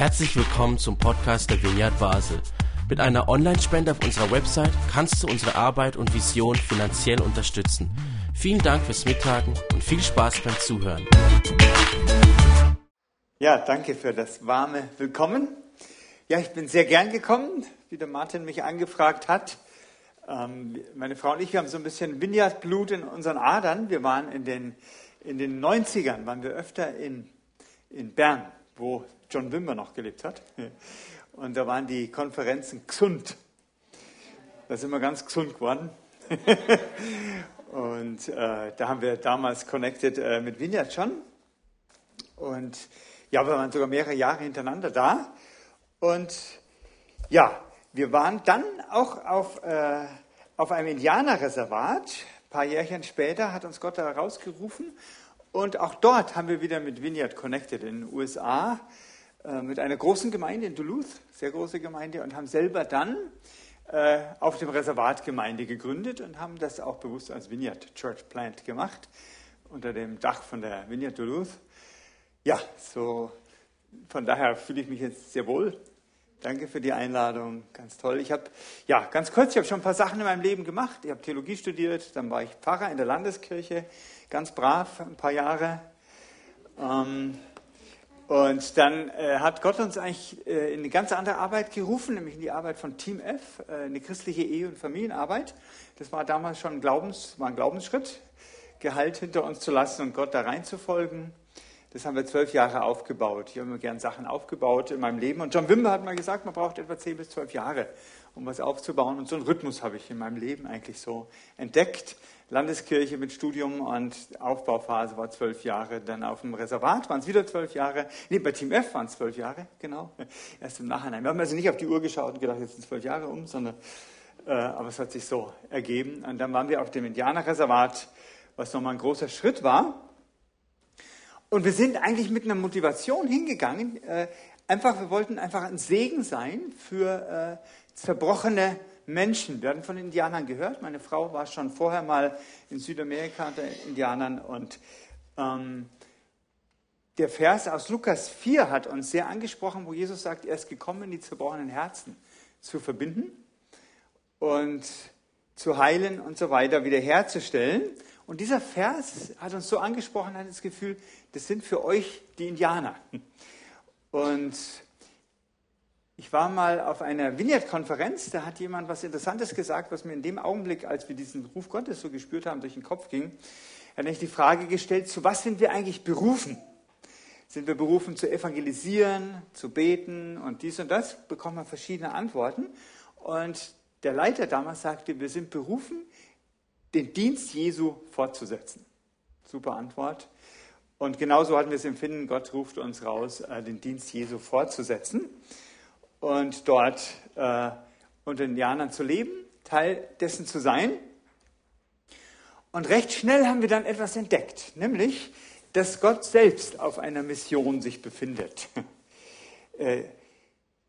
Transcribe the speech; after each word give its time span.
Herzlich 0.00 0.34
willkommen 0.34 0.78
zum 0.78 0.96
Podcast 0.96 1.50
der 1.50 1.62
Vineyard 1.62 1.98
Basel. 1.98 2.40
Mit 2.88 3.00
einer 3.00 3.28
Online-Spende 3.28 3.90
auf 3.90 4.02
unserer 4.02 4.30
Website 4.30 4.72
kannst 4.90 5.22
du 5.22 5.26
unsere 5.26 5.56
Arbeit 5.56 5.98
und 5.98 6.14
Vision 6.14 6.56
finanziell 6.56 7.20
unterstützen. 7.20 7.90
Vielen 8.34 8.60
Dank 8.60 8.82
fürs 8.82 9.04
Mittagen 9.04 9.52
und 9.74 9.84
viel 9.84 10.00
Spaß 10.00 10.40
beim 10.40 10.54
Zuhören. 10.58 11.06
Ja, 13.40 13.58
danke 13.58 13.94
für 13.94 14.14
das 14.14 14.46
warme 14.46 14.88
Willkommen. 14.96 15.48
Ja, 16.30 16.38
ich 16.38 16.48
bin 16.54 16.66
sehr 16.66 16.86
gern 16.86 17.12
gekommen, 17.12 17.66
wie 17.90 17.98
der 17.98 18.08
Martin 18.08 18.46
mich 18.46 18.62
angefragt 18.62 19.28
hat. 19.28 19.58
Ähm, 20.26 20.80
meine 20.94 21.14
Frau 21.14 21.34
und 21.34 21.42
ich, 21.42 21.52
wir 21.52 21.60
haben 21.60 21.68
so 21.68 21.76
ein 21.76 21.84
bisschen 21.84 22.22
Vineyard-Blut 22.22 22.92
in 22.92 23.02
unseren 23.02 23.36
Adern. 23.36 23.90
Wir 23.90 24.02
waren 24.02 24.32
in 24.32 24.44
den, 24.46 24.76
in 25.20 25.36
den 25.36 25.62
90ern, 25.62 26.24
waren 26.24 26.42
wir 26.42 26.52
öfter 26.52 26.96
in, 26.96 27.28
in 27.90 28.14
Bern, 28.14 28.50
wo 28.76 29.04
John 29.30 29.52
Wimber 29.52 29.76
noch 29.76 29.94
gelebt 29.94 30.24
hat. 30.24 30.42
Und 31.32 31.56
da 31.56 31.64
waren 31.64 31.86
die 31.86 32.10
Konferenzen 32.10 32.82
gesund. 32.84 33.36
Da 34.68 34.76
sind 34.76 34.90
wir 34.90 34.98
ganz 34.98 35.24
gesund 35.24 35.54
geworden. 35.54 35.90
und 37.70 38.28
äh, 38.28 38.72
da 38.76 38.88
haben 38.88 39.00
wir 39.00 39.16
damals 39.16 39.68
connected 39.68 40.18
äh, 40.18 40.40
mit 40.40 40.58
Vineyard 40.58 40.92
schon. 40.92 41.12
Und 42.34 42.76
ja, 43.30 43.46
wir 43.46 43.52
waren 43.52 43.70
sogar 43.70 43.86
mehrere 43.86 44.14
Jahre 44.14 44.42
hintereinander 44.42 44.90
da. 44.90 45.32
Und 46.00 46.36
ja, 47.28 47.62
wir 47.92 48.10
waren 48.10 48.42
dann 48.44 48.64
auch 48.90 49.24
auf, 49.24 49.62
äh, 49.62 50.06
auf 50.56 50.72
einem 50.72 50.88
Indianerreservat. 50.88 52.02
Ein 52.02 52.50
paar 52.50 52.64
Jährchen 52.64 53.04
später 53.04 53.52
hat 53.52 53.64
uns 53.64 53.78
Gott 53.78 53.96
da 53.96 54.10
rausgerufen. 54.10 54.98
Und 55.52 55.78
auch 55.78 55.94
dort 55.94 56.34
haben 56.34 56.48
wir 56.48 56.60
wieder 56.60 56.80
mit 56.80 57.00
Vineyard 57.00 57.36
connected 57.36 57.84
in 57.84 58.00
den 58.00 58.12
USA 58.12 58.80
äh, 59.44 59.62
mit 59.62 59.78
einer 59.78 59.96
großen 59.96 60.30
Gemeinde 60.30 60.66
in 60.66 60.74
Duluth, 60.74 61.06
sehr 61.32 61.50
große 61.50 61.80
Gemeinde, 61.80 62.22
und 62.22 62.34
haben 62.34 62.46
selber 62.46 62.84
dann 62.84 63.16
äh, 63.88 64.20
auf 64.38 64.58
dem 64.58 64.68
Reservat 64.68 65.24
Gemeinde 65.24 65.66
gegründet 65.66 66.20
und 66.20 66.38
haben 66.38 66.58
das 66.58 66.78
auch 66.78 66.96
bewusst 66.96 67.30
als 67.30 67.50
Vineyard 67.50 67.94
Church 67.94 68.28
Plant 68.28 68.64
gemacht, 68.64 69.08
unter 69.70 69.92
dem 69.92 70.20
Dach 70.20 70.42
von 70.42 70.60
der 70.60 70.88
Vineyard 70.90 71.18
Duluth. 71.18 71.48
Ja, 72.44 72.60
so 72.76 73.32
von 74.08 74.26
daher 74.26 74.56
fühle 74.56 74.82
ich 74.82 74.88
mich 74.88 75.00
jetzt 75.00 75.32
sehr 75.32 75.46
wohl. 75.46 75.80
Danke 76.40 76.68
für 76.68 76.80
die 76.80 76.92
Einladung, 76.92 77.64
ganz 77.72 77.98
toll. 77.98 78.18
Ich 78.18 78.32
habe, 78.32 78.44
ja, 78.86 79.04
ganz 79.10 79.30
kurz, 79.32 79.50
ich 79.50 79.56
habe 79.56 79.66
schon 79.66 79.80
ein 79.80 79.82
paar 79.82 79.94
Sachen 79.94 80.20
in 80.20 80.24
meinem 80.24 80.40
Leben 80.40 80.64
gemacht. 80.64 81.00
Ich 81.04 81.10
habe 81.10 81.20
Theologie 81.20 81.56
studiert, 81.56 82.14
dann 82.16 82.30
war 82.30 82.42
ich 82.42 82.50
Pfarrer 82.62 82.90
in 82.90 82.96
der 82.96 83.06
Landeskirche, 83.06 83.84
ganz 84.30 84.54
brav, 84.54 85.00
ein 85.00 85.16
paar 85.16 85.32
Jahre. 85.32 85.80
Ähm, 86.78 87.38
und 88.30 88.78
dann 88.78 89.08
äh, 89.08 89.40
hat 89.40 89.60
Gott 89.60 89.80
uns 89.80 89.98
eigentlich 89.98 90.46
äh, 90.46 90.72
in 90.72 90.78
eine 90.78 90.88
ganz 90.88 91.10
andere 91.10 91.38
Arbeit 91.38 91.72
gerufen, 91.72 92.14
nämlich 92.14 92.36
in 92.36 92.40
die 92.40 92.52
Arbeit 92.52 92.78
von 92.78 92.96
Team 92.96 93.18
F, 93.18 93.64
äh, 93.66 93.86
eine 93.86 94.00
christliche 94.00 94.42
Ehe- 94.42 94.68
und 94.68 94.78
Familienarbeit. 94.78 95.52
Das 95.98 96.12
war 96.12 96.24
damals 96.24 96.60
schon 96.60 96.74
ein, 96.74 96.80
Glaubens, 96.80 97.34
war 97.38 97.48
ein 97.48 97.56
Glaubensschritt, 97.56 98.20
Gehalt 98.78 99.16
hinter 99.16 99.42
uns 99.42 99.58
zu 99.58 99.72
lassen 99.72 100.02
und 100.02 100.14
Gott 100.14 100.32
da 100.32 100.42
reinzufolgen. 100.42 101.32
Das 101.92 102.06
haben 102.06 102.14
wir 102.14 102.24
zwölf 102.24 102.52
Jahre 102.52 102.84
aufgebaut. 102.84 103.50
Ich 103.50 103.58
habe 103.58 103.68
immer 103.68 103.78
gern 103.78 103.98
Sachen 103.98 104.26
aufgebaut 104.26 104.92
in 104.92 105.00
meinem 105.00 105.18
Leben. 105.18 105.40
Und 105.40 105.52
John 105.52 105.68
Wimber 105.68 105.90
hat 105.90 106.04
mal 106.04 106.14
gesagt, 106.14 106.44
man 106.44 106.54
braucht 106.54 106.78
etwa 106.78 106.96
zehn 106.96 107.16
bis 107.16 107.30
zwölf 107.30 107.52
Jahre, 107.52 107.88
um 108.34 108.46
was 108.46 108.60
aufzubauen. 108.60 109.18
Und 109.18 109.28
so 109.28 109.36
einen 109.36 109.44
Rhythmus 109.44 109.82
habe 109.82 109.96
ich 109.96 110.10
in 110.10 110.18
meinem 110.18 110.36
Leben 110.36 110.66
eigentlich 110.66 111.00
so 111.00 111.28
entdeckt. 111.56 112.16
Landeskirche 112.50 113.16
mit 113.16 113.32
Studium 113.32 113.80
und 113.80 114.16
Aufbauphase 114.40 115.16
war 115.16 115.30
zwölf 115.30 115.62
Jahre. 115.62 116.00
Dann 116.00 116.24
auf 116.24 116.40
dem 116.40 116.54
Reservat 116.54 117.08
waren 117.08 117.20
es 117.20 117.28
wieder 117.28 117.46
zwölf 117.46 117.74
Jahre. 117.74 118.06
Nee, 118.28 118.40
bei 118.40 118.50
Team 118.50 118.72
F 118.72 118.92
waren 118.94 119.06
es 119.06 119.12
zwölf 119.12 119.36
Jahre, 119.36 119.68
genau. 119.78 120.10
Erst 120.60 120.80
im 120.80 120.88
Nachhinein. 120.88 121.22
Wir 121.22 121.30
haben 121.30 121.38
also 121.38 121.54
nicht 121.54 121.70
auf 121.70 121.76
die 121.76 121.86
Uhr 121.86 122.00
geschaut 122.00 122.34
und 122.34 122.40
gedacht, 122.40 122.58
jetzt 122.58 122.72
sind 122.72 122.86
zwölf 122.86 123.04
Jahre 123.04 123.28
um, 123.28 123.46
sondern, 123.46 123.74
äh, 124.46 124.52
aber 124.52 124.88
es 124.88 124.98
hat 124.98 125.12
sich 125.12 125.24
so 125.24 125.52
ergeben. 125.70 126.24
Und 126.24 126.38
dann 126.38 126.52
waren 126.52 126.68
wir 126.68 126.82
auf 126.82 126.90
dem 126.90 127.04
Indianerreservat, 127.04 128.08
was 128.56 128.72
nochmal 128.72 128.94
ein 128.94 128.98
großer 128.98 129.28
Schritt 129.28 129.62
war. 129.62 130.10
Und 131.50 131.64
wir 131.64 131.72
sind 131.72 131.96
eigentlich 131.96 132.30
mit 132.30 132.44
einer 132.44 132.56
Motivation 132.56 133.28
hingegangen. 133.28 134.02
Äh, 134.02 134.26
einfach, 134.66 134.98
wir 135.00 135.10
wollten 135.10 135.38
einfach 135.38 135.62
ein 135.62 135.78
Segen 135.78 136.22
sein 136.22 136.72
für 136.76 137.58
äh, 137.60 137.89
zerbrochene 138.00 138.78
Menschen. 139.06 139.62
Hatten 139.66 139.82
von 139.82 139.98
Indianern 139.98 140.46
gehört. 140.46 140.82
Meine 140.82 141.00
Frau 141.00 141.32
war 141.32 141.46
schon 141.46 141.70
vorher 141.70 142.02
mal 142.02 142.38
in 142.70 142.78
Südamerika 142.78 143.48
unter 143.48 143.62
Indianern 143.86 144.38
und 144.38 144.78
ähm, 145.36 145.88
der 147.18 147.28
Vers 147.28 147.68
aus 147.68 147.90
Lukas 147.90 148.30
4 148.30 148.70
hat 148.70 148.86
uns 148.86 149.10
sehr 149.10 149.28
angesprochen, 149.28 149.84
wo 149.84 149.92
Jesus 149.92 150.22
sagt, 150.22 150.46
er 150.46 150.54
ist 150.54 150.70
gekommen, 150.70 151.10
die 151.10 151.20
zerbrochenen 151.20 151.68
Herzen 151.68 152.16
zu 152.62 152.80
verbinden 152.80 153.24
und 154.38 154.88
zu 155.54 155.76
heilen 155.76 156.20
und 156.20 156.38
so 156.38 156.48
weiter, 156.48 156.84
wiederherzustellen. 156.84 157.82
Und 158.26 158.40
dieser 158.40 158.60
Vers 158.60 159.34
hat 159.38 159.52
uns 159.52 159.68
so 159.68 159.78
angesprochen, 159.78 160.34
hat 160.34 160.48
das 160.48 160.62
Gefühl, 160.62 160.96
das 161.32 161.46
sind 161.46 161.62
für 161.62 161.84
euch 161.84 162.22
die 162.38 162.48
Indianer. 162.48 162.94
Und 164.12 164.56
ich 166.20 166.34
war 166.34 166.50
mal 166.50 166.80
auf 166.80 167.00
einer 167.00 167.38
Vineyard-Konferenz, 167.38 168.28
da 168.28 168.44
hat 168.44 168.60
jemand 168.60 168.90
was 168.90 169.04
Interessantes 169.04 169.54
gesagt, 169.54 169.90
was 169.90 170.04
mir 170.04 170.12
in 170.12 170.20
dem 170.20 170.38
Augenblick, 170.38 170.84
als 170.84 171.08
wir 171.08 171.16
diesen 171.16 171.46
Ruf 171.46 171.70
Gottes 171.70 172.02
so 172.02 172.10
gespürt 172.10 172.44
haben, 172.44 172.60
durch 172.60 172.74
den 172.74 172.82
Kopf 172.82 173.08
ging. 173.08 173.22
Er 173.22 173.96
hat 173.96 174.04
nämlich 174.04 174.18
die 174.18 174.26
Frage 174.26 174.66
gestellt, 174.66 175.08
zu 175.08 175.24
was 175.24 175.42
sind 175.42 175.60
wir 175.60 175.70
eigentlich 175.70 176.04
berufen? 176.04 176.58
Sind 177.48 177.66
wir 177.66 177.74
berufen 177.74 178.16
zu 178.16 178.30
evangelisieren, 178.30 179.40
zu 179.54 179.70
beten 179.70 180.36
und 180.36 180.60
dies 180.60 180.78
und 180.78 180.90
das? 180.90 181.26
Bekommt 181.26 181.56
man 181.56 181.64
verschiedene 181.64 182.12
Antworten. 182.12 182.66
Und 183.16 183.72
der 184.02 184.12
Leiter 184.12 184.46
damals 184.46 184.82
sagte, 184.82 185.18
wir 185.20 185.30
sind 185.30 185.48
berufen, 185.48 186.02
den 186.92 187.14
Dienst 187.14 187.54
Jesu 187.54 187.94
fortzusetzen. 188.10 188.84
Super 189.46 189.72
Antwort. 189.72 190.28
Und 190.98 191.18
genauso 191.18 191.56
hatten 191.56 191.70
wir 191.70 191.76
es 191.76 191.86
empfinden, 191.86 192.26
Gott 192.26 192.52
ruft 192.52 192.76
uns 192.76 193.06
raus, 193.06 193.40
äh, 193.40 193.62
den 193.62 193.80
Dienst 193.80 194.12
Jesu 194.12 194.38
fortzusetzen 194.38 195.30
und 196.20 196.68
dort 196.68 197.02
äh, 197.34 197.70
unter 198.24 198.44
Indianern 198.44 198.92
zu 198.92 199.02
leben, 199.02 199.30
Teil 199.64 200.08
dessen 200.20 200.46
zu 200.46 200.60
sein. 200.60 200.92
Und 202.72 202.88
recht 202.88 203.12
schnell 203.12 203.46
haben 203.46 203.62
wir 203.62 203.68
dann 203.68 203.84
etwas 203.84 204.16
entdeckt, 204.16 204.72
nämlich, 204.76 205.32
dass 205.72 206.00
Gott 206.00 206.24
selbst 206.24 206.78
auf 206.78 206.98
einer 206.98 207.22
Mission 207.22 207.82
sich 207.82 208.02
befindet. 208.02 208.68
äh, 209.78 210.04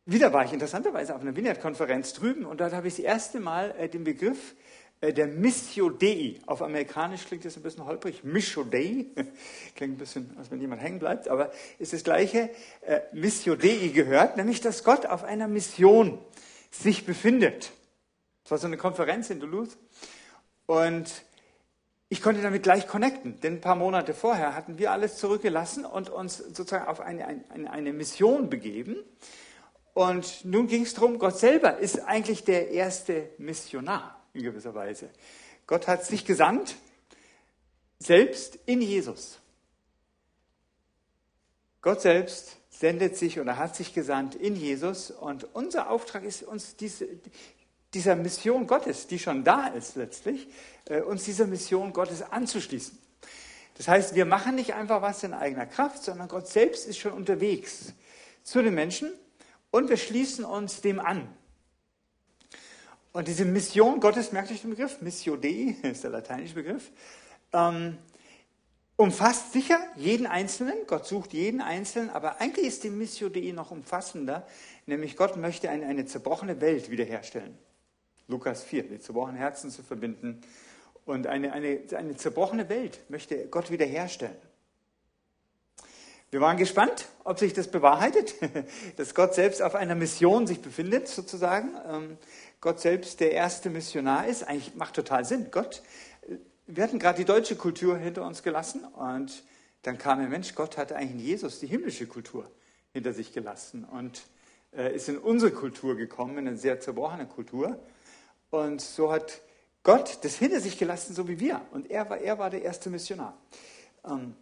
wieder 0.06 0.34
war 0.34 0.46
ich 0.46 0.53
interessanterweise 0.53 1.16
auf 1.16 1.22
einer 1.22 1.36
Vineyard-Konferenz 1.36 2.13
drüben 2.13 2.46
und 2.46 2.59
dort 2.59 2.74
habe 2.74 2.88
ich 2.88 2.96
das 2.96 3.06
erste 3.06 3.40
Mal 3.40 3.74
äh, 3.78 3.90
den 3.90 4.03
Begriff 4.03 4.56
der 5.01 5.25
Missio 5.25 5.89
Dei. 5.89 6.39
Auf 6.45 6.62
Amerikanisch 6.62 7.25
klingt 7.25 7.44
das 7.44 7.57
ein 7.57 7.63
bisschen 7.63 7.85
holprig. 7.85 8.23
Missio 8.23 8.63
Dei. 8.63 9.07
Klingt 9.75 9.95
ein 9.95 9.97
bisschen, 9.97 10.38
als 10.38 10.51
wenn 10.51 10.62
jemand 10.62 10.81
hängen 10.84 11.00
bleibt, 11.00 11.28
aber 11.28 11.51
ist 11.79 11.94
das 11.94 12.03
gleiche. 12.03 12.51
Äh, 12.81 13.01
Missio 13.12 13.56
Dei 13.56 13.89
gehört, 13.94 14.38
nämlich, 14.38 14.62
dass 14.62 14.84
Gott 14.84 15.07
auf 15.07 15.23
einer 15.23 15.47
Mission 15.47 16.19
sich 16.69 17.06
befindet. 17.07 17.72
Das 18.44 18.51
war 18.51 18.57
so 18.59 18.67
eine 18.67 18.78
Konferenz 18.78 19.31
in 19.31 19.39
Duluth. 19.39 19.75
Und 20.67 21.12
ich 22.09 22.22
konnte 22.22 22.44
damit 22.44 22.62
gleich 22.62 22.88
connecten, 22.88 23.39
denn 23.39 23.56
ein 23.56 23.62
paar 23.62 23.75
Monate 23.75 24.13
vorher 24.13 24.56
hatten 24.56 24.78
wir 24.78 24.91
alles 24.91 25.18
zurückgelassen 25.18 25.83
und 25.83 26.12
uns 26.12 26.38
sozusagen 26.38 26.85
auf 26.85 27.00
eine, 27.00 27.25
eine, 27.50 27.72
eine 27.72 27.91
Mission 27.91 28.51
begeben. 28.51 28.97
Und 29.94 30.45
nun 30.45 30.68
ging 30.68 30.83
es 30.83 30.94
darum, 30.94 31.18
Gott 31.18 31.39
selber 31.39 31.79
ist 31.79 32.07
eigentlich 32.07 32.44
der 32.44 32.69
erste 32.69 33.31
Missionar 33.39 34.20
in 34.34 34.44
gewisser 34.44 34.74
Weise. 34.74 35.09
Gott 35.68 35.88
hat 35.88 36.06
sich 36.06 36.25
gesandt, 36.25 36.75
selbst 38.00 38.58
in 38.66 38.81
Jesus. 38.81 39.40
Gott 41.81 42.02
selbst 42.02 42.58
sendet 42.69 43.18
sich 43.18 43.40
oder 43.40 43.57
hat 43.57 43.75
sich 43.75 43.94
gesandt 43.94 44.36
in 44.36 44.56
Jesus 44.56 45.12
und 45.12 45.48
unser 45.54 45.89
Auftrag 45.89 46.24
ist, 46.24 46.44
uns 46.44 46.75
diese, 46.75 47.07
dieser 47.94 48.16
Mission 48.16 48.68
Gottes, 48.68 49.07
die 49.07 49.19
schon 49.19 49.44
da 49.44 49.68
ist 49.68 49.95
letztlich, 49.95 50.48
äh, 50.86 51.01
uns 51.01 51.24
dieser 51.24 51.48
Mission 51.48 51.94
Gottes 51.94 52.22
anzuschließen. 52.22 52.98
Das 53.77 53.88
heißt, 53.88 54.16
wir 54.16 54.25
machen 54.25 54.56
nicht 54.56 54.74
einfach 54.74 55.01
was 55.01 55.24
in 55.24 55.34
eigener 55.34 55.66
Kraft, 55.66 56.04
sondern 56.04 56.27
Gott 56.27 56.48
selbst 56.48 56.88
ist 56.88 57.00
schon 57.00 57.13
unterwegs 57.13 57.94
zu 58.44 58.62
den 58.62 58.74
Menschen 58.74 59.12
und 59.72 59.89
wir 59.89 59.98
schließen 59.98 60.45
uns 60.45 60.81
dem 60.81 61.00
an. 61.00 61.27
Und 63.13 63.28
diese 63.28 63.44
Mission 63.44 64.00
Gottes, 64.00 64.31
merkt 64.31 64.52
euch 64.52 64.62
den 64.62 64.69
Begriff, 64.69 65.02
Missio 65.02 65.36
Dei, 65.36 65.75
ist 65.84 66.04
der 66.04 66.12
lateinische 66.12 66.56
Begriff, 66.56 66.92
ähm, 67.52 67.98
umfasst 68.96 69.52
sicher 69.52 69.80
jeden 69.98 70.28
Einzelnen, 70.28 70.75
Gott 70.88 71.06
sucht 71.06 71.34
jeden 71.34 71.60
Einzelnen, 71.60 72.10
aber 72.10 72.40
eigentlich 72.40 72.68
ist 72.68 72.86
die 72.86 72.90
Missio 72.90 73.28
Dei 73.28 73.52
noch 73.52 73.72
umfassender, 73.72 74.48
nämlich 74.86 75.18
Gott 75.18 75.36
möchte 75.36 75.69
eine, 75.69 75.88
eine 75.88 76.06
zerbrochene 76.06 76.62
Welt 76.62 76.90
wiederherstellen. 76.90 77.58
Lukas 78.30 78.63
4, 78.63 78.84
die 78.84 79.00
zerbrochenen 79.00 79.38
Herzen 79.38 79.72
zu 79.72 79.84
verbinden. 79.84 80.40
Und 81.06 81.28
eine, 81.28 81.52
eine, 81.52 81.81
eine 81.98 82.16
zerbrochene 82.16 82.69
Welt 82.69 83.00
möchte 83.10 83.48
Gott 83.48 83.72
wiederherstellen. 83.72 84.38
wir 86.30 86.40
waren 86.40 86.56
gespannt, 86.56 87.08
ob 87.25 87.40
sich 87.40 87.52
das 87.52 87.68
bewahrheitet, 87.68 88.36
dass 88.96 89.13
Gott 89.16 89.34
selbst 89.34 89.62
auf 89.62 89.75
einer 89.75 89.96
Mission 89.96 90.48
sich 90.48 90.62
befindet, 90.62 91.10
sozusagen. 91.10 91.75
Gott 92.62 92.80
selbst 92.80 93.19
der 93.19 93.31
erste 93.31 93.72
Missionar 93.72 94.28
ist. 94.28 94.44
Eigentlich 94.44 94.75
macht 94.75 94.96
total 94.96 95.25
Sinn. 95.25 95.48
Gott, 95.50 95.81
wir 96.68 96.84
hatten 96.84 97.00
gerade 97.00 97.18
die 97.18 97.25
deutsche 97.25 97.56
Kultur 97.56 97.98
hinter 97.98 98.25
uns 98.25 98.44
gelassen 98.44 98.86
und 98.86 99.44
dann 99.81 99.98
kam 99.98 100.19
ein 100.19 100.30
Mensch, 100.30 100.54
Gott 100.54 100.78
hatte 100.78 100.96
eigentlich 100.96 101.13
in 101.13 101.19
Jesus 101.19 101.60
die 101.60 101.66
himmlische 101.66 102.06
Kultur 102.06 102.50
hinter 102.94 103.13
sich 103.13 103.34
gelassen 103.34 103.84
und 103.84 104.22
äh, 104.78 104.96
ist 104.96 105.10
in 105.10 105.18
unsere 105.18 105.52
Kultur 105.52 105.96
gekommen, 105.96 106.38
in 106.38 106.48
eine 106.48 106.58
sehr 106.58 106.80
zerbrochene 106.80 107.25
Kultur. 107.25 107.80
Und 108.52 108.80
so 108.80 109.12
hat 109.12 109.42
Gott 109.81 110.19
das 110.22 110.36
hinter 110.36 110.60
sich 110.60 110.78
gelassen, 110.78 111.16
so 111.16 111.28
wie 111.28 111.40
wir. 111.40 111.62
Und 111.72 111.90
er 111.90 112.12
war, 112.12 112.19
er 112.19 112.38
war 112.38 112.52
der 112.52 112.62
erste 112.62 112.92
Missionar. 112.92 113.36
Ähm, 114.06 114.36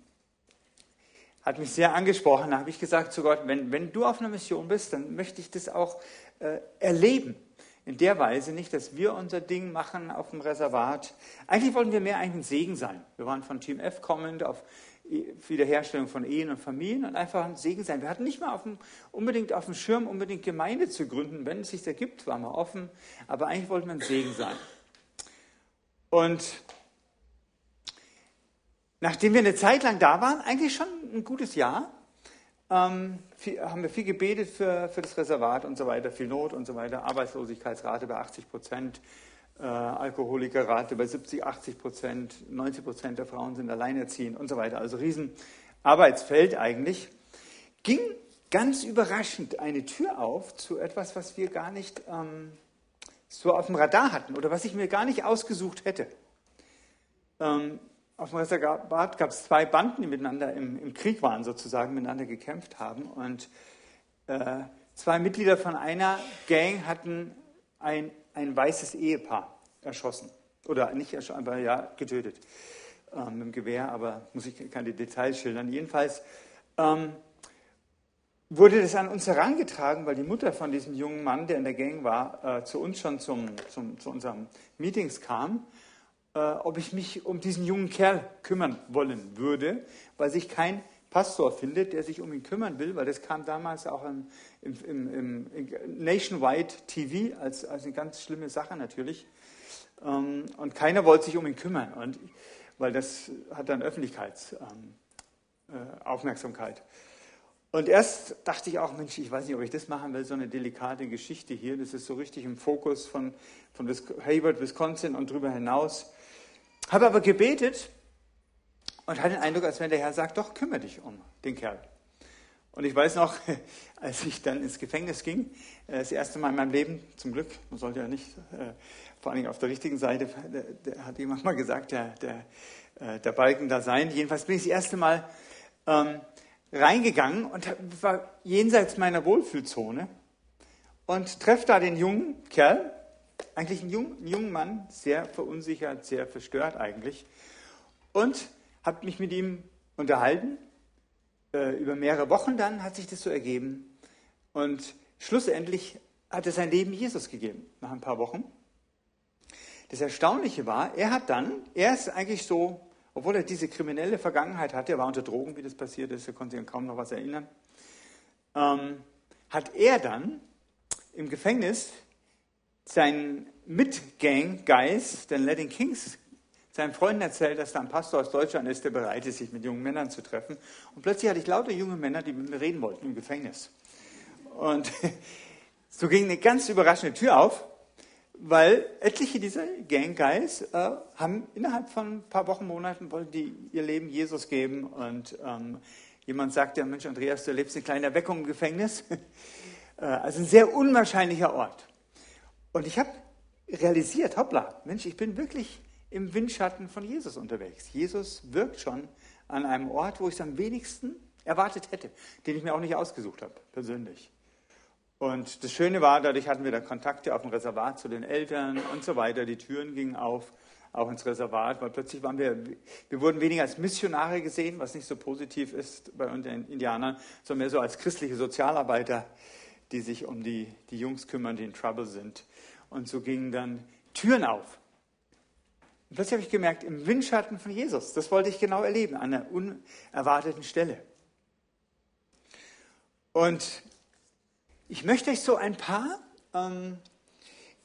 hat 1.43 1.57
mich 1.57 1.71
sehr 1.71 1.93
angesprochen. 1.95 2.51
Da 2.51 2.59
habe 2.59 2.69
ich 2.69 2.79
gesagt 2.79 3.13
zu 3.13 3.23
Gott, 3.23 3.39
wenn, 3.45 3.71
wenn 3.71 3.93
du 3.93 4.05
auf 4.05 4.19
einer 4.19 4.27
Mission 4.27 4.67
bist, 4.67 4.91
dann 4.91 5.15
möchte 5.15 5.39
ich 5.39 5.49
das 5.51 5.69
auch 5.69 6.01
äh, 6.39 6.59
erleben. 6.79 7.37
In 7.89 7.97
der 7.97 8.19
Weise 8.19 8.51
nicht, 8.51 8.71
dass 8.71 8.95
wir 8.95 9.15
unser 9.15 9.41
Ding 9.41 9.71
machen 9.71 10.11
auf 10.11 10.29
dem 10.29 10.41
Reservat. 10.41 11.15
Eigentlich 11.47 11.73
wollten 11.73 11.91
wir 11.91 12.01
mehr 12.01 12.17
ein 12.17 12.43
Segen 12.43 12.75
sein. 12.75 13.03
Wir 13.17 13.25
waren 13.25 13.41
von 13.41 13.61
Team 13.61 13.79
F 13.79 14.03
kommend 14.03 14.43
auf 14.43 14.61
Wiederherstellung 15.47 16.07
von 16.07 16.23
Ehen 16.23 16.51
und 16.51 16.59
Familien 16.59 17.03
und 17.03 17.15
einfach 17.15 17.43
ein 17.43 17.55
Segen 17.55 17.83
sein. 17.83 18.03
Wir 18.03 18.09
hatten 18.09 18.23
nicht 18.23 18.41
mal 18.41 18.53
auf 18.53 18.61
dem, 18.61 18.77
unbedingt 19.11 19.53
auf 19.53 19.65
dem 19.65 19.73
Schirm, 19.73 20.05
unbedingt 20.05 20.43
Gemeinde 20.43 20.87
zu 20.87 21.07
gründen. 21.07 21.47
Wenn 21.47 21.61
es 21.61 21.71
sich 21.71 21.87
ergibt, 21.87 22.27
waren 22.27 22.43
wir 22.43 22.53
offen. 22.53 22.91
Aber 23.25 23.47
eigentlich 23.47 23.69
wollten 23.69 23.87
wir 23.87 23.95
ein 23.95 24.01
Segen 24.01 24.35
sein. 24.35 24.55
Und 26.11 26.61
Nachdem 29.01 29.33
wir 29.33 29.39
eine 29.39 29.55
Zeit 29.55 29.81
lang 29.83 29.97
da 29.97 30.19
waren, 30.19 30.41
eigentlich 30.41 30.75
schon 30.75 30.87
ein 31.13 31.23
gutes 31.23 31.55
Jahr, 31.55 31.89
ähm, 32.69 33.19
viel, 33.35 33.61
haben 33.61 33.81
wir 33.81 33.89
viel 33.89 34.03
gebetet 34.03 34.49
für, 34.49 34.89
für 34.89 35.01
das 35.01 35.17
Reservat 35.17 35.65
und 35.65 35.77
so 35.77 35.87
weiter, 35.87 36.11
viel 36.11 36.27
Not 36.27 36.53
und 36.53 36.65
so 36.65 36.75
weiter, 36.75 37.03
Arbeitslosigkeitsrate 37.03 38.07
bei 38.07 38.15
80 38.15 38.49
Prozent, 38.49 39.01
äh, 39.59 39.63
Alkoholikerrate 39.63 40.95
bei 40.95 41.05
70, 41.05 41.43
80 41.43 41.77
Prozent, 41.79 42.51
90 42.51 42.83
Prozent 42.83 43.19
der 43.19 43.25
Frauen 43.25 43.55
sind 43.55 43.69
alleinerziehend 43.69 44.37
und 44.37 44.47
so 44.47 44.57
weiter. 44.57 44.79
Also 44.79 44.97
riesen 44.97 45.33
Arbeitsfeld 45.83 46.55
eigentlich. 46.55 47.09
Ging 47.83 47.99
ganz 48.51 48.83
überraschend 48.83 49.59
eine 49.59 49.85
Tür 49.85 50.19
auf 50.19 50.55
zu 50.55 50.79
etwas, 50.79 51.15
was 51.15 51.37
wir 51.37 51.49
gar 51.49 51.71
nicht 51.71 52.01
ähm, 52.07 52.51
so 53.27 53.53
auf 53.53 53.67
dem 53.67 53.75
Radar 53.75 54.11
hatten 54.11 54.35
oder 54.35 54.51
was 54.51 54.65
ich 54.65 54.73
mir 54.73 54.87
gar 54.87 55.05
nicht 55.05 55.23
ausgesucht 55.23 55.85
hätte. 55.85 56.07
Ähm, 57.39 57.79
auf 58.19 58.33
Reservat 58.33 59.17
gab 59.17 59.29
es 59.29 59.45
zwei 59.45 59.65
Banden, 59.65 60.01
die 60.01 60.07
miteinander 60.07 60.53
im, 60.53 60.77
im, 60.77 60.93
Krieg 60.93 61.21
waren, 61.21 61.43
sozusagen, 61.43 61.93
miteinander 61.93 62.25
gekämpft 62.25 62.77
haben. 62.77 63.03
Und 63.03 63.49
äh, 64.27 64.63
zwei 64.93 65.19
Mitglieder 65.19 65.55
von 65.55 65.75
einer 65.75 66.19
Gang 66.47 66.85
hatten 66.85 67.33
ein, 67.79 68.11
ein 68.33 68.55
weißes 68.55 68.95
Ehepaar 68.95 69.57
erschossen. 69.81 70.29
Oder 70.67 70.93
nicht 70.93 71.13
erschossen, 71.13 71.39
aber 71.39 71.57
ja, 71.57 71.91
getötet. 71.95 72.39
Ähm, 73.13 73.39
mit 73.39 73.47
dem 73.47 73.51
Gewehr, 73.53 73.89
aber 73.89 74.27
muss 74.33 74.45
ich 74.45 74.69
keine 74.69 74.93
Details 74.93 75.39
schildern. 75.39 75.71
Jedenfalls 75.71 76.21
ähm, 76.77 77.13
wurde 78.49 78.81
das 78.81 78.95
an 78.95 79.07
uns 79.07 79.27
herangetragen, 79.27 80.05
weil 80.05 80.15
die 80.15 80.23
Mutter 80.23 80.51
von 80.51 80.71
diesem 80.71 80.93
jungen 80.93 81.23
Mann, 81.23 81.47
der 81.47 81.57
in 81.57 81.63
der 81.63 81.73
Gang 81.73 82.03
war, 82.03 82.43
äh, 82.43 82.63
zu 82.65 82.81
uns 82.81 82.99
schon 82.99 83.19
zum, 83.19 83.51
zum, 83.69 83.97
zu 83.97 84.09
unseren 84.09 84.47
Meetings 84.77 85.21
kam 85.21 85.65
äh, 86.33 86.39
ob 86.39 86.77
ich 86.77 86.93
mich 86.93 87.25
um 87.25 87.39
diesen 87.39 87.65
jungen 87.65 87.89
Kerl 87.89 88.29
kümmern 88.43 88.77
wollen 88.87 89.37
würde, 89.37 89.83
weil 90.17 90.29
sich 90.29 90.47
kein 90.49 90.83
Pastor 91.09 91.51
findet, 91.51 91.93
der 91.93 92.03
sich 92.03 92.21
um 92.21 92.31
ihn 92.33 92.43
kümmern 92.43 92.77
will, 92.77 92.95
weil 92.95 93.05
das 93.05 93.23
kam 93.23 93.45
damals 93.45 93.87
auch 93.87 94.05
im, 94.05 94.27
im, 94.61 94.75
im, 94.85 95.47
im 95.53 96.03
Nationwide 96.03 96.71
TV 96.85 97.35
als, 97.39 97.65
als 97.65 97.81
eine 97.83 97.93
ganz 97.93 98.21
schlimme 98.21 98.49
Sache 98.49 98.75
natürlich. 98.75 99.25
Ähm, 100.05 100.45
und 100.57 100.75
keiner 100.75 101.05
wollte 101.05 101.25
sich 101.25 101.37
um 101.37 101.47
ihn 101.47 101.55
kümmern, 101.55 101.93
und, 101.93 102.19
weil 102.77 102.91
das 102.91 103.31
hat 103.51 103.69
dann 103.69 103.81
Öffentlichkeitsaufmerksamkeit. 103.81 106.77
Ähm, 106.77 106.83
äh, 106.83 106.89
und 107.71 107.87
erst 107.87 108.35
dachte 108.45 108.71
ich 108.71 108.79
auch, 108.79 108.97
Mensch, 108.97 109.19
ich 109.19 109.29
weiß 109.29 109.45
nicht, 109.45 109.55
ob 109.55 109.61
ich 109.61 109.69
das 109.69 109.89
machen 109.89 110.11
will, 110.13 110.25
so 110.25 110.33
eine 110.33 110.47
delikate 110.47 111.07
Geschichte 111.07 111.53
hier. 111.53 111.77
Das 111.77 111.93
ist 111.93 112.07
so 112.07 112.15
richtig 112.15 112.43
im 112.43 112.57
Fokus 112.57 113.05
von, 113.05 113.31
von 113.73 113.87
Hayward, 114.25 114.59
Wisconsin 114.59 115.15
und 115.15 115.29
darüber 115.29 115.51
hinaus. 115.51 116.11
Habe 116.89 117.05
aber 117.05 117.21
gebetet 117.21 117.89
und 119.05 119.19
hatte 119.19 119.35
den 119.35 119.43
Eindruck, 119.43 119.63
als 119.63 119.79
wenn 119.79 119.89
der 119.89 119.99
Herr 119.99 120.11
sagt, 120.11 120.37
doch, 120.37 120.53
kümmere 120.53 120.79
dich 120.79 121.01
um 121.01 121.21
den 121.43 121.55
Kerl. 121.55 121.79
Und 122.71 122.83
ich 122.83 122.95
weiß 122.95 123.15
noch, 123.15 123.35
als 124.01 124.25
ich 124.25 124.41
dann 124.41 124.61
ins 124.63 124.79
Gefängnis 124.79 125.23
ging, 125.23 125.51
äh, 125.87 125.99
das 125.99 126.11
erste 126.11 126.39
Mal 126.39 126.49
in 126.49 126.55
meinem 126.55 126.71
Leben, 126.71 127.03
zum 127.17 127.31
Glück, 127.31 127.47
man 127.69 127.79
sollte 127.79 127.99
ja 127.99 128.07
nicht, 128.07 128.25
äh, 128.53 128.73
vor 129.21 129.31
allem 129.31 129.45
auf 129.45 129.59
der 129.59 129.69
richtigen 129.69 129.97
Seite, 129.97 130.29
der, 130.85 131.05
hat 131.05 131.19
jemand 131.19 131.43
mal 131.43 131.55
gesagt, 131.55 131.91
der, 131.91 132.15
der, 132.21 132.45
äh, 132.99 133.19
der 133.19 133.31
Balken 133.33 133.69
da 133.69 133.81
sein. 133.81 134.09
Jedenfalls 134.11 134.45
bin 134.45 134.55
ich 134.55 134.63
das 134.63 134.71
erste 134.71 134.97
Mal 134.97 135.29
ähm, 135.85 136.21
reingegangen 136.71 137.45
und 137.45 137.67
war 138.01 138.31
jenseits 138.43 138.97
meiner 138.97 139.25
Wohlfühlzone 139.25 140.07
und 141.05 141.39
treffe 141.39 141.65
da 141.65 141.79
den 141.79 141.97
jungen 141.97 142.43
Kerl, 142.49 142.93
eigentlich 143.59 143.83
ein, 143.83 143.89
jung, 143.89 144.15
ein 144.21 144.27
junger 144.27 144.51
Mann, 144.51 144.87
sehr 144.89 145.25
verunsichert, 145.25 146.05
sehr 146.05 146.25
verstört 146.25 146.77
eigentlich. 146.77 147.25
Und 148.13 148.47
habe 148.83 149.05
mich 149.05 149.19
mit 149.19 149.33
ihm 149.33 149.63
unterhalten. 149.97 150.57
Äh, 151.53 151.75
über 151.75 151.97
mehrere 151.97 152.29
Wochen 152.29 152.55
dann 152.55 152.83
hat 152.83 152.95
sich 152.95 153.07
das 153.07 153.21
so 153.21 153.29
ergeben. 153.29 153.99
Und 154.53 154.95
schlussendlich 155.17 155.99
hat 156.29 156.45
er 156.45 156.53
sein 156.53 156.71
Leben 156.71 156.93
Jesus 156.93 157.29
gegeben, 157.29 157.65
nach 157.81 157.91
ein 157.91 157.99
paar 157.99 158.17
Wochen. 158.17 158.45
Das 159.89 159.99
Erstaunliche 159.99 160.65
war, 160.65 160.95
er 160.95 161.11
hat 161.11 161.29
dann, 161.29 161.51
er 161.73 161.93
ist 161.93 162.07
eigentlich 162.07 162.45
so, 162.45 162.87
obwohl 163.13 163.35
er 163.35 163.43
diese 163.43 163.67
kriminelle 163.67 164.19
Vergangenheit 164.19 164.73
hatte, 164.73 164.93
er 164.93 164.99
war 164.99 165.07
unter 165.07 165.21
Drogen, 165.23 165.57
wie 165.57 165.63
das 165.63 165.75
passiert 165.75 166.11
ist, 166.11 166.27
er 166.29 166.33
konnte 166.33 166.55
sich 166.55 166.65
kaum 166.65 166.85
noch 166.85 166.95
was 166.95 167.11
erinnern, 167.11 167.45
ähm, 168.55 169.03
hat 169.49 169.75
er 169.75 169.99
dann 169.99 170.39
im 171.13 171.27
Gefängnis 171.27 171.91
sein 172.91 173.47
Mitgang-Guys, 173.65 175.27
den 175.27 175.43
Letting 175.43 175.69
Kings, 175.69 176.17
seinen 176.71 176.93
Freunden 176.93 177.21
erzählt, 177.21 177.59
dass 177.59 177.73
da 177.73 177.81
ein 177.81 177.89
Pastor 177.89 178.21
aus 178.21 178.31
Deutschland 178.31 178.67
ist, 178.67 178.83
der 178.83 178.89
bereit 178.89 179.25
ist, 179.25 179.37
sich 179.37 179.51
mit 179.51 179.63
jungen 179.63 179.83
Männern 179.83 180.09
zu 180.09 180.21
treffen. 180.21 180.57
Und 180.95 181.01
plötzlich 181.01 181.29
hatte 181.29 181.39
ich 181.39 181.47
lauter 181.47 181.71
junge 181.71 181.97
Männer, 181.97 182.23
die 182.23 182.33
mit 182.33 182.49
mir 182.49 182.59
reden 182.59 182.81
wollten 182.81 183.05
im 183.05 183.15
Gefängnis. 183.15 183.69
Und 184.57 184.91
so 185.89 186.07
ging 186.07 186.25
eine 186.25 186.37
ganz 186.37 186.69
überraschende 186.69 187.13
Tür 187.13 187.39
auf, 187.39 187.65
weil 188.33 188.85
etliche 189.01 189.39
dieser 189.39 189.67
Gang 189.87 190.17
Guys 190.17 190.61
äh, 190.61 190.91
haben 191.15 191.47
innerhalb 191.53 191.89
von 191.89 192.17
ein 192.17 192.23
paar 192.29 192.47
Wochen, 192.47 192.65
Monaten, 192.65 193.11
wollten 193.11 193.31
die 193.31 193.55
ihr 193.71 193.83
Leben 193.83 194.09
Jesus 194.09 194.47
geben. 194.47 194.85
Und 194.85 195.37
ähm, 195.45 195.79
jemand 196.25 196.53
sagte, 196.53 196.83
Mensch, 196.85 197.05
Andreas, 197.05 197.43
du 197.43 197.51
lebst 197.51 197.75
eine 197.75 197.83
kleine 197.83 198.05
Erweckung 198.07 198.39
im 198.39 198.45
Gefängnis. 198.45 199.03
äh, 199.97 200.05
also 200.05 200.39
ein 200.39 200.45
sehr 200.45 200.73
unwahrscheinlicher 200.73 201.53
Ort. 201.53 201.88
Und 202.71 202.87
ich 202.87 202.99
habe 202.99 203.09
realisiert, 203.67 204.37
hoppla, 204.37 204.81
Mensch, 204.85 205.05
ich 205.05 205.17
bin 205.17 205.37
wirklich 205.37 205.81
im 206.09 206.33
Windschatten 206.33 206.89
von 206.89 207.03
Jesus 207.03 207.37
unterwegs. 207.37 207.91
Jesus 207.93 208.53
wirkt 208.53 208.79
schon 208.79 209.07
an 209.47 209.65
einem 209.65 209.89
Ort, 209.91 210.19
wo 210.19 210.27
ich 210.27 210.35
es 210.35 210.41
am 210.41 210.57
wenigsten 210.57 211.15
erwartet 211.43 211.91
hätte, 211.91 212.11
den 212.45 212.57
ich 212.57 212.63
mir 212.63 212.73
auch 212.73 212.79
nicht 212.79 212.95
ausgesucht 212.95 213.41
habe, 213.41 213.53
persönlich. 213.71 214.31
Und 215.17 215.63
das 215.63 215.73
Schöne 215.73 215.99
war, 215.99 216.21
dadurch 216.21 216.47
hatten 216.47 216.63
wir 216.63 216.71
da 216.71 216.79
Kontakte 216.79 217.35
auf 217.35 217.41
dem 217.41 217.51
Reservat 217.51 217.99
zu 217.99 218.07
den 218.07 218.23
Eltern 218.23 218.79
und 218.93 219.03
so 219.03 219.15
weiter. 219.15 219.45
Die 219.45 219.57
Türen 219.57 219.93
gingen 219.93 220.15
auf, 220.15 220.53
auch 220.93 221.09
ins 221.09 221.25
Reservat, 221.25 221.81
weil 221.81 221.89
plötzlich 221.89 222.23
waren 222.23 222.37
wir, 222.37 222.63
wir 223.09 223.21
wurden 223.21 223.41
weniger 223.41 223.63
als 223.63 223.77
Missionare 223.77 224.41
gesehen, 224.41 224.79
was 224.79 224.95
nicht 224.95 225.05
so 225.05 225.17
positiv 225.17 225.73
ist 225.73 226.17
bei 226.17 226.27
uns 226.27 226.45
Indianern, 226.45 227.17
sondern 227.43 227.59
mehr 227.59 227.69
so 227.69 227.79
als 227.79 227.97
christliche 227.97 228.35
Sozialarbeiter, 228.35 229.25
die 229.91 230.01
sich 230.01 230.25
um 230.25 230.41
die, 230.41 230.73
die 230.89 230.99
Jungs 230.99 231.27
kümmern, 231.27 231.57
die 231.57 231.65
in 231.65 231.73
Trouble 231.73 232.05
sind. 232.05 232.45
Und 232.89 233.07
so 233.07 233.21
gingen 233.21 233.51
dann 233.51 233.83
Türen 234.13 234.43
auf. 234.43 234.79
Und 236.09 236.15
plötzlich 236.15 236.33
habe 236.33 236.43
ich 236.43 236.49
gemerkt, 236.49 236.83
im 236.83 237.05
Windschatten 237.05 237.59
von 237.59 237.71
Jesus, 237.71 238.13
das 238.13 238.31
wollte 238.31 238.49
ich 238.49 238.59
genau 238.59 238.83
erleben, 238.83 239.15
an 239.15 239.33
einer 239.33 239.51
unerwarteten 239.51 240.63
Stelle. 240.63 241.01
Und 243.31 243.83
ich 244.87 245.03
möchte 245.03 245.29
euch 245.29 245.41
so 245.41 245.55
ein 245.55 245.77
paar 245.77 246.19
ähm, 246.53 246.97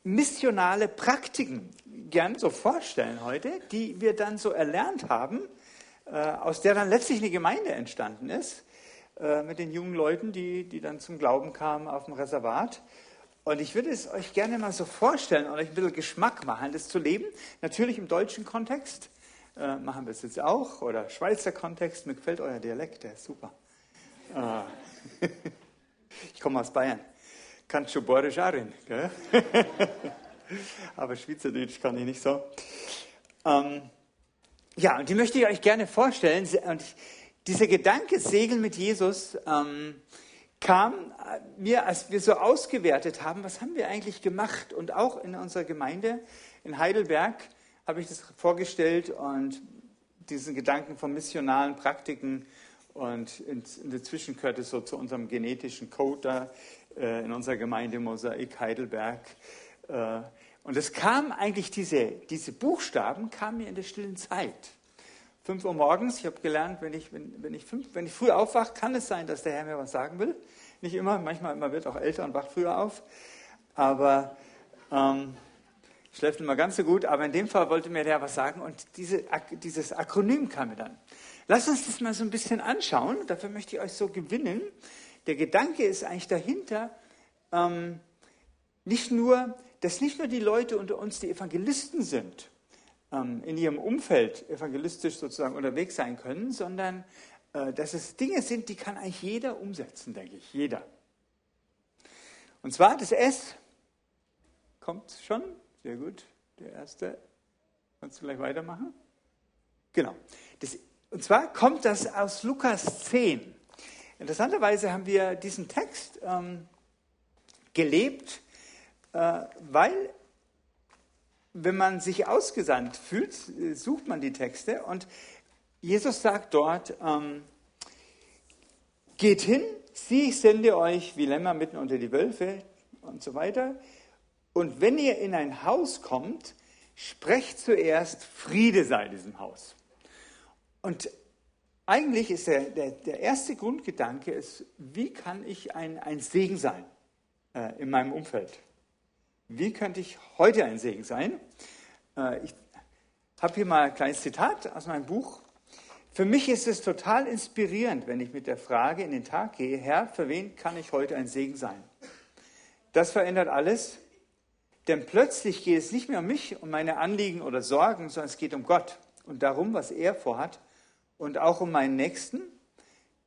missionale 0.05 0.89
Praktiken 0.89 1.71
gern 2.11 2.39
so 2.39 2.49
vorstellen 2.49 3.23
heute, 3.25 3.61
die 3.73 4.01
wir 4.01 4.17
dann 4.17 4.39
so 4.39 4.51
erlernt 4.51 5.09
haben, 5.11 5.43
äh, 6.07 6.17
aus 6.17 6.63
der 6.63 6.75
dann 6.75 6.89
letztlich 6.89 7.19
eine 7.19 7.31
Gemeinde 7.31 7.71
entstanden 7.71 8.31
ist, 8.31 8.65
äh, 9.21 9.43
mit 9.43 9.59
den 9.59 9.71
jungen 9.71 9.95
Leuten, 9.95 10.33
die, 10.33 10.69
die 10.69 10.81
dann 10.81 10.99
zum 10.99 11.19
Glauben 11.19 11.53
kamen 11.53 11.89
auf 11.89 12.05
dem 12.05 12.15
Reservat. 12.15 12.83
Und 13.45 13.61
ich 13.61 13.75
würde 13.75 13.91
es 13.91 14.11
euch 14.11 14.33
gerne 14.33 14.59
mal 14.59 14.73
so 14.73 14.87
vorstellen 14.87 15.45
und 15.45 15.53
euch 15.53 15.69
ein 15.69 15.75
bisschen 15.75 15.93
Geschmack 15.93 16.47
machen, 16.47 16.73
das 16.73 16.89
zu 16.89 16.99
leben. 16.99 17.27
Natürlich 17.61 17.99
im 17.99 18.09
deutschen 18.09 18.47
Kontext 18.47 19.11
äh, 19.59 19.77
machen 19.77 20.07
wir 20.07 20.13
es 20.13 20.23
jetzt 20.23 20.41
auch 20.41 20.81
oder 20.81 21.11
Schweizer 21.11 21.53
Kontext. 21.53 22.07
Mir 22.07 22.15
gefällt 22.15 22.41
euer 22.41 22.59
Dialekt, 22.59 23.03
der 23.03 23.13
ist 23.13 23.25
super. 23.25 23.53
Ah. 24.35 24.65
Ich 26.33 26.41
komme 26.41 26.61
aus 26.61 26.73
Bayern. 26.73 27.01
Kannst 27.67 27.93
du 27.97 28.01
Borisch 28.01 28.39
auch 28.39 28.53
reden, 28.53 28.73
gell? 28.87 29.11
Aber 30.97 31.17
Schweizerdeutsch 31.17 31.81
kann 31.81 31.99
ich 31.99 32.05
nicht 32.05 32.23
so. 32.23 32.41
Ähm, 33.45 33.91
ja, 34.77 34.97
und 35.01 35.09
die 35.09 35.17
möchte 35.17 35.41
ich 35.41 35.47
euch 35.47 35.61
gerne 35.61 35.89
vorstellen. 35.89 36.49
Und 36.67 36.85
dieser 37.49 37.67
Gedanke, 37.67 38.21
Segeln 38.21 38.61
mit 38.61 38.77
Jesus, 38.77 39.37
ähm, 39.45 40.01
kam 40.65 41.13
mir, 41.59 41.87
als 41.87 42.11
wir 42.11 42.21
so 42.21 42.33
ausgewertet 42.33 43.23
haben, 43.23 43.45
was 43.45 43.61
haben 43.61 43.77
wir 43.77 43.87
eigentlich 43.87 44.23
gemacht? 44.23 44.73
Und 44.73 44.93
auch 44.93 45.23
in 45.23 45.35
unserer 45.35 45.65
Gemeinde 45.65 46.21
in 46.65 46.79
Heidelberg 46.79 47.37
habe 47.87 48.01
ich 48.01 48.09
das 48.09 48.21
vorgestellt 48.37 49.11
und 49.11 49.61
diesen 50.31 50.55
Gedanken 50.55 50.97
von 50.97 51.13
missionalen 51.13 51.77
Praktiken 51.77 52.47
und 52.95 53.41
inzwischen 53.41 54.37
gehört 54.37 54.59
es 54.59 54.71
so 54.71 54.81
zu 54.81 54.97
unserem 54.97 55.29
genetischen 55.29 55.91
Code 55.91 56.21
da 56.23 56.51
äh, 56.97 57.25
in 57.25 57.33
unserer 57.33 57.57
Gemeinde 57.57 58.01
Mosaik 58.01 58.59
Heidelberg. 58.59 59.21
Äh, 59.89 60.23
und 60.63 60.77
es 60.79 60.95
kam 60.95 61.31
eigentlich, 61.31 61.73
diese, 61.73 62.07
diese 62.31 62.53
Buchstaben 62.53 63.29
kamen 63.29 63.59
mir 63.59 63.69
in 63.69 63.75
der 63.75 63.83
stillen 63.83 64.17
Zeit. 64.17 64.71
5 65.45 65.63
Uhr 65.67 65.75
morgens, 65.75 66.21
ich 66.21 66.27
habe 66.27 66.41
gelernt, 66.41 66.81
wenn 66.81 66.95
ich, 66.95 67.13
wenn, 67.13 67.43
wenn, 67.43 67.53
ich 67.53 67.67
fünf, 67.67 67.95
wenn 67.95 68.07
ich 68.07 68.13
früh 68.13 68.31
aufwache, 68.31 68.73
kann 68.73 68.95
es 68.95 69.09
sein, 69.09 69.27
dass 69.27 69.43
der 69.43 69.53
Herr 69.53 69.65
mir 69.65 69.77
was 69.77 69.93
sagen 69.93 70.19
will. 70.19 70.35
Nicht 70.81 70.95
immer, 70.95 71.19
manchmal 71.19 71.55
man 71.55 71.71
wird 71.71 71.87
auch 71.87 71.97
älter 71.97 72.25
und 72.25 72.33
wacht 72.33 72.51
früher 72.51 72.79
auf. 72.79 73.03
Aber 73.75 74.39
ähm, 74.91 75.37
schläft 76.13 76.41
immer 76.41 76.57
ganz 76.57 76.77
so 76.77 76.85
gut. 76.85 77.05
Aber 77.05 77.27
in 77.27 77.33
dem 77.33 77.47
Fall 77.47 77.69
wollte 77.69 77.91
mir 77.91 78.05
der 78.05 78.23
was 78.23 78.35
sagen 78.35 78.63
und 78.63 78.87
diese, 78.97 79.25
dieses 79.63 79.93
Akronym 79.93 80.49
kam 80.49 80.71
mir 80.71 80.77
dann. 80.77 80.99
Lass 81.47 81.69
uns 81.69 81.85
das 81.85 82.01
mal 82.01 82.15
so 82.15 82.25
ein 82.25 82.31
bisschen 82.31 82.63
anschauen. 82.63 83.19
Dafür 83.27 83.51
möchte 83.51 83.77
ich 83.77 83.83
euch 83.83 83.93
so 83.93 84.09
gewinnen. 84.09 84.63
Der 85.27 85.37
Gedanke 85.37 85.85
ist 85.85 86.05
eigentlich 86.05 86.29
dahinter, 86.29 86.89
ähm, 87.53 88.01
nicht 88.87 89.11
nur, 89.11 89.59
dass 89.81 90.01
nicht 90.01 90.19
nur 90.19 90.29
die 90.29 90.41
Leute 90.41 90.79
unter 90.79 90.99
uns, 90.99 91.21
die 91.21 91.29
Evangelisten 91.29 92.03
sind, 92.03 92.49
in 93.23 93.57
ihrem 93.57 93.79
Umfeld 93.79 94.49
evangelistisch 94.49 95.17
sozusagen 95.17 95.57
unterwegs 95.57 95.97
sein 95.97 96.17
können, 96.17 96.53
sondern 96.53 97.05
äh, 97.53 97.73
dass 97.73 97.95
es 97.95 98.17
Dinge 98.17 98.43
sind, 98.43 98.69
die 98.69 98.75
kann 98.75 98.97
eigentlich 98.97 99.23
jeder 99.23 99.61
umsetzen, 99.61 100.15
denke 100.15 100.37
ich. 100.37 100.53
Jeder. 100.53 100.85
Und 102.63 102.73
zwar 102.73 102.97
das 102.97 103.13
S 103.13 103.55
kommt 104.81 105.11
schon. 105.25 105.43
Sehr 105.83 105.97
gut. 105.97 106.25
Der 106.59 106.73
erste. 106.73 107.19
Kannst 108.01 108.21
du 108.21 108.25
gleich 108.25 108.39
weitermachen? 108.39 108.95
Genau. 109.93 110.15
Das 110.61 110.79
und 111.15 111.23
zwar 111.23 111.53
kommt 111.53 111.85
das 111.85 112.13
aus 112.13 112.43
Lukas 112.43 113.05
10. 113.05 113.55
Interessanterweise 114.19 114.93
haben 114.93 115.07
wir 115.07 115.37
diesen 115.37 115.69
Text 115.69 116.19
ähm, 116.25 116.67
gelebt, 117.73 118.41
äh, 119.13 119.43
weil 119.71 120.11
wenn 121.55 121.77
man 121.77 122.01
sich 122.01 122.27
ausgesandt 122.27 122.97
fühlt, 122.97 123.33
sucht 123.75 124.09
man 124.09 124.21
die 124.21 124.33
Texte 124.33 124.83
und 124.83 125.07
Jesus 125.81 126.21
sagt 126.21 126.53
dort, 126.53 126.95
ähm, 127.05 127.45
geht 129.17 129.41
hin, 129.43 129.63
sieh, 129.93 130.31
ich 130.31 130.41
sende 130.41 130.77
euch 130.77 131.17
wie 131.17 131.27
Lämmer 131.27 131.55
mitten 131.55 131.77
unter 131.77 131.99
die 131.99 132.11
Wölfe 132.11 132.63
und 133.03 133.23
so 133.23 133.35
weiter. 133.35 133.77
Und 134.53 134.81
wenn 134.81 134.99
ihr 134.99 135.19
in 135.19 135.35
ein 135.35 135.63
Haus 135.65 136.03
kommt, 136.03 136.55
sprecht 136.95 137.59
zuerst, 137.59 138.25
Friede 138.25 138.85
sei 138.85 139.09
diesem 139.09 139.39
Haus. 139.39 139.77
Und 140.83 141.11
eigentlich 141.87 142.31
ist 142.31 142.47
der, 142.47 142.63
der, 142.71 142.91
der 142.91 143.21
erste 143.21 143.57
Grundgedanke, 143.57 144.33
ist, 144.33 144.65
wie 144.79 145.13
kann 145.13 145.47
ich 145.47 145.77
ein, 145.77 145.99
ein 145.99 146.21
Segen 146.21 146.57
sein 146.57 146.85
äh, 147.55 147.79
in 147.79 147.91
meinem 147.91 148.13
Umfeld? 148.13 148.59
Wie 149.49 149.73
könnte 149.73 150.01
ich 150.01 150.19
heute 150.39 150.65
ein 150.65 150.79
Segen 150.79 151.05
sein? 151.05 151.39
Äh, 152.17 152.43
ich 152.45 152.55
habe 153.41 153.55
hier 153.55 153.67
mal 153.67 153.83
ein 153.83 153.95
kleines 153.95 154.23
Zitat 154.23 154.75
aus 154.75 154.87
meinem 154.87 155.05
Buch. 155.05 155.43
Für 156.13 156.25
mich 156.25 156.49
ist 156.49 156.67
es 156.67 156.81
total 156.81 157.27
inspirierend, 157.27 158.07
wenn 158.07 158.21
ich 158.21 158.33
mit 158.33 158.47
der 158.47 158.57
Frage 158.57 159.03
in 159.03 159.11
den 159.11 159.25
Tag 159.25 159.57
gehe, 159.57 159.77
Herr, 159.77 160.09
für 160.09 160.29
wen 160.29 160.57
kann 160.57 160.79
ich 160.79 160.93
heute 160.93 161.17
ein 161.17 161.27
Segen 161.27 161.57
sein? 161.57 161.83
Das 162.93 163.11
verändert 163.11 163.49
alles, 163.49 163.99
denn 164.89 165.05
plötzlich 165.05 165.63
geht 165.63 165.79
es 165.79 165.93
nicht 165.93 166.09
mehr 166.09 166.21
um 166.21 166.27
mich, 166.27 166.63
um 166.63 166.71
meine 166.71 166.97
Anliegen 166.97 167.43
oder 167.43 167.61
Sorgen, 167.61 168.09
sondern 168.09 168.31
es 168.31 168.39
geht 168.39 168.55
um 168.55 168.63
Gott 168.63 168.99
und 169.25 169.43
darum, 169.43 169.75
was 169.75 169.91
er 169.91 170.15
vorhat 170.15 170.59
und 171.19 171.37
auch 171.37 171.61
um 171.61 171.71
meinen 171.71 171.97
Nächsten. 171.97 172.41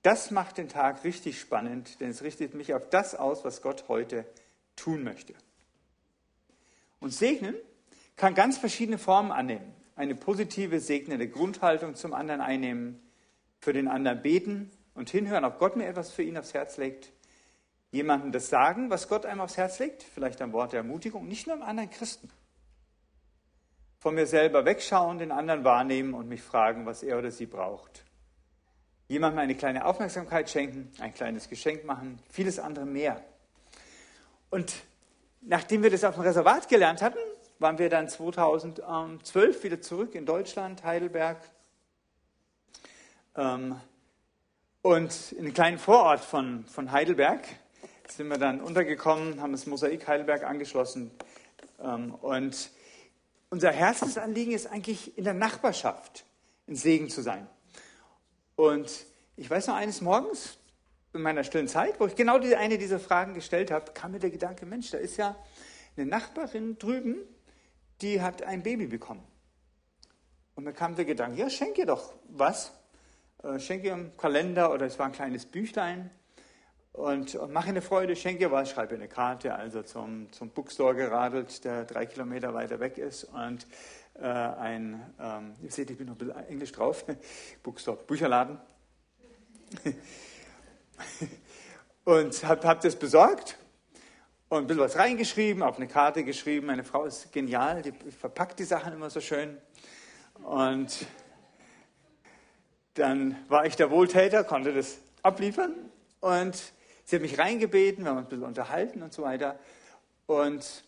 Das 0.02 0.32
macht 0.32 0.58
den 0.58 0.70
Tag 0.70 1.04
richtig 1.04 1.40
spannend, 1.40 2.00
denn 2.00 2.10
es 2.10 2.24
richtet 2.24 2.56
mich 2.56 2.74
auf 2.74 2.90
das 2.90 3.14
aus, 3.14 3.44
was 3.44 3.62
Gott 3.62 3.86
heute 3.88 4.26
tun 4.76 5.04
möchte. 5.04 5.36
Und 7.00 7.13
segnen 7.13 7.56
kann 8.16 8.36
ganz 8.36 8.58
verschiedene 8.58 8.98
Formen 8.98 9.32
annehmen. 9.32 9.74
Eine 9.96 10.16
positive, 10.16 10.80
segnende 10.80 11.27
Grundhaltung 11.27 11.96
zum 11.96 12.13
anderen 12.13 12.42
einnehmen, 12.42 13.01
für 13.60 13.74
den 13.74 13.88
anderen 13.88 14.22
beten 14.22 14.72
und 14.94 15.10
hinhören, 15.10 15.46
ob 15.46 15.60
Gott 15.60 15.75
mir 15.75 15.88
etwas 15.88 16.12
für 16.12 16.24
ihn 16.24 16.38
aufs 16.38 16.54
Herz 16.54 16.77
legt. 16.77 17.12
Jemandem 17.92 18.32
das 18.32 18.50
sagen, 18.50 18.89
was 18.89 19.08
Gott 19.08 19.25
einem 19.25 19.42
aufs 19.42 19.58
Herz 19.58 19.80
legt, 19.80 20.04
vielleicht 20.04 20.42
ein 20.42 20.54
Wort 20.54 20.74
der 20.74 20.80
Ermutigung, 20.80 21.27
nicht 21.27 21.48
nur 21.48 21.56
im 21.56 21.62
anderen 21.63 21.89
Christen 21.89 22.30
von 24.00 24.16
mir 24.16 24.27
selber 24.27 24.66
wegschauen, 24.66 25.18
den 25.18 25.32
anderen 25.32 25.63
wahrnehmen 25.63 26.13
und 26.13 26.30
mich 26.30 26.42
fragen, 26.42 26.86
was 26.86 27.04
er 27.04 27.18
oder 27.18 27.32
sie 27.32 27.46
braucht. 27.46 28.04
Jemandem 29.08 29.39
eine 29.39 29.56
kleine 29.56 29.86
Aufmerksamkeit 29.86 30.50
schenken, 30.50 30.92
ein 31.00 31.13
kleines 31.13 31.50
Geschenk 31.50 31.86
machen, 31.86 32.20
vieles 32.30 32.60
andere 32.60 32.86
mehr. 32.86 33.24
Und 34.50 34.74
nachdem 35.48 35.82
wir 35.82 35.89
das 35.89 36.04
auf 36.04 36.16
dem 36.16 36.24
Reservat 36.24 36.68
gelernt 36.68 37.01
hatten, 37.01 37.20
waren 37.60 37.77
wir 37.77 37.89
dann 37.89 38.08
2012 38.08 39.63
wieder 39.63 39.82
zurück 39.82 40.13
in 40.13 40.25
Deutschland, 40.25 40.84
Heidelberg. 40.84 41.38
Ähm, 43.36 43.80
und 44.82 45.32
in 45.32 45.39
einem 45.39 45.54
kleinen 45.54 45.80
Vorort 45.80 46.24
von, 46.24 46.66
von 46.66 46.92
Heidelberg 46.92 47.46
sind 48.10 48.27
wir 48.27 48.38
dann 48.38 48.62
untergekommen, 48.62 49.42
haben 49.42 49.51
das 49.51 49.66
Mosaik 49.66 50.08
Heidelberg 50.08 50.44
angeschlossen. 50.44 51.12
Ähm, 51.82 52.13
und 52.16 52.70
unser 53.50 53.72
Herzensanliegen 53.72 54.54
ist 54.54 54.68
eigentlich 54.68 55.18
in 55.18 55.24
der 55.24 55.34
Nachbarschaft 55.34 56.25
ein 56.68 56.75
Segen 56.75 57.10
zu 57.10 57.22
sein. 57.22 57.48
Und 58.56 59.06
ich 59.36 59.50
weiß 59.50 59.68
noch 59.68 59.75
eines 59.75 60.01
Morgens 60.01 60.58
in 61.18 61.24
meiner 61.24 61.44
stillen 61.44 61.68
Zeit, 61.68 62.00
wo 62.00 62.06
ich 62.06 62.16
genau 62.16 62.40
die, 62.40 62.56
eine 62.56 62.78
dieser 62.78 63.00
Fragen 63.00 63.34
gestellt 63.34 63.72
habe, 63.72 63.92
kam 63.92 64.12
mir 64.12 64.20
der 64.20 64.30
Gedanke, 64.30 64.66
Mensch, 64.66 64.92
da 64.92 64.98
ist 64.98 65.18
ja 65.18 65.36
eine 65.98 66.06
Nachbarin 66.06 66.78
drüben, 66.78 67.18
die 68.02 68.22
hat 68.22 68.44
ein 68.44 68.64
Baby 68.64 68.88
bekommen. 68.88 69.24
Und 70.56 70.64
mir 70.64 70.74
kam 70.74 70.96
der 70.96 71.06
Gedanke, 71.06 71.40
ja, 71.40 71.50
schenke 71.50 71.82
ihr 71.82 71.88
doch 71.88 72.14
was. 72.30 72.72
Äh, 73.44 73.60
schenke 73.60 73.88
ihr 73.88 73.94
einen 73.94 74.16
Kalender 74.16 74.72
oder 74.72 74.86
es 74.86 74.98
war 74.98 75.08
ein 75.08 75.12
kleines 75.12 75.46
Büchlein 75.46 76.10
und 76.94 77.40
mache 77.52 77.70
eine 77.70 77.82
Freude, 77.82 78.16
schenke 78.16 78.52
was, 78.52 78.72
schreibe 78.72 78.96
eine 78.96 79.08
Karte, 79.08 79.54
also 79.54 79.84
zum, 79.84 80.32
zum 80.32 80.50
Bookstore 80.50 80.96
geradelt, 80.96 81.64
der 81.64 81.86
drei 81.86 82.06
Kilometer 82.06 82.54
weiter 82.54 82.80
weg 82.80 82.98
ist 82.98 83.26
und 83.26 83.68
äh, 84.16 84.26
ein, 84.26 85.14
ähm, 85.20 85.54
ihr 85.62 85.72
seht, 85.72 85.92
ich 85.92 85.98
bin 85.98 86.08
noch 86.08 86.16
ein 86.16 86.18
bisschen 86.18 86.48
englisch 86.48 86.72
drauf, 86.72 87.06
Bookstore, 87.64 87.98
Bücherladen. 88.06 88.60
und 92.06 92.44
habe 92.44 92.68
hab 92.68 92.82
das 92.82 92.96
besorgt 92.96 93.58
und 94.50 94.60
ein 94.60 94.68
bisschen 94.68 94.84
was 94.84 94.98
reingeschrieben, 94.98 95.63
auf 95.63 95.77
eine 95.77 95.88
Karte 95.88 96.24
geschrieben. 96.24 96.68
Meine 96.68 96.84
Frau 96.84 97.06
ist 97.06 97.32
genial, 97.32 97.82
die 97.82 97.92
verpackt 98.12 98.60
die 98.60 98.63
Sachen 98.63 98.94
immer 98.94 99.10
so 99.10 99.22
schön. 99.22 99.58
Und 100.44 101.06
dann 102.94 103.38
war 103.48 103.66
ich 103.66 103.75
der 103.75 103.92
Wohltäter, 103.92 104.44
konnte 104.44 104.74
das 104.74 104.98
abliefern 105.22 105.74
und 106.20 106.74
Sie 107.10 107.16
hat 107.16 107.22
mich 107.22 107.39
reingebeten, 107.39 108.04
wir 108.04 108.10
haben 108.10 108.18
uns 108.18 108.25
ein 108.25 108.30
bisschen 108.32 108.46
unterhalten 108.46 109.01
und 109.01 109.13
so 109.13 109.24
weiter. 109.24 109.58
Und 110.25 110.84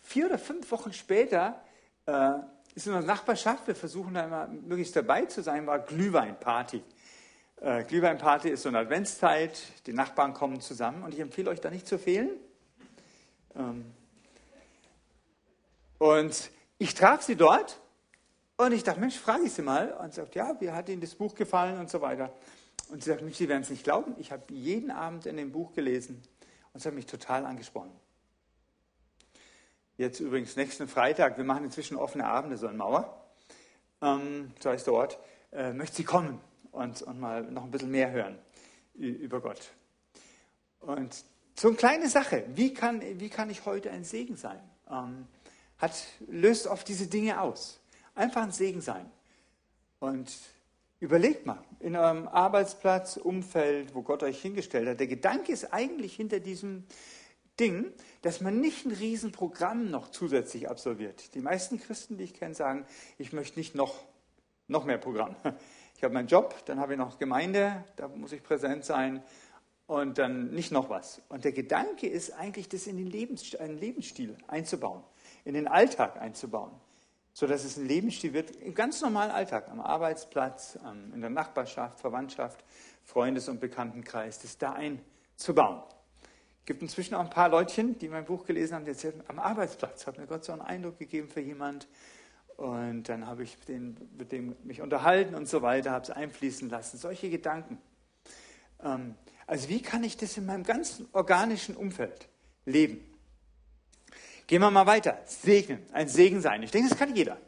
vier 0.00 0.26
oder 0.26 0.36
fünf 0.36 0.68
Wochen 0.72 0.92
später 0.92 1.62
äh, 2.06 2.32
ist 2.74 2.88
in 2.88 2.92
unserer 2.92 3.14
Nachbarschaft, 3.14 3.68
wir 3.68 3.76
versuchen 3.76 4.14
da 4.14 4.24
immer 4.24 4.48
möglichst 4.48 4.96
dabei 4.96 5.26
zu 5.26 5.44
sein, 5.44 5.64
war 5.68 5.78
Glühweinparty. 5.78 6.82
Äh, 7.62 7.84
Glühweinparty 7.84 8.48
ist 8.48 8.64
so 8.64 8.70
eine 8.70 8.78
Adventszeit, 8.78 9.62
die 9.86 9.92
Nachbarn 9.92 10.34
kommen 10.34 10.60
zusammen 10.60 11.04
und 11.04 11.14
ich 11.14 11.20
empfehle 11.20 11.48
euch 11.48 11.60
da 11.60 11.70
nicht 11.70 11.86
zu 11.86 11.96
fehlen. 11.96 12.30
Ähm, 13.54 13.84
und 15.98 16.50
ich 16.78 16.94
traf 16.94 17.22
sie 17.22 17.36
dort 17.36 17.78
und 18.56 18.72
ich 18.72 18.82
dachte, 18.82 18.98
Mensch, 18.98 19.16
frage 19.16 19.44
ich 19.44 19.52
sie 19.52 19.62
mal. 19.62 19.92
Und 19.92 20.12
sie 20.12 20.20
sagt, 20.20 20.34
ja, 20.34 20.60
wie 20.60 20.72
hat 20.72 20.88
Ihnen 20.88 21.00
das 21.00 21.14
Buch 21.14 21.36
gefallen 21.36 21.78
und 21.78 21.88
so 21.88 22.00
weiter. 22.00 22.32
Und 22.88 23.04
sie 23.04 23.10
sagt, 23.10 23.22
Sie 23.32 23.48
werden 23.48 23.62
es 23.62 23.70
nicht 23.70 23.84
glauben, 23.84 24.16
ich 24.18 24.32
habe 24.32 24.42
jeden 24.52 24.90
Abend 24.90 25.26
in 25.26 25.36
dem 25.36 25.52
Buch 25.52 25.72
gelesen 25.72 26.20
und 26.72 26.80
es 26.80 26.86
hat 26.86 26.94
mich 26.94 27.06
total 27.06 27.46
angesprochen. 27.46 27.92
Jetzt 29.98 30.18
übrigens 30.18 30.56
nächsten 30.56 30.88
Freitag, 30.88 31.36
wir 31.36 31.44
machen 31.44 31.62
inzwischen 31.62 31.96
offene 31.96 32.26
Abende 32.26 32.56
so 32.56 32.66
in 32.66 32.76
Mauer, 32.76 33.24
ähm, 34.00 34.50
so 34.58 34.70
heißt 34.70 34.88
der 34.88 34.94
Ort, 34.94 35.20
äh, 35.52 35.72
möchte 35.72 35.98
sie 35.98 36.04
kommen. 36.04 36.40
Und, 36.72 37.02
und 37.02 37.20
mal 37.20 37.42
noch 37.44 37.64
ein 37.64 37.70
bisschen 37.70 37.90
mehr 37.90 38.10
hören 38.10 38.38
über 38.94 39.40
Gott. 39.40 39.72
Und 40.80 41.24
so 41.54 41.68
eine 41.68 41.76
kleine 41.76 42.08
Sache, 42.08 42.44
wie 42.54 42.74
kann, 42.74 43.00
wie 43.20 43.28
kann 43.28 43.50
ich 43.50 43.64
heute 43.64 43.90
ein 43.90 44.04
Segen 44.04 44.36
sein? 44.36 44.60
Ähm, 44.90 45.26
hat, 45.78 45.94
löst 46.28 46.66
oft 46.66 46.88
diese 46.88 47.06
Dinge 47.06 47.40
aus. 47.40 47.80
Einfach 48.14 48.42
ein 48.42 48.52
Segen 48.52 48.80
sein. 48.80 49.10
Und 50.00 50.32
überlegt 51.00 51.46
mal, 51.46 51.62
in 51.80 51.96
eurem 51.96 52.28
Arbeitsplatz, 52.28 53.16
Umfeld, 53.16 53.94
wo 53.94 54.02
Gott 54.02 54.22
euch 54.22 54.40
hingestellt 54.40 54.88
hat, 54.88 55.00
der 55.00 55.06
Gedanke 55.06 55.52
ist 55.52 55.72
eigentlich 55.72 56.14
hinter 56.14 56.40
diesem 56.40 56.84
Ding, 57.60 57.92
dass 58.22 58.40
man 58.40 58.60
nicht 58.60 58.86
ein 58.86 58.92
Riesenprogramm 58.92 59.90
noch 59.90 60.10
zusätzlich 60.10 60.70
absolviert. 60.70 61.34
Die 61.34 61.40
meisten 61.40 61.78
Christen, 61.78 62.16
die 62.16 62.24
ich 62.24 62.34
kenne, 62.34 62.54
sagen, 62.54 62.86
ich 63.18 63.32
möchte 63.32 63.58
nicht 63.58 63.74
noch, 63.74 64.04
noch 64.68 64.84
mehr 64.84 64.98
Programm. 64.98 65.36
Ich 66.02 66.04
habe 66.04 66.14
meinen 66.14 66.26
Job, 66.26 66.56
dann 66.64 66.80
habe 66.80 66.94
ich 66.94 66.98
noch 66.98 67.16
Gemeinde, 67.16 67.84
da 67.94 68.08
muss 68.08 68.32
ich 68.32 68.42
präsent 68.42 68.84
sein 68.84 69.22
und 69.86 70.18
dann 70.18 70.50
nicht 70.50 70.72
noch 70.72 70.90
was. 70.90 71.22
Und 71.28 71.44
der 71.44 71.52
Gedanke 71.52 72.08
ist 72.08 72.32
eigentlich, 72.32 72.68
das 72.68 72.88
in 72.88 72.96
den 72.96 73.06
Lebens, 73.06 73.54
einen 73.54 73.78
Lebensstil 73.78 74.36
einzubauen, 74.48 75.04
in 75.44 75.54
den 75.54 75.68
Alltag 75.68 76.20
einzubauen, 76.20 76.72
sodass 77.34 77.62
es 77.62 77.76
ein 77.76 77.86
Lebensstil 77.86 78.32
wird, 78.32 78.50
im 78.50 78.74
ganz 78.74 79.00
normalen 79.00 79.30
Alltag, 79.30 79.68
am 79.70 79.80
Arbeitsplatz, 79.80 80.76
in 81.14 81.20
der 81.20 81.30
Nachbarschaft, 81.30 82.00
Verwandtschaft, 82.00 82.64
Freundes- 83.04 83.48
und 83.48 83.60
Bekanntenkreis, 83.60 84.40
das 84.40 84.58
da 84.58 84.72
einzubauen. 84.72 85.82
Es 86.62 86.66
gibt 86.66 86.82
inzwischen 86.82 87.14
auch 87.14 87.20
ein 87.20 87.30
paar 87.30 87.48
Leutchen, 87.48 87.96
die 88.00 88.08
mein 88.08 88.24
Buch 88.24 88.44
gelesen 88.44 88.74
haben, 88.74 88.84
die 88.84 88.90
erzählen, 88.90 89.22
am 89.28 89.38
Arbeitsplatz 89.38 90.04
hat 90.08 90.18
mir 90.18 90.26
Gott 90.26 90.44
so 90.44 90.50
einen 90.50 90.62
Eindruck 90.62 90.98
gegeben 90.98 91.28
für 91.28 91.42
jemand. 91.42 91.86
Und 92.56 93.08
dann 93.08 93.26
habe 93.26 93.42
ich 93.42 93.58
den, 93.60 93.96
mit 94.16 94.32
dem 94.32 94.56
mich 94.62 94.80
unterhalten 94.80 95.34
und 95.34 95.48
so 95.48 95.62
weiter, 95.62 95.90
habe 95.90 96.04
es 96.04 96.10
einfließen 96.10 96.68
lassen. 96.68 96.98
Solche 96.98 97.30
Gedanken. 97.30 97.78
Ähm, 98.82 99.14
also 99.46 99.68
wie 99.68 99.82
kann 99.82 100.04
ich 100.04 100.16
das 100.16 100.36
in 100.36 100.46
meinem 100.46 100.64
ganzen 100.64 101.08
organischen 101.12 101.76
Umfeld 101.76 102.28
leben? 102.64 103.00
Gehen 104.46 104.60
wir 104.60 104.70
mal 104.70 104.86
weiter. 104.86 105.18
Segnen, 105.24 105.84
ein 105.92 106.08
Segen 106.08 106.40
sein. 106.40 106.62
Ich 106.62 106.70
denke, 106.70 106.90
das 106.90 106.98
kann 106.98 107.14
jeder. 107.14 107.38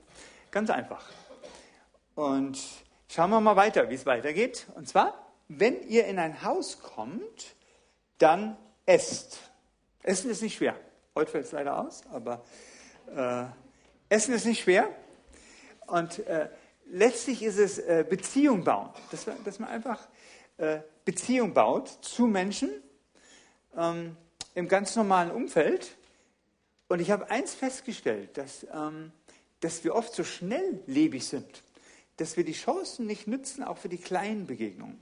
Ganz 0.50 0.70
einfach. 0.70 1.04
Und 2.14 2.58
schauen 3.08 3.30
wir 3.30 3.40
mal 3.40 3.56
weiter, 3.56 3.90
wie 3.90 3.94
es 3.94 4.06
weitergeht. 4.06 4.66
Und 4.74 4.88
zwar, 4.88 5.32
wenn 5.48 5.82
ihr 5.88 6.06
in 6.06 6.18
ein 6.18 6.42
Haus 6.42 6.80
kommt, 6.80 7.56
dann 8.18 8.56
esst. 8.86 9.38
Essen 10.02 10.30
ist 10.30 10.42
nicht 10.42 10.56
schwer. 10.56 10.76
Heute 11.14 11.30
fällt 11.30 11.46
es 11.46 11.52
leider 11.52 11.78
aus, 11.78 12.02
aber 12.12 12.44
äh, 13.14 13.44
Essen 14.08 14.34
ist 14.34 14.46
nicht 14.46 14.62
schwer. 14.62 14.88
Und 15.86 16.20
äh, 16.26 16.48
letztlich 16.86 17.42
ist 17.42 17.58
es 17.58 17.78
äh, 17.78 18.04
Beziehung 18.08 18.64
bauen. 18.64 18.90
Dass, 19.10 19.26
dass 19.44 19.58
man 19.58 19.68
einfach 19.68 20.06
äh, 20.56 20.78
Beziehung 21.04 21.54
baut 21.54 21.88
zu 21.88 22.26
Menschen 22.26 22.70
ähm, 23.76 24.16
im 24.54 24.68
ganz 24.68 24.96
normalen 24.96 25.30
Umfeld. 25.30 25.96
Und 26.88 27.00
ich 27.00 27.10
habe 27.10 27.30
eins 27.30 27.54
festgestellt, 27.54 28.36
dass, 28.36 28.66
ähm, 28.72 29.12
dass 29.60 29.84
wir 29.84 29.94
oft 29.94 30.14
so 30.14 30.24
schnelllebig 30.24 31.26
sind, 31.26 31.62
dass 32.16 32.36
wir 32.36 32.44
die 32.44 32.52
Chancen 32.52 33.06
nicht 33.06 33.26
nützen, 33.26 33.64
auch 33.64 33.78
für 33.78 33.88
die 33.88 33.98
kleinen 33.98 34.46
Begegnungen. 34.46 35.00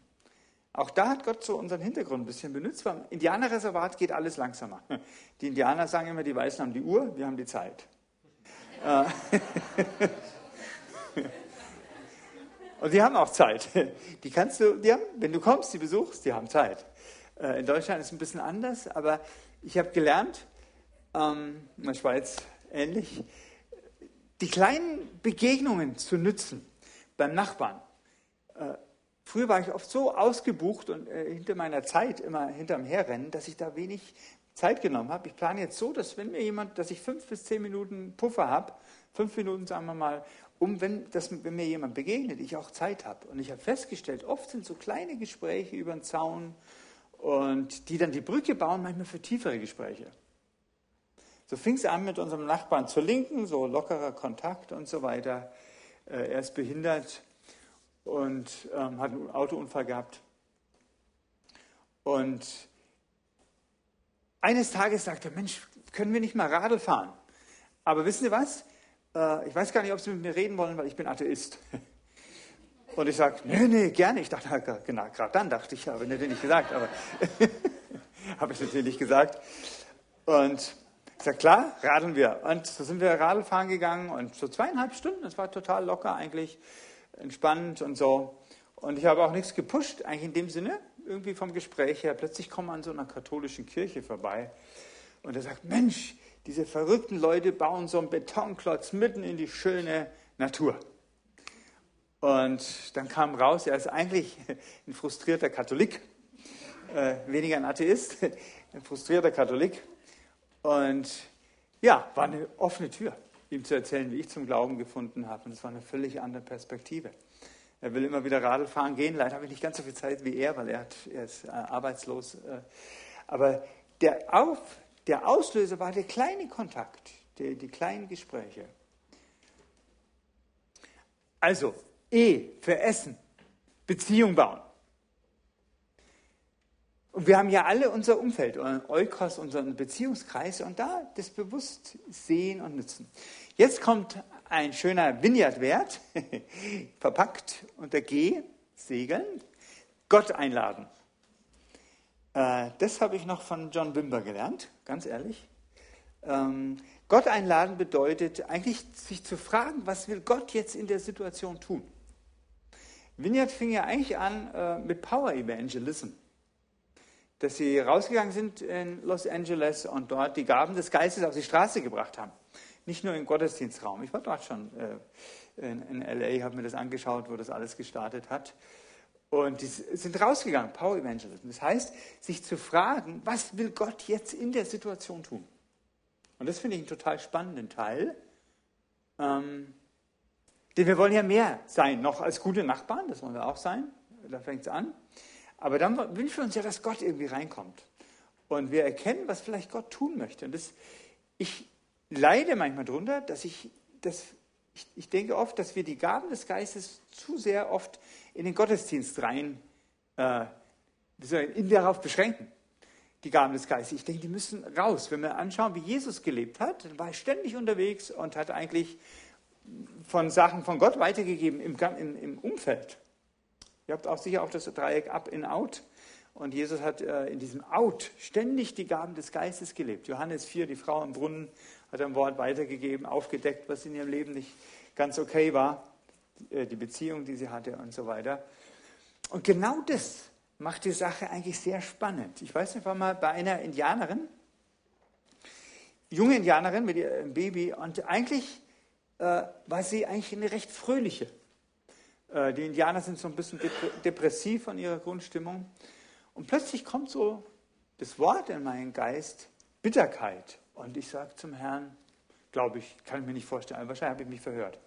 Auch 0.74 0.90
da 0.90 1.10
hat 1.10 1.24
Gott 1.24 1.44
so 1.44 1.56
unseren 1.58 1.82
Hintergrund 1.82 2.22
ein 2.22 2.26
bisschen 2.26 2.52
benutzt. 2.52 2.84
Beim 2.84 3.04
Indianerreservat 3.10 3.98
geht 3.98 4.10
alles 4.10 4.38
langsamer. 4.38 4.82
Die 5.40 5.48
Indianer 5.48 5.86
sagen 5.86 6.08
immer, 6.08 6.22
die 6.22 6.34
Weißen 6.34 6.64
haben 6.64 6.72
die 6.72 6.80
Uhr, 6.80 7.14
wir 7.16 7.26
haben 7.26 7.36
die 7.36 7.44
Zeit. 7.44 7.84
Äh. 8.84 9.04
Und 12.80 12.92
die 12.92 13.00
haben 13.00 13.14
auch 13.14 13.30
Zeit. 13.30 13.68
Die 14.24 14.30
kannst 14.30 14.58
du, 14.58 14.74
die 14.74 14.92
haben, 14.92 15.02
wenn 15.16 15.32
du 15.32 15.38
kommst, 15.38 15.72
die 15.72 15.78
besuchst, 15.78 16.24
die 16.24 16.32
haben 16.32 16.48
Zeit. 16.48 16.84
Äh, 17.40 17.60
in 17.60 17.66
Deutschland 17.66 18.00
ist 18.00 18.08
es 18.08 18.12
ein 18.12 18.18
bisschen 18.18 18.40
anders, 18.40 18.88
aber 18.88 19.20
ich 19.62 19.78
habe 19.78 19.90
gelernt, 19.90 20.48
ähm, 21.14 21.68
in 21.76 21.84
der 21.84 21.94
Schweiz 21.94 22.38
ähnlich, 22.72 23.22
die 24.40 24.48
kleinen 24.48 25.20
Begegnungen 25.22 25.96
zu 25.96 26.16
nützen 26.16 26.66
beim 27.16 27.34
Nachbarn. 27.34 27.80
Äh, 28.56 28.74
früher 29.24 29.48
war 29.48 29.60
ich 29.60 29.72
oft 29.72 29.88
so 29.88 30.16
ausgebucht 30.16 30.90
und 30.90 31.06
hinter 31.06 31.54
meiner 31.54 31.84
Zeit 31.84 32.18
immer 32.18 32.48
hinterm 32.48 32.84
Herrennen, 32.84 33.30
dass 33.30 33.46
ich 33.46 33.56
da 33.56 33.76
wenig 33.76 34.12
Zeit 34.54 34.82
genommen 34.82 35.10
habe. 35.10 35.28
Ich 35.28 35.36
plane 35.36 35.60
jetzt 35.60 35.78
so, 35.78 35.92
dass 35.92 36.16
wenn 36.16 36.30
mir 36.30 36.42
jemand, 36.42 36.78
dass 36.78 36.90
ich 36.90 37.00
fünf 37.00 37.26
bis 37.26 37.44
zehn 37.44 37.62
Minuten 37.62 38.14
Puffer 38.16 38.48
habe, 38.48 38.72
fünf 39.14 39.36
Minuten 39.36 39.66
sagen 39.66 39.86
wir 39.86 39.94
mal, 39.94 40.24
um 40.58 40.80
wenn, 40.80 41.10
dass, 41.10 41.30
wenn 41.44 41.56
mir 41.56 41.66
jemand 41.66 41.94
begegnet, 41.94 42.38
ich 42.38 42.56
auch 42.56 42.70
Zeit 42.70 43.04
habe. 43.04 43.26
Und 43.28 43.40
ich 43.40 43.50
habe 43.50 43.60
festgestellt, 43.60 44.24
oft 44.24 44.48
sind 44.50 44.64
so 44.64 44.74
kleine 44.74 45.16
Gespräche 45.16 45.74
über 45.74 45.92
den 45.92 46.02
Zaun 46.02 46.54
und 47.18 47.88
die 47.88 47.98
dann 47.98 48.12
die 48.12 48.20
Brücke 48.20 48.54
bauen, 48.54 48.82
manchmal 48.82 49.06
für 49.06 49.20
tiefere 49.20 49.58
Gespräche. 49.58 50.06
So 51.46 51.56
fing 51.56 51.74
es 51.74 51.84
an 51.84 52.04
mit 52.04 52.18
unserem 52.18 52.46
Nachbarn 52.46 52.88
zur 52.88 53.02
Linken, 53.02 53.46
so 53.46 53.66
lockerer 53.66 54.12
Kontakt 54.12 54.72
und 54.72 54.88
so 54.88 55.02
weiter. 55.02 55.52
Äh, 56.06 56.32
er 56.32 56.38
ist 56.38 56.54
behindert 56.54 57.22
und 58.04 58.68
ähm, 58.72 59.00
hat 59.00 59.12
einen 59.12 59.30
Autounfall 59.30 59.84
gehabt. 59.84 60.20
Und 62.04 62.68
eines 64.42 64.72
Tages 64.72 65.04
sagte 65.04 65.28
er, 65.28 65.34
Mensch, 65.34 65.66
können 65.92 66.12
wir 66.12 66.20
nicht 66.20 66.34
mal 66.34 66.52
Radl 66.52 66.78
fahren? 66.78 67.12
Aber 67.84 68.04
wissen 68.04 68.24
Sie 68.24 68.30
was? 68.30 68.64
Äh, 69.14 69.48
ich 69.48 69.54
weiß 69.54 69.72
gar 69.72 69.82
nicht, 69.82 69.92
ob 69.92 70.00
Sie 70.00 70.10
mit 70.10 70.22
mir 70.22 70.36
reden 70.36 70.58
wollen, 70.58 70.76
weil 70.76 70.86
ich 70.86 70.96
bin 70.96 71.06
Atheist. 71.06 71.58
Und 72.96 73.08
ich 73.08 73.16
sage, 73.16 73.36
nee, 73.44 73.68
nee, 73.68 73.90
gerne. 73.90 74.20
Ich 74.20 74.28
dachte, 74.28 74.82
genau, 74.84 75.06
gerade 75.14 75.32
dann 75.32 75.48
dachte 75.48 75.74
ich, 75.74 75.88
habe 75.88 76.04
ich 76.04 76.10
natürlich 76.10 76.32
nicht 76.32 76.42
gesagt, 76.42 76.72
aber 76.72 76.88
habe 78.38 78.52
ich 78.52 78.60
natürlich 78.60 78.98
gesagt. 78.98 79.40
Und 80.26 80.74
ich 81.16 81.24
sage, 81.24 81.38
klar, 81.38 81.76
radeln 81.82 82.16
wir. 82.16 82.40
Und 82.44 82.66
so 82.66 82.84
sind 82.84 83.00
wir 83.00 83.12
Radl 83.12 83.44
fahren 83.44 83.68
gegangen 83.68 84.10
und 84.10 84.34
so 84.34 84.46
zweieinhalb 84.48 84.94
Stunden, 84.94 85.22
das 85.22 85.38
war 85.38 85.50
total 85.50 85.84
locker 85.84 86.14
eigentlich, 86.14 86.58
entspannt 87.16 87.80
und 87.80 87.96
so. 87.96 88.38
Und 88.74 88.98
ich 88.98 89.06
habe 89.06 89.22
auch 89.24 89.32
nichts 89.32 89.54
gepusht, 89.54 90.04
eigentlich 90.04 90.24
in 90.24 90.32
dem 90.34 90.50
Sinne, 90.50 90.78
irgendwie 91.06 91.34
vom 91.34 91.52
Gespräch 91.52 92.02
her. 92.02 92.14
Plötzlich 92.14 92.50
kommen 92.50 92.68
wir 92.68 92.74
an 92.74 92.82
so 92.82 92.90
einer 92.90 93.04
katholischen 93.04 93.66
Kirche 93.66 94.02
vorbei 94.02 94.50
und 95.22 95.36
er 95.36 95.42
sagt, 95.42 95.64
Mensch, 95.64 96.14
diese 96.46 96.66
verrückten 96.66 97.18
Leute 97.18 97.52
bauen 97.52 97.86
so 97.86 97.98
einen 97.98 98.10
Betonklotz 98.10 98.92
mitten 98.92 99.22
in 99.22 99.36
die 99.36 99.48
schöne 99.48 100.08
Natur. 100.38 100.78
Und 102.20 102.96
dann 102.96 103.08
kam 103.08 103.34
raus, 103.34 103.66
er 103.66 103.76
ist 103.76 103.86
eigentlich 103.86 104.36
ein 104.86 104.94
frustrierter 104.94 105.50
Katholik, 105.50 106.00
äh, 106.94 107.16
weniger 107.26 107.56
ein 107.56 107.64
Atheist, 107.64 108.22
ein 108.72 108.82
frustrierter 108.82 109.30
Katholik. 109.30 109.82
Und 110.62 111.10
ja, 111.80 112.10
war 112.14 112.24
eine 112.24 112.48
offene 112.58 112.90
Tür, 112.90 113.16
ihm 113.50 113.64
zu 113.64 113.74
erzählen, 113.74 114.10
wie 114.12 114.20
ich 114.20 114.28
zum 114.28 114.46
Glauben 114.46 114.78
gefunden 114.78 115.28
habe. 115.28 115.46
Und 115.46 115.52
es 115.52 115.62
war 115.62 115.70
eine 115.70 115.82
völlig 115.82 116.20
andere 116.20 116.42
Perspektive. 116.42 117.10
Er 117.82 117.92
will 117.92 118.04
immer 118.04 118.24
wieder 118.24 118.40
Radl 118.40 118.68
fahren 118.68 118.94
gehen. 118.94 119.16
Leider 119.16 119.34
habe 119.34 119.44
ich 119.44 119.50
nicht 119.50 119.62
ganz 119.62 119.76
so 119.76 119.82
viel 119.82 119.92
Zeit 119.92 120.24
wie 120.24 120.36
er, 120.36 120.56
weil 120.56 120.68
er, 120.68 120.80
hat, 120.80 120.94
er 121.12 121.24
ist 121.24 121.44
äh, 121.44 121.48
arbeitslos. 121.48 122.36
Äh, 122.36 122.60
aber 123.26 123.64
der 124.00 124.32
Auf, 124.32 124.60
der 125.08 125.26
Auslöser 125.28 125.80
war 125.80 125.90
der 125.90 126.04
kleine 126.04 126.46
Kontakt, 126.46 127.10
die, 127.38 127.56
die 127.56 127.66
kleinen 127.66 128.08
Gespräche. 128.08 128.66
Also, 131.40 131.74
E 132.08 132.50
für 132.60 132.78
Essen, 132.78 133.18
Beziehung 133.84 134.36
bauen. 134.36 134.60
Und 137.10 137.26
wir 137.26 137.36
haben 137.36 137.50
ja 137.50 137.64
alle 137.64 137.90
unser 137.90 138.18
Umfeld, 138.18 138.58
Eukos, 138.58 139.38
unseren 139.38 139.74
Beziehungskreis 139.74 140.60
und 140.60 140.78
da 140.78 141.10
das 141.16 141.30
bewusst 141.30 141.98
sehen 142.08 142.60
und 142.60 142.76
nutzen. 142.76 143.10
Jetzt 143.56 143.80
kommt 143.80 144.22
ein 144.52 144.74
schöner 144.74 145.22
Vineyard-Wert, 145.22 145.98
verpackt 147.00 147.64
unter 147.78 148.02
G, 148.02 148.42
Segeln, 148.74 149.24
Gott 150.10 150.32
einladen. 150.32 150.86
Äh, 152.34 152.68
das 152.76 153.00
habe 153.00 153.16
ich 153.16 153.24
noch 153.24 153.40
von 153.40 153.70
John 153.70 153.94
Wimber 153.94 154.20
gelernt, 154.20 154.68
ganz 154.84 155.06
ehrlich. 155.06 155.48
Ähm, 156.22 156.76
Gott 157.08 157.28
einladen 157.28 157.78
bedeutet 157.78 158.50
eigentlich 158.50 158.84
sich 158.94 159.24
zu 159.24 159.38
fragen, 159.38 159.86
was 159.86 160.06
will 160.08 160.20
Gott 160.20 160.52
jetzt 160.52 160.74
in 160.74 160.86
der 160.86 161.00
Situation 161.00 161.58
tun? 161.58 161.82
Vineyard 163.16 163.50
fing 163.50 163.70
ja 163.70 163.84
eigentlich 163.84 164.18
an 164.18 164.52
äh, 164.54 164.78
mit 164.80 165.00
Power 165.00 165.32
Evangelism. 165.32 166.08
Dass 167.38 167.56
sie 167.56 167.78
rausgegangen 167.78 168.32
sind 168.32 168.60
in 168.60 169.02
Los 169.02 169.26
Angeles 169.26 169.86
und 169.86 170.10
dort 170.10 170.36
die 170.36 170.44
Gaben 170.44 170.76
des 170.76 170.90
Geistes 170.90 171.24
auf 171.24 171.34
die 171.34 171.42
Straße 171.42 171.80
gebracht 171.80 172.18
haben. 172.18 172.32
Nicht 172.86 173.04
nur 173.04 173.14
im 173.14 173.26
Gottesdienstraum. 173.26 174.02
Ich 174.02 174.12
war 174.12 174.20
dort 174.20 174.44
schon 174.44 174.70
äh, 174.76 175.66
in, 175.70 175.82
in 175.82 176.00
LA, 176.00 176.42
habe 176.44 176.56
mir 176.56 176.62
das 176.62 176.74
angeschaut, 176.74 177.30
wo 177.30 177.36
das 177.36 177.50
alles 177.50 177.76
gestartet 177.76 178.30
hat. 178.30 178.54
Und 179.30 179.62
die 179.62 179.66
sind 179.66 180.20
rausgegangen, 180.20 180.72
Power 180.72 180.98
Evangelism. 180.98 181.48
Das 181.48 181.62
heißt, 181.62 181.94
sich 182.20 182.44
zu 182.44 182.58
fragen, 182.58 183.22
was 183.24 183.56
will 183.56 183.70
Gott 183.70 184.02
jetzt 184.02 184.34
in 184.34 184.52
der 184.52 184.66
Situation 184.66 185.22
tun? 185.22 185.46
Und 186.38 186.46
das 186.46 186.58
finde 186.58 186.76
ich 186.76 186.82
einen 186.82 186.88
total 186.88 187.18
spannenden 187.18 187.68
Teil. 187.68 188.14
Ähm, 189.18 189.72
denn 190.76 190.86
wir 190.86 190.98
wollen 190.98 191.12
ja 191.12 191.22
mehr 191.22 191.60
sein, 191.66 192.02
noch 192.02 192.20
als 192.20 192.40
gute 192.40 192.64
Nachbarn, 192.64 193.08
das 193.08 193.22
wollen 193.22 193.34
wir 193.34 193.46
auch 193.46 193.56
sein. 193.56 193.90
da 194.28 194.40
fängt 194.40 194.62
es 194.62 194.68
an. 194.68 194.92
Aber 195.56 195.78
dann 195.78 195.96
wünschen 196.16 196.38
wir 196.38 196.44
uns 196.44 196.54
ja, 196.54 196.62
dass 196.62 196.82
Gott 196.82 197.00
irgendwie 197.00 197.26
reinkommt. 197.26 197.86
Und 198.48 198.70
wir 198.70 198.84
erkennen, 198.84 199.28
was 199.28 199.40
vielleicht 199.40 199.70
Gott 199.70 199.90
tun 199.90 200.18
möchte. 200.18 200.44
Und 200.44 200.52
das, 200.52 200.72
ich 201.38 201.71
leide 202.18 202.56
manchmal 202.56 202.84
darunter, 202.84 203.20
dass 203.20 203.44
ich, 203.44 203.70
das, 204.00 204.24
ich, 204.74 204.86
ich 204.96 205.08
denke 205.08 205.36
oft, 205.36 205.58
dass 205.58 205.76
wir 205.76 205.84
die 205.84 205.96
Gaben 205.96 206.30
des 206.30 206.46
Geistes 206.46 207.00
zu 207.10 207.38
sehr 207.38 207.70
oft 207.70 207.98
in 208.34 208.44
den 208.44 208.54
Gottesdienst 208.54 209.20
rein, 209.22 209.60
äh, 210.16 210.46
in 211.54 211.68
darauf 211.68 212.00
beschränken 212.00 212.50
die 213.24 213.30
Gaben 213.30 213.52
des 213.52 213.68
Geistes. 213.68 213.98
Ich 213.98 214.04
denke, 214.04 214.20
die 214.20 214.28
müssen 214.28 214.64
raus. 214.76 215.10
Wenn 215.10 215.20
wir 215.20 215.36
anschauen, 215.36 215.74
wie 215.74 215.80
Jesus 215.80 216.22
gelebt 216.22 216.60
hat, 216.60 216.84
dann 216.84 216.98
war 216.98 217.08
er 217.08 217.12
ständig 217.12 217.54
unterwegs 217.56 218.10
und 218.10 218.36
hat 218.36 218.50
eigentlich 218.50 218.98
von 220.06 220.30
Sachen 220.30 220.64
von 220.64 220.78
Gott 220.78 220.98
weitergegeben 220.98 221.60
im, 221.60 221.76
im, 221.76 222.16
im 222.16 222.38
Umfeld. 222.38 222.98
Ihr 223.86 223.94
habt 223.94 224.06
auch 224.06 224.18
sicher 224.18 224.42
auch 224.42 224.50
das 224.50 224.64
Dreieck 224.64 225.12
Up 225.12 225.28
in 225.28 225.44
Out. 225.44 225.82
Und 226.34 226.54
Jesus 226.54 226.80
hat 226.80 227.00
äh, 227.00 227.26
in 227.26 227.38
diesem 227.38 227.62
Out 227.64 228.10
ständig 228.18 228.74
die 228.74 228.86
Gaben 228.86 229.14
des 229.14 229.32
Geistes 229.32 229.74
gelebt. 229.74 230.08
Johannes 230.08 230.44
4, 230.44 230.66
die 230.66 230.76
Frau 230.76 231.02
im 231.02 231.12
Brunnen, 231.12 231.48
hat 231.90 232.00
ein 232.00 232.14
Wort 232.14 232.38
weitergegeben, 232.38 233.04
aufgedeckt, 233.04 233.68
was 233.68 233.84
in 233.84 233.94
ihrem 233.94 234.08
Leben 234.08 234.32
nicht 234.32 234.50
ganz 234.96 235.18
okay 235.18 235.52
war, 235.52 235.86
äh, 236.50 236.66
die 236.66 236.76
Beziehung, 236.76 237.24
die 237.24 237.36
sie 237.36 237.50
hatte 237.50 237.76
und 237.76 237.92
so 237.92 238.06
weiter. 238.06 238.42
Und 239.30 239.44
genau 239.44 239.82
das 239.86 240.30
macht 240.58 240.84
die 240.84 240.92
Sache 240.92 241.28
eigentlich 241.28 241.58
sehr 241.58 241.82
spannend. 241.82 242.40
Ich 242.40 242.54
weiß 242.54 242.74
nicht, 242.74 242.84
war 242.84 242.94
mal 242.94 243.14
bei 243.14 243.30
einer 243.30 243.60
Indianerin, 243.60 244.28
junge 246.08 246.36
Indianerin 246.36 246.84
mit 246.84 246.96
ihrem 246.96 247.34
Baby, 247.34 247.74
und 247.74 248.06
eigentlich 248.06 248.62
äh, 249.18 249.42
war 249.66 249.82
sie 249.82 250.06
eigentlich 250.06 250.32
eine 250.32 250.50
recht 250.50 250.70
fröhliche. 250.70 251.26
Äh, 252.32 252.52
die 252.52 252.66
Indianer 252.66 253.00
sind 253.00 253.18
so 253.18 253.28
ein 253.28 253.36
bisschen 253.36 253.60
depressiv 254.04 254.64
von 254.64 254.78
ihrer 254.78 254.98
Grundstimmung. 254.98 255.66
Und 256.34 256.46
plötzlich 256.46 256.84
kommt 256.84 257.10
so 257.10 257.44
das 257.98 258.18
Wort 258.18 258.48
in 258.48 258.62
meinen 258.62 258.92
Geist, 258.92 259.48
Bitterkeit. 259.82 260.58
Und 260.74 260.96
ich 260.96 261.08
sage 261.08 261.34
zum 261.36 261.52
Herrn, 261.52 261.96
glaube 262.50 262.78
ich, 262.78 262.96
kann 263.04 263.20
ich 263.20 263.26
mir 263.26 263.32
nicht 263.32 263.46
vorstellen, 263.46 263.86
wahrscheinlich 263.88 264.14
habe 264.14 264.22
ich 264.22 264.28
mich 264.28 264.40
verhört. 264.40 264.78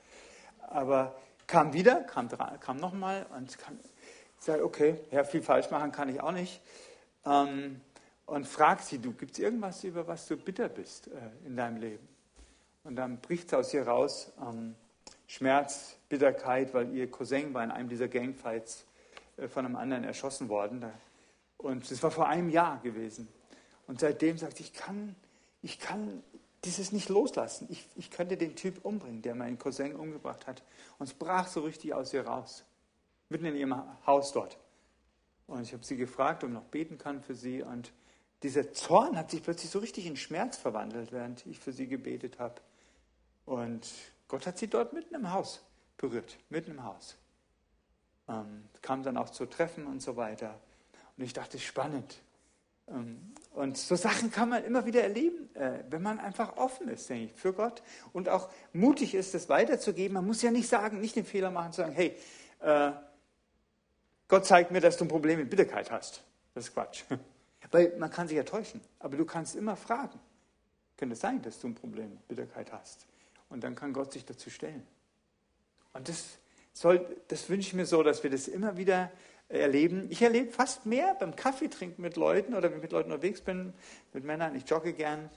Aber 0.62 1.16
kam 1.48 1.74
wieder, 1.74 2.02
kam, 2.02 2.30
kam 2.60 2.78
nochmal 2.78 3.26
und 3.36 3.58
sage, 4.40 4.64
okay, 4.64 5.00
ja, 5.12 5.24
viel 5.24 5.42
falsch 5.42 5.70
machen 5.72 5.92
kann 5.92 6.10
ich 6.10 6.22
auch 6.22 6.32
nicht. 6.32 6.62
Ähm, 7.26 7.82
und 8.26 8.48
frag 8.48 8.82
sie, 8.82 8.98
du, 8.98 9.14
gibt 9.14 9.34
es 9.34 9.40
irgendwas, 9.40 9.84
über 9.84 10.08
was 10.08 10.28
du 10.28 10.38
bitter 10.38 10.70
bist 10.70 11.08
äh, 11.08 11.12
in 11.46 11.56
deinem 11.56 11.78
Leben? 11.78 12.08
Und 12.84 12.96
dann 12.96 13.20
bricht 13.20 13.48
es 13.48 13.54
aus 13.54 13.74
ihr 13.74 13.88
raus, 13.88 14.32
ähm, 14.42 14.76
Schmerz, 15.28 15.98
Bitterkeit, 16.10 16.74
weil 16.74 16.92
ihr 16.94 17.10
Cousin 17.10 17.54
war 17.54 17.64
in 17.64 17.72
einem 17.72 17.90
dieser 17.90 18.08
Gangfights 18.08 18.86
äh, 19.38 19.48
von 19.48 19.66
einem 19.66 19.76
anderen 19.76 20.04
erschossen 20.04 20.50
worden. 20.50 20.82
Da, 20.82 20.92
und 21.66 21.90
das 21.90 22.04
war 22.04 22.12
vor 22.12 22.28
einem 22.28 22.50
Jahr 22.50 22.80
gewesen. 22.82 23.28
Und 23.88 24.00
seitdem 24.00 24.38
sagt 24.38 24.60
ich 24.60 24.74
kann, 24.74 25.16
ich 25.64 25.80
kann 25.80 26.22
dieses 26.64 26.92
nicht 26.92 27.10
loslassen. 27.10 27.68
Ich, 27.72 27.88
ich 27.96 28.12
könnte 28.12 28.38
den 28.38 28.56
Typ 28.56 28.86
umbringen, 28.86 29.24
der 29.24 29.34
meinen 29.34 29.58
Cousin 29.58 29.96
umgebracht 29.96 30.46
hat. 30.46 30.62
Und 31.00 31.08
es 31.08 31.14
brach 31.16 31.48
so 31.48 31.62
richtig 31.62 31.94
aus 31.94 32.14
ihr 32.14 32.28
raus 32.28 32.66
mitten 33.30 33.46
in 33.46 33.56
ihrem 33.56 33.76
Haus 34.06 34.32
dort. 34.32 34.60
Und 35.48 35.64
ich 35.64 35.74
habe 35.74 35.84
sie 35.84 35.98
gefragt, 35.98 36.44
ob 36.44 36.50
ich 36.50 36.54
noch 36.54 36.66
beten 36.66 37.00
kann 37.00 37.22
für 37.24 37.34
sie. 37.34 37.64
Und 37.64 37.92
dieser 38.44 38.72
Zorn 38.74 39.18
hat 39.18 39.32
sich 39.32 39.42
plötzlich 39.42 39.72
so 39.72 39.80
richtig 39.80 40.06
in 40.06 40.18
Schmerz 40.18 40.58
verwandelt, 40.58 41.12
während 41.12 41.48
ich 41.48 41.60
für 41.60 41.72
sie 41.72 41.88
gebetet 41.88 42.38
habe. 42.38 42.62
Und 43.48 43.92
Gott 44.28 44.46
hat 44.46 44.60
sie 44.60 44.68
dort 44.68 44.94
mitten 44.94 45.16
im 45.16 45.32
Haus 45.32 45.62
berührt, 45.98 46.38
mitten 46.50 46.72
im 46.72 46.84
Haus. 46.84 47.16
Ähm, 48.28 48.66
kam 48.84 49.02
dann 49.02 49.18
auch 49.18 49.32
zu 49.32 49.48
Treffen 49.48 49.88
und 49.88 50.04
so 50.04 50.16
weiter. 50.16 50.60
Und 51.18 51.24
ich 51.24 51.34
dachte, 51.34 51.60
spannend. 51.60 52.20
Ähm, 52.88 53.34
und 53.54 53.78
so 53.78 53.96
Sachen 53.96 54.32
kann 54.32 54.50
man 54.50 54.64
immer 54.66 54.86
wieder 54.86 55.02
erleben, 55.02 55.54
äh, 55.56 55.84
wenn 55.90 56.02
man 56.02 56.20
einfach 56.20 56.58
offen 56.58 56.90
ist, 56.90 57.10
denke 57.10 57.26
ich, 57.26 57.40
für 57.40 57.54
Gott 57.54 57.82
und 58.12 58.28
auch 58.28 58.50
mutig 58.74 59.16
ist, 59.16 59.34
das 59.34 59.48
weiterzugeben. 59.48 60.16
Man 60.16 60.26
muss 60.26 60.42
ja 60.42 60.52
nicht 60.52 60.68
sagen, 60.68 61.00
nicht 61.00 61.16
den 61.16 61.26
Fehler 61.26 61.52
machen, 61.52 61.72
zu 61.72 61.82
sagen, 61.82 61.94
hey, 61.94 62.18
äh, 62.60 62.92
Gott 64.28 64.46
zeigt 64.46 64.72
mir, 64.72 64.82
dass 64.82 64.98
du 64.98 65.06
ein 65.06 65.08
Problem 65.08 65.40
mit 65.40 65.50
Bitterkeit 65.50 65.92
hast. 65.92 66.24
Das 66.54 66.66
ist 66.66 66.74
Quatsch. 66.74 67.04
Weil 67.72 67.94
man 67.98 68.12
kann 68.12 68.28
sich 68.28 68.38
ja 68.38 68.44
täuschen, 68.44 68.82
aber 69.00 69.18
du 69.18 69.26
kannst 69.26 69.56
immer 69.56 69.76
fragen. 69.76 70.20
Könnte 70.98 71.14
es 71.14 71.20
sein, 71.20 71.42
dass 71.42 71.60
du 71.60 71.68
ein 71.68 71.76
Problem 71.76 72.10
mit 72.12 72.28
Bitterkeit 72.28 72.72
hast? 72.72 73.06
Und 73.50 73.64
dann 73.64 73.76
kann 73.76 73.94
Gott 73.94 74.14
sich 74.14 74.26
dazu 74.26 74.50
stellen. 74.50 74.86
Und 75.94 76.10
das, 76.10 76.26
soll, 76.74 77.06
das 77.28 77.50
wünsche 77.50 77.70
ich 77.70 77.74
mir 77.74 77.86
so, 77.86 78.04
dass 78.04 78.24
wir 78.24 78.30
das 78.30 78.48
immer 78.48 78.78
wieder 78.78 79.12
erleben. 79.50 80.08
Ich 80.10 80.22
erlebe 80.22 80.52
fast 80.52 80.86
mehr 80.86 81.16
beim 81.16 81.36
Kaffee 81.36 81.68
trinken 81.68 82.02
mit 82.02 82.16
Leuten 82.16 82.54
oder 82.54 82.70
wenn 82.70 82.78
ich 82.78 82.84
mit 82.84 82.92
Leuten 82.92 83.12
unterwegs 83.12 83.42
bin, 83.42 83.74
mit 84.14 84.24
Männern, 84.24 84.56
ich 84.56 84.68
jogge 84.70 84.94
gern, 84.94 85.30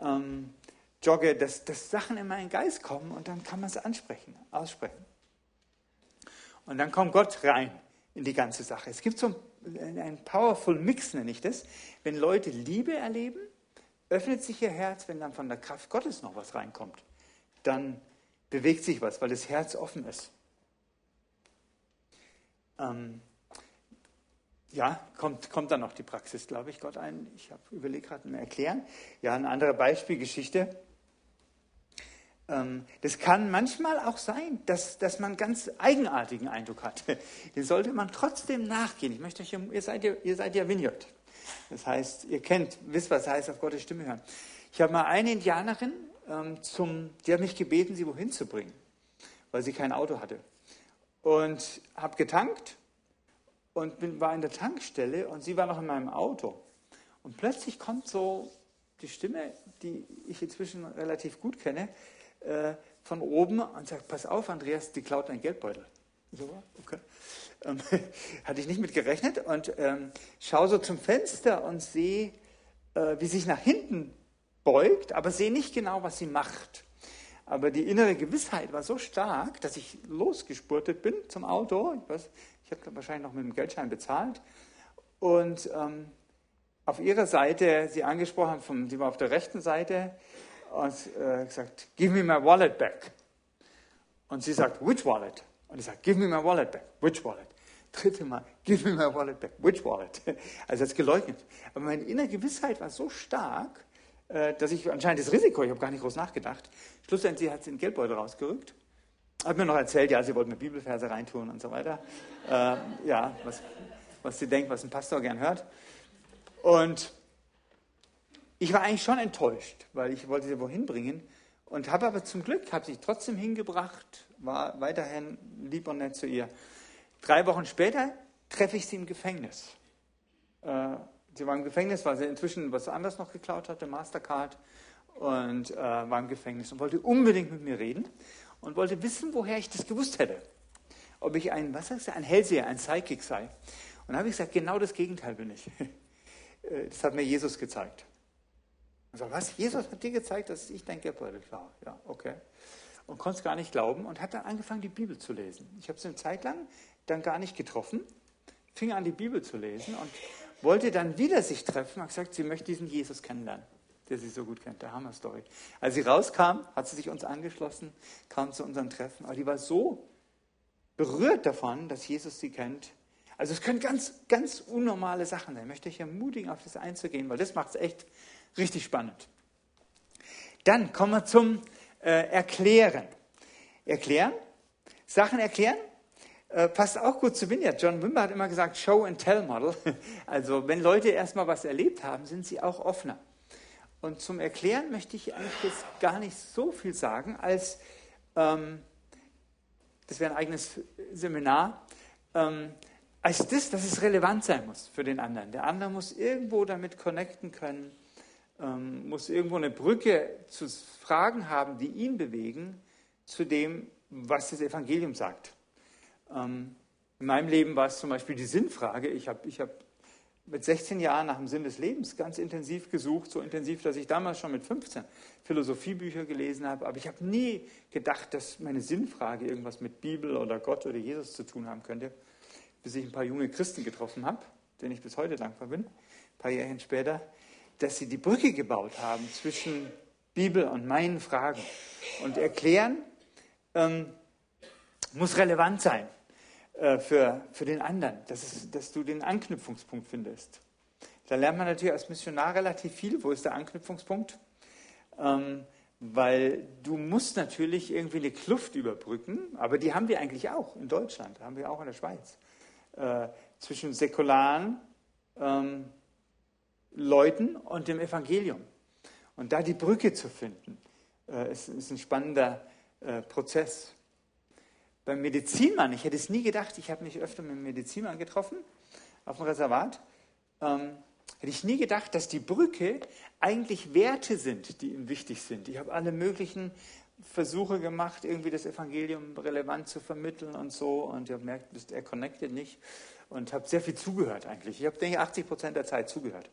ähm, 0.00 0.52
jogge, 1.02 1.34
dass, 1.34 1.64
dass 1.64 1.90
Sachen 1.90 2.16
in 2.16 2.26
meinen 2.26 2.50
Geist 2.50 2.82
kommen 2.82 3.12
und 3.12 3.28
dann 3.28 3.42
kann 3.42 3.60
man 3.60 3.68
es 3.68 3.76
ansprechen, 3.76 4.34
aussprechen. 4.50 5.04
Und 6.66 6.78
dann 6.78 6.92
kommt 6.92 7.12
Gott 7.12 7.42
rein 7.44 7.70
in 8.14 8.24
die 8.24 8.34
ganze 8.34 8.62
Sache. 8.62 8.90
Es 8.90 9.00
gibt 9.00 9.18
so 9.18 9.34
einen 9.64 10.22
powerful 10.24 10.78
Mix, 10.78 11.14
nenne 11.14 11.30
ich 11.30 11.40
das. 11.40 11.64
Wenn 12.02 12.16
Leute 12.16 12.50
Liebe 12.50 12.94
erleben, 12.94 13.40
öffnet 14.10 14.42
sich 14.42 14.60
ihr 14.60 14.70
Herz, 14.70 15.08
wenn 15.08 15.20
dann 15.20 15.32
von 15.32 15.48
der 15.48 15.58
Kraft 15.58 15.88
Gottes 15.88 16.22
noch 16.22 16.34
was 16.34 16.54
reinkommt. 16.54 17.02
Dann 17.62 18.00
bewegt 18.50 18.84
sich 18.84 19.00
was, 19.00 19.20
weil 19.20 19.28
das 19.28 19.48
Herz 19.48 19.76
offen 19.76 20.04
ist. 20.06 20.30
Ähm, 22.78 23.20
ja, 24.72 25.00
kommt, 25.16 25.50
kommt 25.50 25.70
dann 25.70 25.80
noch 25.80 25.92
die 25.92 26.02
Praxis, 26.02 26.46
glaube 26.46 26.70
ich, 26.70 26.80
Gott 26.80 26.96
ein. 26.98 27.26
Ich 27.36 27.50
habe 27.50 27.62
überlegt 27.70 28.08
gerade 28.08 28.28
mir 28.28 28.38
erklären. 28.38 28.82
Ja, 29.22 29.34
eine 29.34 29.48
andere 29.48 29.72
Beispielgeschichte. 29.74 30.76
Ähm, 32.48 32.84
das 33.02 33.18
kann 33.18 33.50
manchmal 33.50 33.98
auch 33.98 34.18
sein, 34.18 34.60
dass, 34.66 34.98
dass 34.98 35.18
man 35.20 35.36
ganz 35.36 35.70
eigenartigen 35.78 36.48
Eindruck 36.48 36.82
hat. 36.82 37.04
Den 37.56 37.64
sollte 37.64 37.92
man 37.92 38.10
trotzdem 38.10 38.64
nachgehen. 38.64 39.12
Ich 39.12 39.20
möchte 39.20 39.42
euch, 39.42 39.52
ihr 39.52 39.82
seid 39.82 40.04
ja, 40.04 40.14
ihr 40.22 40.36
seid 40.36 40.54
ja 40.54 40.68
Vineyard. 40.68 41.06
Das 41.70 41.86
heißt, 41.86 42.24
ihr 42.26 42.42
kennt, 42.42 42.78
wisst, 42.86 43.10
was 43.10 43.26
heißt, 43.26 43.48
auf 43.50 43.60
Gottes 43.60 43.82
Stimme 43.82 44.04
hören. 44.04 44.20
Ich 44.72 44.80
habe 44.80 44.92
mal 44.92 45.04
eine 45.04 45.32
Indianerin, 45.32 45.92
ähm, 46.28 46.62
zum, 46.62 47.10
die 47.26 47.32
hat 47.32 47.40
mich 47.40 47.56
gebeten, 47.56 47.94
sie 47.94 48.06
wohin 48.06 48.32
zu 48.32 48.46
bringen, 48.46 48.72
weil 49.50 49.62
sie 49.62 49.72
kein 49.72 49.92
Auto 49.92 50.20
hatte. 50.20 50.38
Und 51.22 51.80
habe 51.96 52.16
getankt 52.16 52.77
und 53.78 53.98
bin, 53.98 54.20
war 54.20 54.34
in 54.34 54.40
der 54.40 54.50
Tankstelle 54.50 55.28
und 55.28 55.42
sie 55.42 55.56
war 55.56 55.66
noch 55.66 55.78
in 55.78 55.86
meinem 55.86 56.08
Auto. 56.08 56.60
Und 57.22 57.36
plötzlich 57.36 57.78
kommt 57.78 58.08
so 58.08 58.50
die 59.00 59.08
Stimme, 59.08 59.52
die 59.82 60.06
ich 60.26 60.42
inzwischen 60.42 60.84
relativ 60.84 61.40
gut 61.40 61.58
kenne, 61.58 61.88
äh, 62.40 62.74
von 63.02 63.20
oben 63.20 63.60
und 63.60 63.88
sagt, 63.88 64.08
pass 64.08 64.26
auf, 64.26 64.50
Andreas, 64.50 64.92
die 64.92 65.02
klaut 65.02 65.28
deinen 65.28 65.40
Geldbeutel. 65.40 65.86
So, 66.32 66.62
okay. 66.78 66.98
Ähm, 67.64 67.78
hatte 68.44 68.60
ich 68.60 68.66
nicht 68.66 68.80
mit 68.80 68.92
gerechnet 68.92 69.38
und 69.46 69.72
ähm, 69.78 70.12
schaue 70.40 70.68
so 70.68 70.78
zum 70.78 70.98
Fenster 70.98 71.64
und 71.64 71.82
sehe, 71.82 72.32
äh, 72.94 73.16
wie 73.18 73.26
sich 73.26 73.46
nach 73.46 73.58
hinten 73.58 74.14
beugt, 74.64 75.12
aber 75.12 75.30
sehe 75.30 75.50
nicht 75.50 75.74
genau, 75.74 76.02
was 76.02 76.18
sie 76.18 76.26
macht. 76.26 76.84
Aber 77.46 77.70
die 77.70 77.84
innere 77.88 78.14
Gewissheit 78.14 78.72
war 78.72 78.82
so 78.82 78.98
stark, 78.98 79.60
dass 79.62 79.78
ich 79.78 79.98
losgespurtet 80.06 81.00
bin 81.00 81.14
zum 81.28 81.44
Auto. 81.44 81.94
Ich, 81.94 82.08
weiß, 82.08 82.28
ich 82.70 82.86
habe 82.86 82.96
wahrscheinlich 82.96 83.22
noch 83.22 83.32
mit 83.32 83.44
dem 83.44 83.54
Geldschein 83.54 83.88
bezahlt. 83.88 84.40
Und 85.20 85.70
ähm, 85.74 86.10
auf 86.84 87.00
ihrer 87.00 87.26
Seite, 87.26 87.88
sie 87.90 88.04
angesprochen, 88.04 88.60
vom, 88.60 88.88
sie 88.88 88.98
war 88.98 89.08
auf 89.08 89.16
der 89.16 89.30
rechten 89.30 89.60
Seite, 89.60 90.14
und 90.70 90.94
äh, 91.18 91.46
gesagt, 91.46 91.88
give 91.96 92.12
me 92.12 92.22
my 92.22 92.44
wallet 92.44 92.76
back. 92.76 93.12
Und 94.28 94.42
sie 94.42 94.52
sagt, 94.52 94.84
which 94.86 95.04
wallet? 95.06 95.42
Und 95.68 95.78
ich 95.78 95.86
sage, 95.86 95.98
give 96.02 96.18
me 96.18 96.26
my 96.28 96.42
wallet 96.42 96.70
back. 96.70 96.84
Which 97.00 97.24
wallet? 97.24 97.46
Dritte 97.92 98.24
Mal, 98.24 98.44
give 98.64 98.86
me 98.86 98.94
my 98.94 99.12
wallet 99.14 99.40
back. 99.40 99.52
Which 99.58 99.82
wallet? 99.84 100.20
Also 100.68 100.82
hat 100.82 100.90
es 100.90 100.94
geleugnet. 100.94 101.42
Aber 101.74 101.84
meine 101.84 102.02
innere 102.02 102.28
Gewissheit 102.28 102.80
war 102.80 102.90
so 102.90 103.08
stark, 103.08 103.82
äh, 104.28 104.52
dass 104.54 104.72
ich 104.72 104.90
anscheinend 104.90 105.20
das 105.20 105.32
Risiko, 105.32 105.62
ich 105.62 105.70
habe 105.70 105.80
gar 105.80 105.90
nicht 105.90 106.02
groß 106.02 106.16
nachgedacht, 106.16 106.68
schlussendlich 107.08 107.50
hat 107.50 107.64
sie 107.64 107.70
den 107.70 107.78
Geldbeutel 107.78 108.14
rausgerückt. 108.14 108.74
Hat 109.44 109.56
mir 109.56 109.64
noch 109.64 109.76
erzählt, 109.76 110.10
ja, 110.10 110.20
sie 110.20 110.34
wollte 110.34 110.50
mir 110.50 110.56
Bibelverse 110.56 111.08
reintun 111.08 111.48
und 111.48 111.62
so 111.62 111.70
weiter. 111.70 112.00
Äh, 112.48 112.76
ja, 113.06 113.36
was, 113.44 113.62
was 114.24 114.36
sie 114.36 114.48
denkt, 114.48 114.68
was 114.68 114.82
ein 114.82 114.90
Pastor 114.90 115.20
gern 115.20 115.38
hört. 115.38 115.64
Und 116.62 117.12
ich 118.58 118.72
war 118.72 118.82
eigentlich 118.82 119.04
schon 119.04 119.18
enttäuscht, 119.18 119.86
weil 119.92 120.12
ich 120.12 120.26
wollte 120.26 120.48
sie 120.48 120.58
wohin 120.58 120.86
bringen 120.86 121.22
und 121.66 121.88
habe 121.88 122.08
aber 122.08 122.24
zum 122.24 122.42
Glück, 122.42 122.72
habe 122.72 122.84
sie 122.84 122.96
trotzdem 122.96 123.36
hingebracht, 123.36 124.26
war 124.38 124.80
weiterhin 124.80 125.38
lieb 125.62 125.86
und 125.86 125.98
nett 125.98 126.16
zu 126.16 126.26
ihr. 126.26 126.48
Drei 127.20 127.46
Wochen 127.46 127.64
später 127.64 128.12
treffe 128.48 128.76
ich 128.76 128.88
sie 128.88 128.96
im 128.96 129.06
Gefängnis. 129.06 129.68
Äh, 130.62 130.96
sie 131.34 131.46
war 131.46 131.54
im 131.54 131.62
Gefängnis, 131.62 132.04
weil 132.04 132.16
sie 132.16 132.24
inzwischen 132.24 132.72
was 132.72 132.88
anderes 132.88 133.18
noch 133.18 133.32
geklaut 133.32 133.68
hatte, 133.68 133.86
Mastercard, 133.86 134.58
und 135.14 135.70
äh, 135.70 135.76
war 135.76 136.18
im 136.18 136.28
Gefängnis 136.28 136.72
und 136.72 136.80
wollte 136.80 137.00
unbedingt 137.00 137.52
mit 137.52 137.62
mir 137.62 137.78
reden 137.78 138.08
und 138.60 138.76
wollte 138.76 139.02
wissen, 139.02 139.32
woher 139.34 139.58
ich 139.58 139.68
das 139.70 139.86
gewusst 139.86 140.18
hätte. 140.18 140.40
ob 141.20 141.34
ich 141.34 141.50
ein, 141.50 141.74
was 141.74 141.88
sagst 141.88 142.08
du, 142.08 142.12
ein 142.14 142.22
Hellseher, 142.22 142.66
ein 142.66 142.76
Psychic 142.76 143.22
sei. 143.22 143.42
Und 143.42 144.08
dann 144.08 144.18
habe 144.18 144.28
ich 144.28 144.34
gesagt, 144.34 144.52
genau 144.52 144.78
das 144.78 144.94
Gegenteil 144.94 145.34
bin 145.34 145.50
ich. 145.50 145.70
Äh, 146.64 146.88
das 146.88 147.04
hat 147.04 147.14
mir 147.14 147.22
Jesus 147.22 147.56
gezeigt. 147.56 148.04
Und 149.12 149.20
so, 149.20 149.30
was? 149.30 149.56
Jesus 149.56 149.88
hat 149.88 150.02
dir 150.02 150.10
gezeigt, 150.10 150.50
dass 150.50 150.70
ich 150.70 150.84
denke, 150.84 151.14
war. 151.20 151.72
Ja, 151.86 152.00
okay. 152.04 152.34
Und 153.06 153.16
konnte 153.16 153.38
es 153.38 153.44
gar 153.44 153.54
nicht 153.54 153.70
glauben 153.70 154.04
und 154.06 154.20
hat 154.20 154.34
dann 154.34 154.44
angefangen, 154.44 154.80
die 154.80 154.88
Bibel 154.88 155.16
zu 155.16 155.32
lesen. 155.32 155.70
Ich 155.78 155.88
habe 155.88 155.98
es 155.98 156.04
eine 156.04 156.16
Zeit 156.16 156.42
lang 156.42 156.66
dann 157.06 157.22
gar 157.22 157.38
nicht 157.38 157.56
getroffen, 157.56 158.02
fing 158.74 158.92
an, 158.92 159.04
die 159.04 159.12
Bibel 159.12 159.40
zu 159.40 159.56
lesen 159.56 159.94
und 159.94 160.10
wollte 160.60 160.90
dann 160.90 161.16
wieder 161.16 161.42
sich 161.42 161.64
treffen, 161.64 162.02
hat 162.02 162.08
gesagt, 162.08 162.34
sie 162.34 162.42
möchte 162.42 162.64
diesen 162.64 162.88
Jesus 162.88 163.22
kennenlernen 163.22 163.64
der 164.08 164.18
sie 164.18 164.28
so 164.28 164.44
gut 164.44 164.62
kennt, 164.62 164.82
der 164.82 164.92
Hammer-Story. 164.92 165.42
Als 165.80 165.94
sie 165.94 166.02
rauskam, 166.02 166.60
hat 166.74 166.88
sie 166.88 166.96
sich 166.96 167.08
uns 167.08 167.24
angeschlossen, 167.24 167.92
kam 168.28 168.52
zu 168.52 168.64
unserem 168.64 168.90
Treffen, 168.90 169.24
aber 169.24 169.34
die 169.34 169.46
war 169.46 169.58
so 169.58 170.08
berührt 170.96 171.46
davon, 171.46 171.88
dass 171.88 172.06
Jesus 172.08 172.40
sie 172.40 172.50
kennt. 172.50 172.90
Also 173.36 173.52
es 173.52 173.60
können 173.60 173.78
ganz, 173.78 174.14
ganz 174.28 174.60
unnormale 174.60 175.24
Sachen 175.24 175.54
sein. 175.54 175.62
Ich 175.62 175.68
möchte 175.68 175.88
euch 175.88 176.00
ermutigen, 176.00 176.50
auf 176.50 176.62
das 176.64 176.76
einzugehen, 176.76 177.28
weil 177.28 177.38
das 177.38 177.54
macht 177.54 177.70
es 177.70 177.74
echt 177.76 178.06
richtig 178.56 178.84
spannend. 178.84 179.28
Dann 180.64 180.92
kommen 180.92 181.12
wir 181.12 181.24
zum 181.24 181.62
äh, 182.00 182.28
Erklären. 182.30 183.04
Erklären, 183.86 184.32
Sachen 185.06 185.38
erklären, 185.38 185.78
äh, 186.48 186.68
passt 186.68 186.98
auch 186.98 187.20
gut 187.20 187.36
zu 187.36 187.48
Vineyard. 187.48 187.80
John 187.80 188.02
Wimber 188.02 188.22
hat 188.22 188.30
immer 188.30 188.48
gesagt, 188.48 188.76
Show 188.76 189.04
and 189.04 189.18
Tell 189.18 189.42
Model. 189.42 189.74
Also 190.26 190.66
wenn 190.66 190.82
Leute 190.82 191.08
erstmal 191.08 191.46
was 191.46 191.64
erlebt 191.64 192.02
haben, 192.02 192.26
sind 192.26 192.46
sie 192.46 192.60
auch 192.60 192.80
offener. 192.80 193.18
Und 194.00 194.20
zum 194.20 194.38
Erklären 194.38 194.90
möchte 194.90 195.16
ich 195.16 195.34
eigentlich 195.34 195.64
jetzt 195.64 195.84
gar 196.00 196.18
nicht 196.20 196.36
so 196.36 196.70
viel 196.70 196.94
sagen, 196.94 197.36
als 197.36 197.78
ähm, 198.36 198.80
das 200.06 200.20
wäre 200.20 200.32
ein 200.32 200.36
eigenes 200.36 200.80
Seminar, 201.12 201.86
ähm, 202.34 202.72
als 203.20 203.46
das, 203.46 203.70
dass 203.70 203.84
es 203.84 204.00
relevant 204.00 204.44
sein 204.44 204.66
muss 204.66 204.88
für 204.88 205.04
den 205.04 205.20
anderen. 205.20 205.52
Der 205.52 205.64
andere 205.64 205.90
muss 205.90 206.12
irgendwo 206.12 206.64
damit 206.64 206.96
connecten 206.96 207.50
können, 207.50 207.90
ähm, 208.60 209.08
muss 209.08 209.28
irgendwo 209.28 209.56
eine 209.56 209.70
Brücke 209.70 210.30
zu 210.48 210.68
Fragen 210.68 211.50
haben, 211.50 211.78
die 211.78 211.88
ihn 211.88 212.16
bewegen, 212.16 212.80
zu 213.24 213.44
dem, 213.44 213.90
was 214.08 214.50
das 214.50 214.60
Evangelium 214.60 215.14
sagt. 215.14 215.52
Ähm, 216.34 216.76
in 217.20 217.26
meinem 217.26 217.48
Leben 217.48 217.76
war 217.76 217.86
es 217.86 217.98
zum 217.98 218.10
Beispiel 218.10 218.36
die 218.36 218.46
Sinnfrage. 218.46 219.08
Ich 219.08 219.28
habe 219.28 219.46
ich 219.46 219.60
hab 219.60 219.70
mit 220.50 220.64
16 220.64 221.00
Jahren 221.00 221.26
nach 221.26 221.36
dem 221.36 221.46
Sinn 221.46 221.64
des 221.64 221.78
Lebens 221.78 222.16
ganz 222.16 222.38
intensiv 222.38 222.90
gesucht, 222.90 223.30
so 223.30 223.40
intensiv, 223.40 223.82
dass 223.82 223.96
ich 223.96 224.06
damals 224.06 224.38
schon 224.38 224.52
mit 224.52 224.64
15 224.64 225.04
Philosophiebücher 225.44 226.24
gelesen 226.24 226.66
habe. 226.66 226.86
Aber 226.86 226.96
ich 226.96 227.06
habe 227.06 227.24
nie 227.24 227.68
gedacht, 227.90 228.32
dass 228.34 228.58
meine 228.58 228.80
Sinnfrage 228.80 229.46
irgendwas 229.46 229.80
mit 229.80 230.00
Bibel 230.00 230.36
oder 230.36 230.58
Gott 230.58 230.86
oder 230.86 230.96
Jesus 230.96 231.34
zu 231.34 231.44
tun 231.44 231.66
haben 231.66 231.82
könnte, 231.82 232.12
bis 232.82 232.94
ich 232.94 233.04
ein 233.04 233.12
paar 233.12 233.24
junge 233.24 233.48
Christen 233.48 233.84
getroffen 233.84 234.24
habe, 234.24 234.42
denen 234.80 234.92
ich 234.92 235.00
bis 235.00 235.16
heute 235.16 235.36
dankbar 235.36 235.68
bin, 235.68 235.80
ein 235.80 236.38
paar 236.38 236.50
Jahre 236.50 236.78
später, 236.80 237.20
dass 237.78 237.98
sie 237.98 238.08
die 238.08 238.16
Brücke 238.16 238.52
gebaut 238.52 238.98
haben 238.98 239.28
zwischen 239.32 239.90
Bibel 240.34 240.64
und 240.64 240.86
meinen 240.86 241.20
Fragen. 241.20 241.60
Und 242.24 242.36
erklären 242.38 242.98
ähm, 243.74 244.06
muss 245.12 245.36
relevant 245.36 245.82
sein. 245.82 246.08
Äh, 246.78 247.00
für, 247.00 247.40
für 247.50 247.64
den 247.64 247.82
anderen, 247.82 248.18
dass, 248.28 248.44
es, 248.44 248.70
dass 248.70 248.92
du 248.92 249.02
den 249.02 249.22
Anknüpfungspunkt 249.22 250.06
findest. 250.06 250.60
Da 251.26 251.34
lernt 251.34 251.58
man 251.58 251.66
natürlich 251.66 251.92
als 251.92 252.08
Missionar 252.08 252.54
relativ 252.54 252.94
viel. 252.94 253.22
Wo 253.24 253.32
ist 253.32 253.44
der 253.44 253.54
Anknüpfungspunkt? 253.54 254.38
Ähm, 255.18 255.64
weil 255.98 256.68
du 256.84 256.96
musst 256.96 257.36
natürlich 257.36 257.92
irgendwie 257.92 258.18
eine 258.18 258.30
Kluft 258.30 258.76
überbrücken, 258.76 259.40
aber 259.56 259.78
die 259.78 259.92
haben 259.92 260.06
wir 260.06 260.20
eigentlich 260.20 260.50
auch 260.50 260.76
in 260.76 260.88
Deutschland, 260.88 261.40
haben 261.40 261.56
wir 261.56 261.68
auch 261.68 261.80
in 261.80 261.86
der 261.86 261.94
Schweiz, 261.94 262.38
äh, 262.92 263.26
zwischen 263.58 263.92
säkularen 263.92 264.80
ähm, 265.40 265.86
Leuten 266.92 267.56
und 267.56 267.88
dem 267.88 267.98
Evangelium. 267.98 268.60
Und 269.34 269.52
da 269.52 269.62
die 269.62 269.74
Brücke 269.74 270.12
zu 270.12 270.28
finden, 270.28 270.78
äh, 271.28 271.50
ist, 271.50 271.68
ist, 271.68 271.90
ein 271.90 271.98
spannender 271.98 272.64
äh, 273.00 273.20
Prozess 273.22 273.92
beim 275.08 275.22
Medizinmann, 275.22 275.94
ich 275.94 276.04
hätte 276.04 276.16
es 276.16 276.28
nie 276.28 276.42
gedacht, 276.42 276.76
ich 276.76 276.90
habe 276.90 277.02
mich 277.02 277.18
öfter 277.18 277.40
mit 277.40 277.52
dem 277.52 277.62
Medizinmann 277.62 278.18
getroffen 278.18 278.58
auf 279.24 279.38
dem 279.38 279.46
Reservat, 279.46 280.02
ähm, 280.60 280.98
hätte 281.38 281.50
ich 281.50 281.64
nie 281.64 281.78
gedacht, 281.78 282.14
dass 282.14 282.28
die 282.28 282.40
Brücke 282.40 283.00
eigentlich 283.40 283.94
Werte 283.94 284.36
sind, 284.36 284.82
die 284.82 284.90
ihm 284.90 285.08
wichtig 285.08 285.40
sind. 285.40 285.66
Ich 285.68 285.78
habe 285.78 285.94
alle 285.94 286.12
möglichen 286.12 286.72
Versuche 287.32 287.80
gemacht, 287.80 288.26
irgendwie 288.26 288.50
das 288.50 288.66
Evangelium 288.66 289.34
relevant 289.38 289.88
zu 289.88 289.98
vermitteln 289.98 290.54
und 290.54 290.74
so. 290.74 291.04
Und 291.04 291.30
ich 291.30 291.32
habe 291.32 291.40
gemerkt, 291.40 291.90
er 291.90 292.02
connected 292.02 292.52
nicht. 292.52 292.78
Und 293.30 293.54
habe 293.54 293.66
sehr 293.66 293.80
viel 293.80 293.94
zugehört 293.94 294.44
eigentlich. 294.44 294.78
Ich 294.78 294.84
habe, 294.84 294.98
denke 294.98 295.14
ich, 295.14 295.20
80 295.20 295.48
Prozent 295.48 295.76
der 295.76 295.86
Zeit 295.86 296.10
zugehört. 296.10 296.50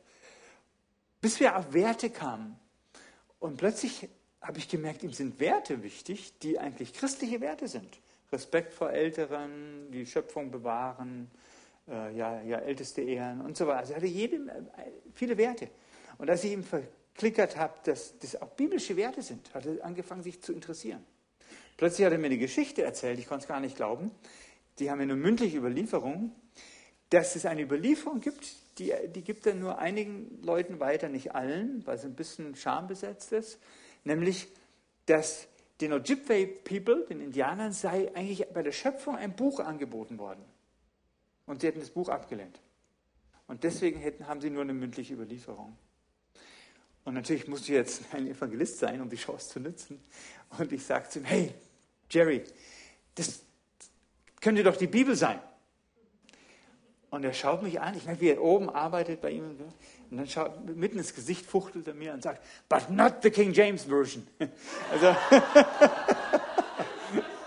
Bis 1.20 1.42
wir 1.42 1.58
auf 1.58 1.74
Werte 1.74 2.10
kamen. 2.10 2.58
Und 3.40 3.58
plötzlich 3.58 4.08
habe 4.40 4.60
ich 4.60 4.70
gemerkt, 4.70 5.04
ihm 5.04 5.12
sind 5.12 5.42
Werte 5.42 5.84
wichtig, 5.84 6.40
die 6.40 6.58
eigentlich 6.58 6.94
christliche 6.94 7.42
Werte 7.42 7.68
sind. 7.68 8.00
Respekt 8.32 8.74
vor 8.74 8.92
Älteren, 8.92 9.92
die 9.92 10.06
Schöpfung 10.06 10.52
bewahren, 10.52 11.30
äh, 11.88 12.16
ja, 12.16 12.42
ja, 12.42 12.58
Älteste 12.60 13.02
ehren 13.02 13.42
und 13.42 13.56
so 13.56 13.68
weiter. 13.68 13.80
Also 13.80 13.94
er 13.94 13.98
hatte 13.98 14.08
jede, 14.08 14.38
äh, 14.38 14.92
viele 15.14 15.38
Werte. 15.38 15.70
Und 16.18 16.30
als 16.30 16.44
ich 16.44 16.52
ihm 16.52 16.64
verklickert 16.64 17.58
habe, 17.58 17.74
dass 17.84 18.18
das 18.20 18.42
auch 18.42 18.50
biblische 18.50 18.96
Werte 18.98 19.22
sind, 19.22 19.54
hat 19.54 19.66
er 19.66 19.84
angefangen, 19.86 20.24
sich 20.24 20.42
zu 20.42 20.54
interessieren. 20.54 21.04
Plötzlich 21.78 22.06
hat 22.06 22.14
er 22.14 22.20
mir 22.20 22.28
eine 22.28 22.38
Geschichte 22.38 22.84
erzählt, 22.84 23.20
ich 23.20 23.28
konnte 23.28 23.44
es 23.44 23.48
gar 23.48 23.60
nicht 23.60 23.76
glauben. 23.76 24.12
Die 24.80 24.90
haben 24.90 24.98
mir 24.98 25.04
eine 25.04 25.16
mündliche 25.16 25.58
Überlieferung, 25.58 26.34
dass 27.10 27.36
es 27.36 27.46
eine 27.46 27.62
Überlieferung 27.62 28.20
gibt, 28.20 28.56
die, 28.78 28.94
die 29.14 29.24
gibt 29.24 29.46
er 29.46 29.56
nur 29.56 29.78
einigen 29.78 30.42
Leuten 30.42 30.80
weiter, 30.80 31.08
nicht 31.08 31.34
allen, 31.34 31.86
weil 31.86 31.98
es 31.98 32.04
ein 32.04 32.16
bisschen 32.16 32.56
schambesetzt 32.56 33.32
ist, 33.32 33.60
nämlich, 34.04 34.48
dass 35.06 35.48
den 35.82 35.94
Ojibwe 35.94 36.48
People, 36.48 37.06
den 37.10 37.20
Indianern, 37.20 37.74
sei 37.74 38.14
eigentlich 38.16 38.48
bei 38.54 38.64
der 38.64 38.72
Schöpfung 38.72 39.16
ein 39.16 39.36
Buch 39.36 39.60
angeboten 39.60 40.18
worden. 40.18 40.44
Und 41.46 41.62
sie 41.62 41.68
hätten 41.68 41.80
das 41.80 41.90
Buch 41.90 42.10
abgelehnt. 42.10 42.60
Und 43.48 43.64
deswegen 43.64 44.00
hätten, 44.00 44.28
haben 44.28 44.42
sie 44.42 44.50
nur 44.50 44.64
eine 44.64 44.74
mündliche 44.74 45.14
Überlieferung. 45.14 45.78
Und 47.04 47.14
natürlich 47.14 47.48
musste 47.48 47.68
ich 47.68 47.78
jetzt 47.78 48.02
ein 48.14 48.28
Evangelist 48.28 48.80
sein, 48.80 49.02
um 49.02 49.10
die 49.10 49.16
Chance 49.16 49.50
zu 49.50 49.60
nutzen. 49.60 50.04
Und 50.58 50.72
ich 50.72 50.84
sagte 50.84 51.10
zu 51.10 51.20
ihm, 51.20 51.26
hey, 51.26 51.54
Jerry, 52.10 52.44
das 53.14 53.42
könnte 54.42 54.64
doch 54.64 54.76
die 54.76 54.88
Bibel 54.88 55.16
sein. 55.16 55.40
Und 57.16 57.24
er 57.24 57.34
schaut 57.34 57.64
mich 57.64 57.80
an, 57.80 57.96
ich 57.96 58.06
merke, 58.06 58.20
wie 58.20 58.32
er 58.32 58.42
oben 58.42 58.70
arbeitet 58.70 59.22
bei 59.22 59.32
ihm. 59.32 59.46
Und 59.46 60.18
dann 60.18 60.28
schaut 60.28 60.66
mitten 60.76 60.98
ins 60.98 61.16
Gesicht, 61.16 61.46
fuchtelt 61.46 61.88
er 61.88 61.94
mir 61.94 62.12
und 62.14 62.22
sagt, 62.22 62.44
but 62.68 62.90
not 62.90 63.20
the 63.24 63.30
King 63.30 63.54
James 63.54 63.86
Version. 63.86 64.28
Also, 64.92 65.16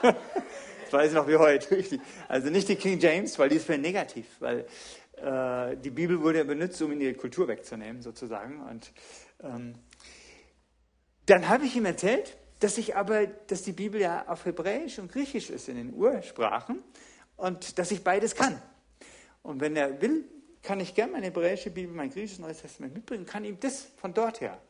das 0.83 0.93
weiß 0.93 1.09
ich 1.11 1.15
noch 1.15 1.29
wie 1.29 1.37
heute. 1.37 1.85
Also 2.29 2.49
nicht 2.49 2.67
die 2.71 2.77
King 2.77 2.99
James, 2.99 3.39
weil 3.39 3.51
die 3.51 3.57
ist 3.57 3.67
für 3.67 3.77
negativ, 3.77 4.25
weil 4.41 4.65
äh, 5.17 5.77
die 5.77 5.91
Bibel 5.91 6.19
wurde 6.23 6.39
ja 6.39 6.45
benutzt, 6.45 6.81
um 6.81 6.93
in 6.93 7.03
ihre 7.03 7.13
Kultur 7.13 7.47
wegzunehmen, 7.47 8.01
sozusagen. 8.01 8.63
Und 8.63 8.91
ähm, 9.43 9.75
dann 11.27 11.47
habe 11.47 11.67
ich 11.67 11.77
ihm 11.77 11.85
erzählt, 11.85 12.39
dass 12.61 12.79
ich 12.79 12.97
aber, 12.97 13.27
dass 13.27 13.65
die 13.65 13.73
Bibel 13.73 14.01
ja 14.01 14.27
auf 14.29 14.47
Hebräisch 14.47 14.99
und 14.99 15.13
Griechisch 15.13 15.51
ist 15.51 15.69
in 15.69 15.77
den 15.77 15.93
Ursprachen 15.93 16.83
und 17.37 17.79
dass 17.79 17.91
ich 17.91 18.03
beides 18.03 18.35
kann. 18.35 18.63
Und 19.43 19.61
wenn 19.61 19.77
er 19.77 20.01
will, 20.01 20.25
kann 20.63 20.81
ich 20.81 20.95
gerne 20.95 21.13
meine 21.13 21.27
hebräische 21.27 21.71
Bibel, 21.71 21.95
mein 21.95 22.11
griechisches 22.11 22.39
Neues 22.39 22.61
Testament 22.61 22.95
mitbringen, 22.95 23.27
kann 23.27 23.45
ihm 23.45 23.59
das 23.61 23.89
von 23.97 24.13
dort 24.13 24.41
her 24.41 24.61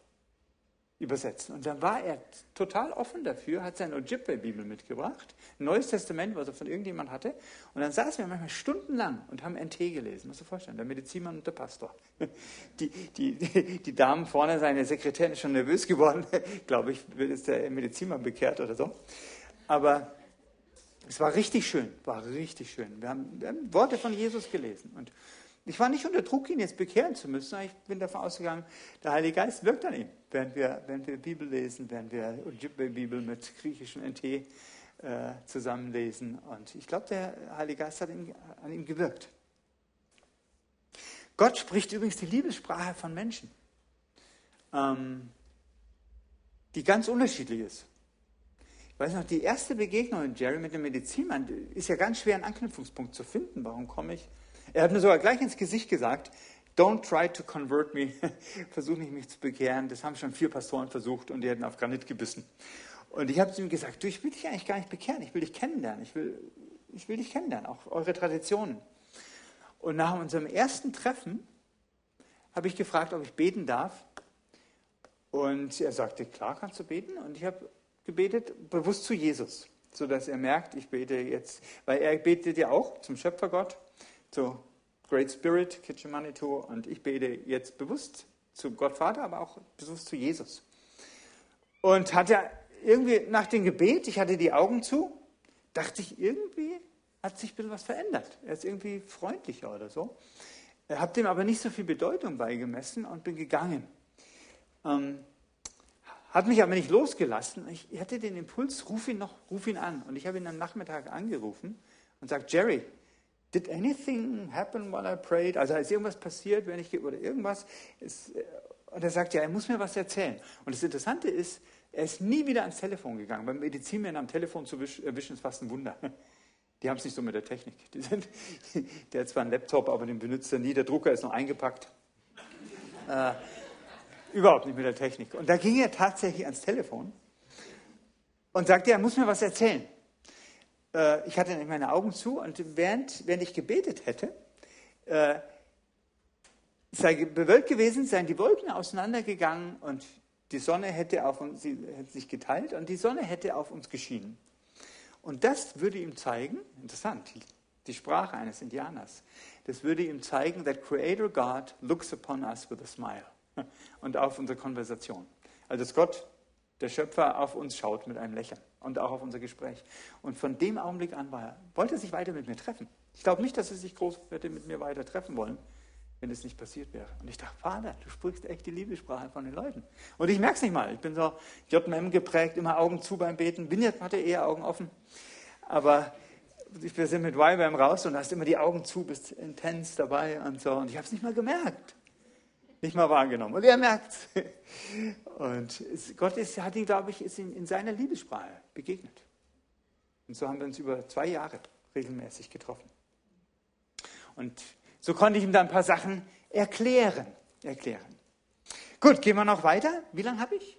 übersetzen. 1.01 1.55
Und 1.55 1.65
dann 1.65 1.81
war 1.81 2.03
er 2.03 2.21
total 2.55 2.93
offen 2.93 3.23
dafür, 3.23 3.63
hat 3.63 3.77
seine 3.77 3.95
Ojibwe-Bibel 3.95 4.65
mitgebracht, 4.65 5.35
ein 5.61 5.65
Neues 5.65 5.89
Testament, 5.89 6.35
was 6.35 6.49
er 6.49 6.55
von 6.55 6.67
irgendjemand 6.67 7.11
hatte. 7.11 7.35
Und 7.75 7.83
dann 7.83 7.93
saßen 7.93 8.25
wir 8.25 8.27
manchmal 8.27 8.49
stundenlang 8.49 9.23
und 9.31 9.45
haben 9.45 9.55
NT 9.55 9.79
gelesen. 9.79 10.27
Musst 10.27 10.41
du 10.41 10.45
dir 10.45 10.49
vorstellen, 10.49 10.77
der 10.77 10.87
Medizinmann 10.87 11.37
und 11.37 11.47
der 11.47 11.53
Pastor. 11.53 11.95
Die, 12.81 12.89
die, 12.89 13.35
die 13.79 13.95
Damen 13.95 14.27
vorne, 14.27 14.59
seine 14.59 14.85
Sekretärin 14.85 15.33
ist 15.33 15.41
schon 15.41 15.53
nervös 15.53 15.87
geworden. 15.87 16.27
Glaube 16.67 16.93
ich, 16.93 17.05
wird 17.17 17.31
jetzt 17.31 17.47
der 17.47 17.71
Medizinmann 17.71 18.23
bekehrt 18.23 18.61
oder 18.61 18.75
so. 18.75 18.91
Aber 19.69 20.18
es 21.09 21.21
war 21.21 21.35
richtig 21.35 21.67
schön, 21.67 21.93
war 22.05 22.25
richtig 22.27 22.71
schön. 22.71 23.01
Wir 23.01 23.09
haben, 23.09 23.41
wir 23.41 23.49
haben 23.49 23.73
Worte 23.73 23.97
von 23.97 24.13
Jesus 24.13 24.51
gelesen. 24.51 24.93
Und 24.95 25.11
ich 25.65 25.79
war 25.81 25.89
nicht 25.89 26.05
unter 26.05 26.23
Druck, 26.23 26.51
ihn 26.51 26.61
jetzt 26.61 26.77
bekehren 26.77 27.15
zu 27.15 27.29
müssen. 27.29 27.61
Ich 27.61 27.73
bin 27.87 27.99
davon 27.99 28.23
ausgegangen, 28.23 28.65
der 29.03 29.13
Heilige 29.13 29.35
Geist 29.35 29.65
wirkt 29.65 29.85
an 29.85 29.95
ihm, 29.95 30.09
während 30.31 30.55
wir, 30.55 30.83
während 30.87 31.07
wir 31.07 31.17
Bibel 31.17 31.49
lesen, 31.49 31.91
während 31.91 32.13
wir 32.13 32.39
Ujibwe-Bibel 32.47 33.21
mit 33.21 33.51
griechischen 33.59 34.03
NT 34.03 34.25
äh, 34.25 34.43
zusammenlesen. 35.47 36.39
Und 36.39 36.75
ich 36.75 36.87
glaube, 36.87 37.07
der 37.09 37.35
Heilige 37.57 37.85
Geist 37.85 38.01
hat 38.01 38.11
ihn, 38.11 38.35
an 38.63 38.73
ihm 38.73 38.85
gewirkt. 38.85 39.29
Gott 41.37 41.57
spricht 41.57 41.93
übrigens 41.93 42.17
die 42.17 42.27
Liebessprache 42.27 42.95
von 42.95 43.15
Menschen, 43.15 43.51
ähm, 44.73 45.31
die 46.75 46.85
ganz 46.85 47.09
unterschiedlich 47.09 47.61
ist. 47.61 47.87
Weiß 48.99 49.15
noch, 49.15 49.25
die 49.25 49.43
erste 49.43 49.75
Begegnung 49.75 50.23
mit 50.23 50.41
Jerry, 50.41 50.59
mit 50.59 50.75
dem 50.75 50.83
Medizinmann, 50.83 51.49
ist 51.75 51.89
ja 51.89 51.97
ganz 51.97 52.21
schwer, 52.21 52.35
einen 52.35 52.45
Anknüpfungspunkt 52.45 53.15
zu 53.15 53.25
finden. 53.25 53.65
Warum 53.65 53.87
komme 53.87 54.15
ich? 54.15 54.29
Er 54.73 54.83
hat 54.83 54.93
mir 54.93 55.01
sogar 55.01 55.19
gleich 55.19 55.41
ins 55.41 55.57
Gesicht 55.57 55.89
gesagt, 55.89 56.31
don't 56.77 57.09
try 57.09 57.29
to 57.29 57.43
convert 57.43 57.95
me. 57.95 58.13
Versuch 58.71 58.99
nicht, 58.99 59.13
mich 59.13 59.29
zu 59.29 59.39
bekehren. 59.39 59.89
Das 59.89 60.05
haben 60.05 60.17
schon 60.17 60.33
vier 60.33 60.51
Pastoren 60.51 60.89
versucht 60.89 61.31
und 61.31 61.41
die 61.41 61.49
hätten 61.49 61.65
auf 61.65 61.77
Granit 61.77 62.07
gebissen. 62.07 62.45
Und 63.11 63.31
ich 63.31 63.41
habe 63.41 63.53
zu 63.53 63.63
ihm 63.63 63.69
gesagt, 63.69 64.03
du, 64.03 64.09
ich 64.09 64.23
will 64.23 64.33
dich 64.33 64.47
eigentlich 64.47 64.67
gar 64.67 64.77
nicht 64.77 64.91
bekehren. 64.91 65.23
Ich 65.23 65.33
will 65.33 65.41
dich 65.41 65.53
kennenlernen. 65.53 66.03
Ich 66.03 66.15
will, 66.15 66.39
ich 66.93 67.09
will 67.09 67.17
dich 67.17 67.31
kennenlernen, 67.31 67.67
auch 67.67 67.87
eure 67.87 68.13
Traditionen. 68.13 68.79
Und 69.79 69.97
nach 69.97 70.19
unserem 70.19 70.47
ersten 70.47 70.93
Treffen 70.93 71.47
habe 72.53 72.67
ich 72.67 72.77
gefragt, 72.77 73.15
ob 73.15 73.23
ich 73.23 73.33
beten 73.33 73.65
darf. 73.65 74.05
Und 75.31 75.81
er 75.81 75.93
sagte, 75.93 76.27
klar 76.27 76.59
kannst 76.59 76.81
du 76.81 76.85
beten. 76.85 77.17
Und 77.19 77.37
ich 77.37 77.45
habe 77.45 77.71
gebetet, 78.09 78.71
bewusst 78.71 79.05
zu 79.05 79.13
Jesus, 79.13 79.69
sodass 79.93 80.29
er 80.29 80.39
merkt, 80.39 80.75
ich 80.75 80.89
bete 80.89 81.15
jetzt, 81.15 81.63
weil 81.85 82.01
er 82.01 82.17
betet 82.17 82.57
ja 82.57 82.71
auch 82.71 83.03
zum 83.03 83.19
Schöpfergott, 83.19 83.77
zu 84.31 84.59
Great 85.11 85.31
Spirit, 85.31 85.83
Kitchen 85.83 86.11
Manitou, 86.11 86.57
und 86.57 86.87
ich 86.87 87.03
bete 87.03 87.27
jetzt 87.27 87.77
bewusst 87.77 88.25
zu 88.55 88.71
Gott 88.71 88.97
Vater, 88.97 89.23
aber 89.25 89.41
auch 89.41 89.59
bewusst 89.77 90.07
zu 90.07 90.17
Jesus. 90.17 90.63
Und 91.83 92.15
hatte 92.15 92.39
irgendwie 92.83 93.21
nach 93.29 93.47
dem 93.47 93.65
Gebet, 93.65 94.09
ich 94.09 94.19
hatte 94.19 94.39
die 94.39 94.55
Augen 94.55 94.83
zu, 94.83 95.13
dachte 95.75 96.01
ich, 96.01 96.19
irgendwie 96.19 96.81
hat 97.23 97.39
sich 97.39 97.53
ein 97.53 97.57
bisschen 97.57 97.71
was 97.71 97.83
verändert. 97.83 98.39
Er 98.47 98.55
ist 98.55 98.65
irgendwie 98.65 99.01
freundlicher 99.01 99.75
oder 99.75 99.91
so. 99.91 100.17
Habe 100.89 101.13
dem 101.13 101.27
aber 101.27 101.45
nicht 101.45 101.61
so 101.61 101.69
viel 101.69 101.85
Bedeutung 101.85 102.39
beigemessen 102.39 103.05
und 103.05 103.23
bin 103.23 103.37
gegangen. 103.37 103.87
Ähm, 104.83 105.23
hat 106.31 106.47
mich 106.47 106.63
aber 106.63 106.75
nicht 106.75 106.91
losgelassen. 106.91 107.67
Ich 107.69 108.01
hatte 108.01 108.19
den 108.19 108.37
Impuls, 108.37 108.89
ruf 108.89 109.09
ihn 109.09 109.19
noch, 109.19 109.35
ruf 109.51 109.67
ihn 109.67 109.77
an. 109.77 110.03
Und 110.03 110.17
ich 110.17 110.27
habe 110.27 110.39
ihn 110.39 110.47
am 110.47 110.59
Nachmittag 110.59 111.11
angerufen 111.11 111.79
und 112.21 112.29
sagt, 112.29 112.53
Jerry, 112.53 112.83
did 113.53 113.71
anything 113.71 114.53
happen 114.53 114.93
while 114.93 115.11
I 115.11 115.17
prayed? 115.17 115.57
Also 115.57 115.75
ist 115.75 115.91
irgendwas 115.91 116.19
passiert, 116.19 116.67
wenn 116.67 116.79
ich 116.79 116.99
oder 117.03 117.19
irgendwas? 117.19 117.67
Ist, 118.01 118.37
äh, 118.37 118.45
und 118.87 119.05
er 119.05 119.11
sagt, 119.11 119.35
ja, 119.35 119.43
er 119.43 119.49
muss 119.49 119.69
mir 119.69 119.79
was 119.79 119.97
erzählen. 119.97 120.41
Und 120.65 120.75
das 120.75 120.83
Interessante 120.83 121.29
ist, 121.29 121.61
er 121.93 122.05
ist 122.05 122.21
nie 122.21 122.47
wieder 122.47 122.63
ans 122.63 122.79
Telefon 122.79 123.19
gegangen. 123.19 123.47
Beim 123.47 123.59
Medizinmänner 123.59 124.19
am 124.19 124.29
Telefon 124.29 124.67
zu 124.67 124.77
erwischen 124.77 125.35
ist 125.35 125.41
fast 125.41 125.63
ein 125.63 125.71
Wunder. 125.71 125.97
Die 126.83 126.89
haben 126.89 126.97
es 126.97 127.05
nicht 127.05 127.15
so 127.15 127.23
mit 127.23 127.35
der 127.35 127.45
Technik. 127.45 127.75
Sind, 127.93 128.29
der 129.13 129.23
hat 129.23 129.29
zwar 129.29 129.43
einen 129.43 129.51
Laptop, 129.51 129.89
aber 129.89 130.07
den 130.07 130.19
benutzt 130.19 130.53
er 130.53 130.59
nie. 130.59 130.75
Der 130.75 130.85
Drucker 130.85 131.13
ist 131.13 131.23
noch 131.23 131.33
eingepackt. 131.33 131.89
Äh, 133.09 133.33
überhaupt 134.33 134.67
nicht 134.67 134.77
mit 134.77 134.85
der 134.85 134.95
Technik. 134.95 135.35
Und 135.35 135.49
da 135.49 135.57
ging 135.57 135.81
er 135.81 135.91
tatsächlich 135.91 136.45
ans 136.45 136.61
Telefon 136.61 137.13
und 138.53 138.67
sagte, 138.67 138.93
er 138.93 138.99
muss 138.99 139.17
mir 139.17 139.27
was 139.27 139.43
erzählen. 139.43 139.87
Äh, 140.95 141.27
ich 141.29 141.39
hatte 141.39 141.51
nämlich 141.51 141.69
meine 141.69 141.93
Augen 141.93 142.13
zu 142.13 142.41
und 142.41 142.63
während, 142.77 143.27
während 143.27 143.43
ich 143.43 143.55
gebetet 143.55 144.07
hätte, 144.07 144.35
äh, 145.07 145.41
sei 146.93 147.25
bewölkt 147.25 147.69
gewesen, 147.69 148.07
seien 148.07 148.27
die 148.27 148.39
Wolken 148.39 148.71
auseinandergegangen 148.71 149.77
und 149.77 150.05
die 150.53 150.59
Sonne 150.59 150.87
hätte, 150.87 151.27
auf 151.27 151.41
uns, 151.41 151.63
sie 151.63 151.77
hätte 151.97 152.11
sich 152.11 152.29
geteilt 152.29 152.73
und 152.73 152.89
die 152.89 152.97
Sonne 152.97 153.23
hätte 153.23 153.55
auf 153.55 153.71
uns 153.71 153.91
geschienen. 153.91 154.39
Und 155.21 155.45
das 155.45 155.79
würde 155.79 155.99
ihm 155.99 156.17
zeigen, 156.17 156.59
interessant, 156.81 157.35
die 157.87 157.95
Sprache 157.95 158.37
eines 158.37 158.63
Indianers, 158.63 159.23
das 159.65 159.85
würde 159.85 160.03
ihm 160.05 160.23
zeigen, 160.23 160.65
that 160.65 160.83
Creator 160.83 161.29
God 161.29 161.75
looks 161.83 162.13
upon 162.15 162.45
us 162.45 162.71
with 162.71 162.79
a 162.83 162.87
smile 162.87 163.25
und 164.01 164.17
auf 164.17 164.39
unsere 164.39 164.59
Konversation. 164.59 165.27
Also 165.69 165.85
dass 165.85 165.95
Gott, 165.95 166.27
der 166.81 166.89
Schöpfer, 166.89 167.39
auf 167.39 167.55
uns 167.55 167.77
schaut 167.77 168.07
mit 168.07 168.17
einem 168.17 168.35
Lächeln 168.35 168.61
und 168.81 168.99
auch 168.99 169.11
auf 169.11 169.23
unser 169.23 169.39
Gespräch. 169.39 169.83
Und 170.23 170.39
von 170.39 170.59
dem 170.59 170.79
Augenblick 170.79 171.13
an 171.13 171.31
war 171.33 171.43
er, 171.43 171.57
wollte 171.75 171.95
er 171.95 171.99
sich 171.99 172.13
weiter 172.13 172.33
mit 172.33 172.47
mir 172.47 172.57
treffen. 172.57 172.89
Ich 173.15 173.23
glaube 173.23 173.43
nicht, 173.43 173.57
dass 173.57 173.71
er 173.71 173.77
sich 173.77 173.95
groß 173.95 174.21
hätte 174.31 174.49
mit 174.49 174.67
mir 174.67 174.81
weiter 174.81 175.05
treffen 175.05 175.37
wollen, 175.37 175.59
wenn 176.21 176.31
es 176.31 176.45
nicht 176.45 176.57
passiert 176.57 176.93
wäre. 176.93 177.07
Und 177.21 177.29
ich 177.29 177.37
dachte, 177.37 177.57
Vater, 177.59 177.95
du 178.03 178.11
sprichst 178.11 178.45
echt 178.47 178.67
die 178.67 178.71
Liebessprache 178.71 179.29
von 179.31 179.45
den 179.45 179.55
Leuten. 179.55 179.83
Und 180.19 180.29
ich 180.29 180.39
merke 180.39 180.55
es 180.55 180.63
nicht 180.63 180.73
mal. 180.73 180.93
Ich 180.93 181.01
bin 181.01 181.15
so 181.15 181.33
JMM 181.69 182.11
geprägt, 182.11 182.57
immer 182.57 182.79
Augen 182.79 183.03
zu 183.03 183.17
beim 183.17 183.37
Beten. 183.37 183.71
Vinyard 183.71 184.01
hatte 184.01 184.17
eher 184.17 184.47
Augen 184.47 184.63
offen. 184.63 184.91
Aber 185.69 186.13
wir 186.71 187.07
sind 187.07 187.23
mit 187.23 187.35
Y 187.35 187.75
raus 187.75 188.07
und 188.07 188.17
hast 188.17 188.33
immer 188.33 188.45
die 188.45 188.57
Augen 188.57 188.85
zu, 188.85 189.05
bist 189.05 189.33
intens 189.33 189.97
dabei 189.97 190.41
und 190.41 190.61
so. 190.61 190.73
Und 190.73 190.91
ich 190.91 190.97
habe 190.97 191.05
es 191.05 191.13
nicht 191.13 191.23
mal 191.23 191.35
gemerkt 191.35 191.97
nicht 192.81 192.95
mal 192.95 193.09
wahrgenommen. 193.11 193.55
Und 193.55 193.65
er 193.65 193.77
merkt 193.77 194.13
es. 194.35 194.45
Und 195.37 196.17
Gott 196.17 196.37
ist, 196.37 196.59
hat 196.59 196.77
ihn, 196.77 196.87
glaube 196.87 197.11
ich, 197.11 197.23
ist 197.23 197.39
in, 197.39 197.55
in 197.55 197.67
seiner 197.67 197.93
Liebessprache 197.93 198.63
begegnet. 198.75 199.23
Und 200.27 200.35
so 200.35 200.47
haben 200.49 200.59
wir 200.59 200.67
uns 200.67 200.79
über 200.79 201.07
zwei 201.09 201.27
Jahre 201.27 201.59
regelmäßig 201.95 202.51
getroffen. 202.51 202.89
Und 204.37 204.63
so 205.01 205.15
konnte 205.15 205.39
ich 205.39 205.45
ihm 205.45 205.53
dann 205.53 205.67
ein 205.67 205.73
paar 205.73 205.83
Sachen 205.83 206.23
erklären. 206.51 207.27
erklären. 207.63 208.19
Gut, 209.01 209.23
gehen 209.23 209.37
wir 209.37 209.45
noch 209.45 209.63
weiter. 209.63 210.03
Wie 210.13 210.23
lange 210.23 210.41
habe 210.41 210.57
ich? 210.57 210.79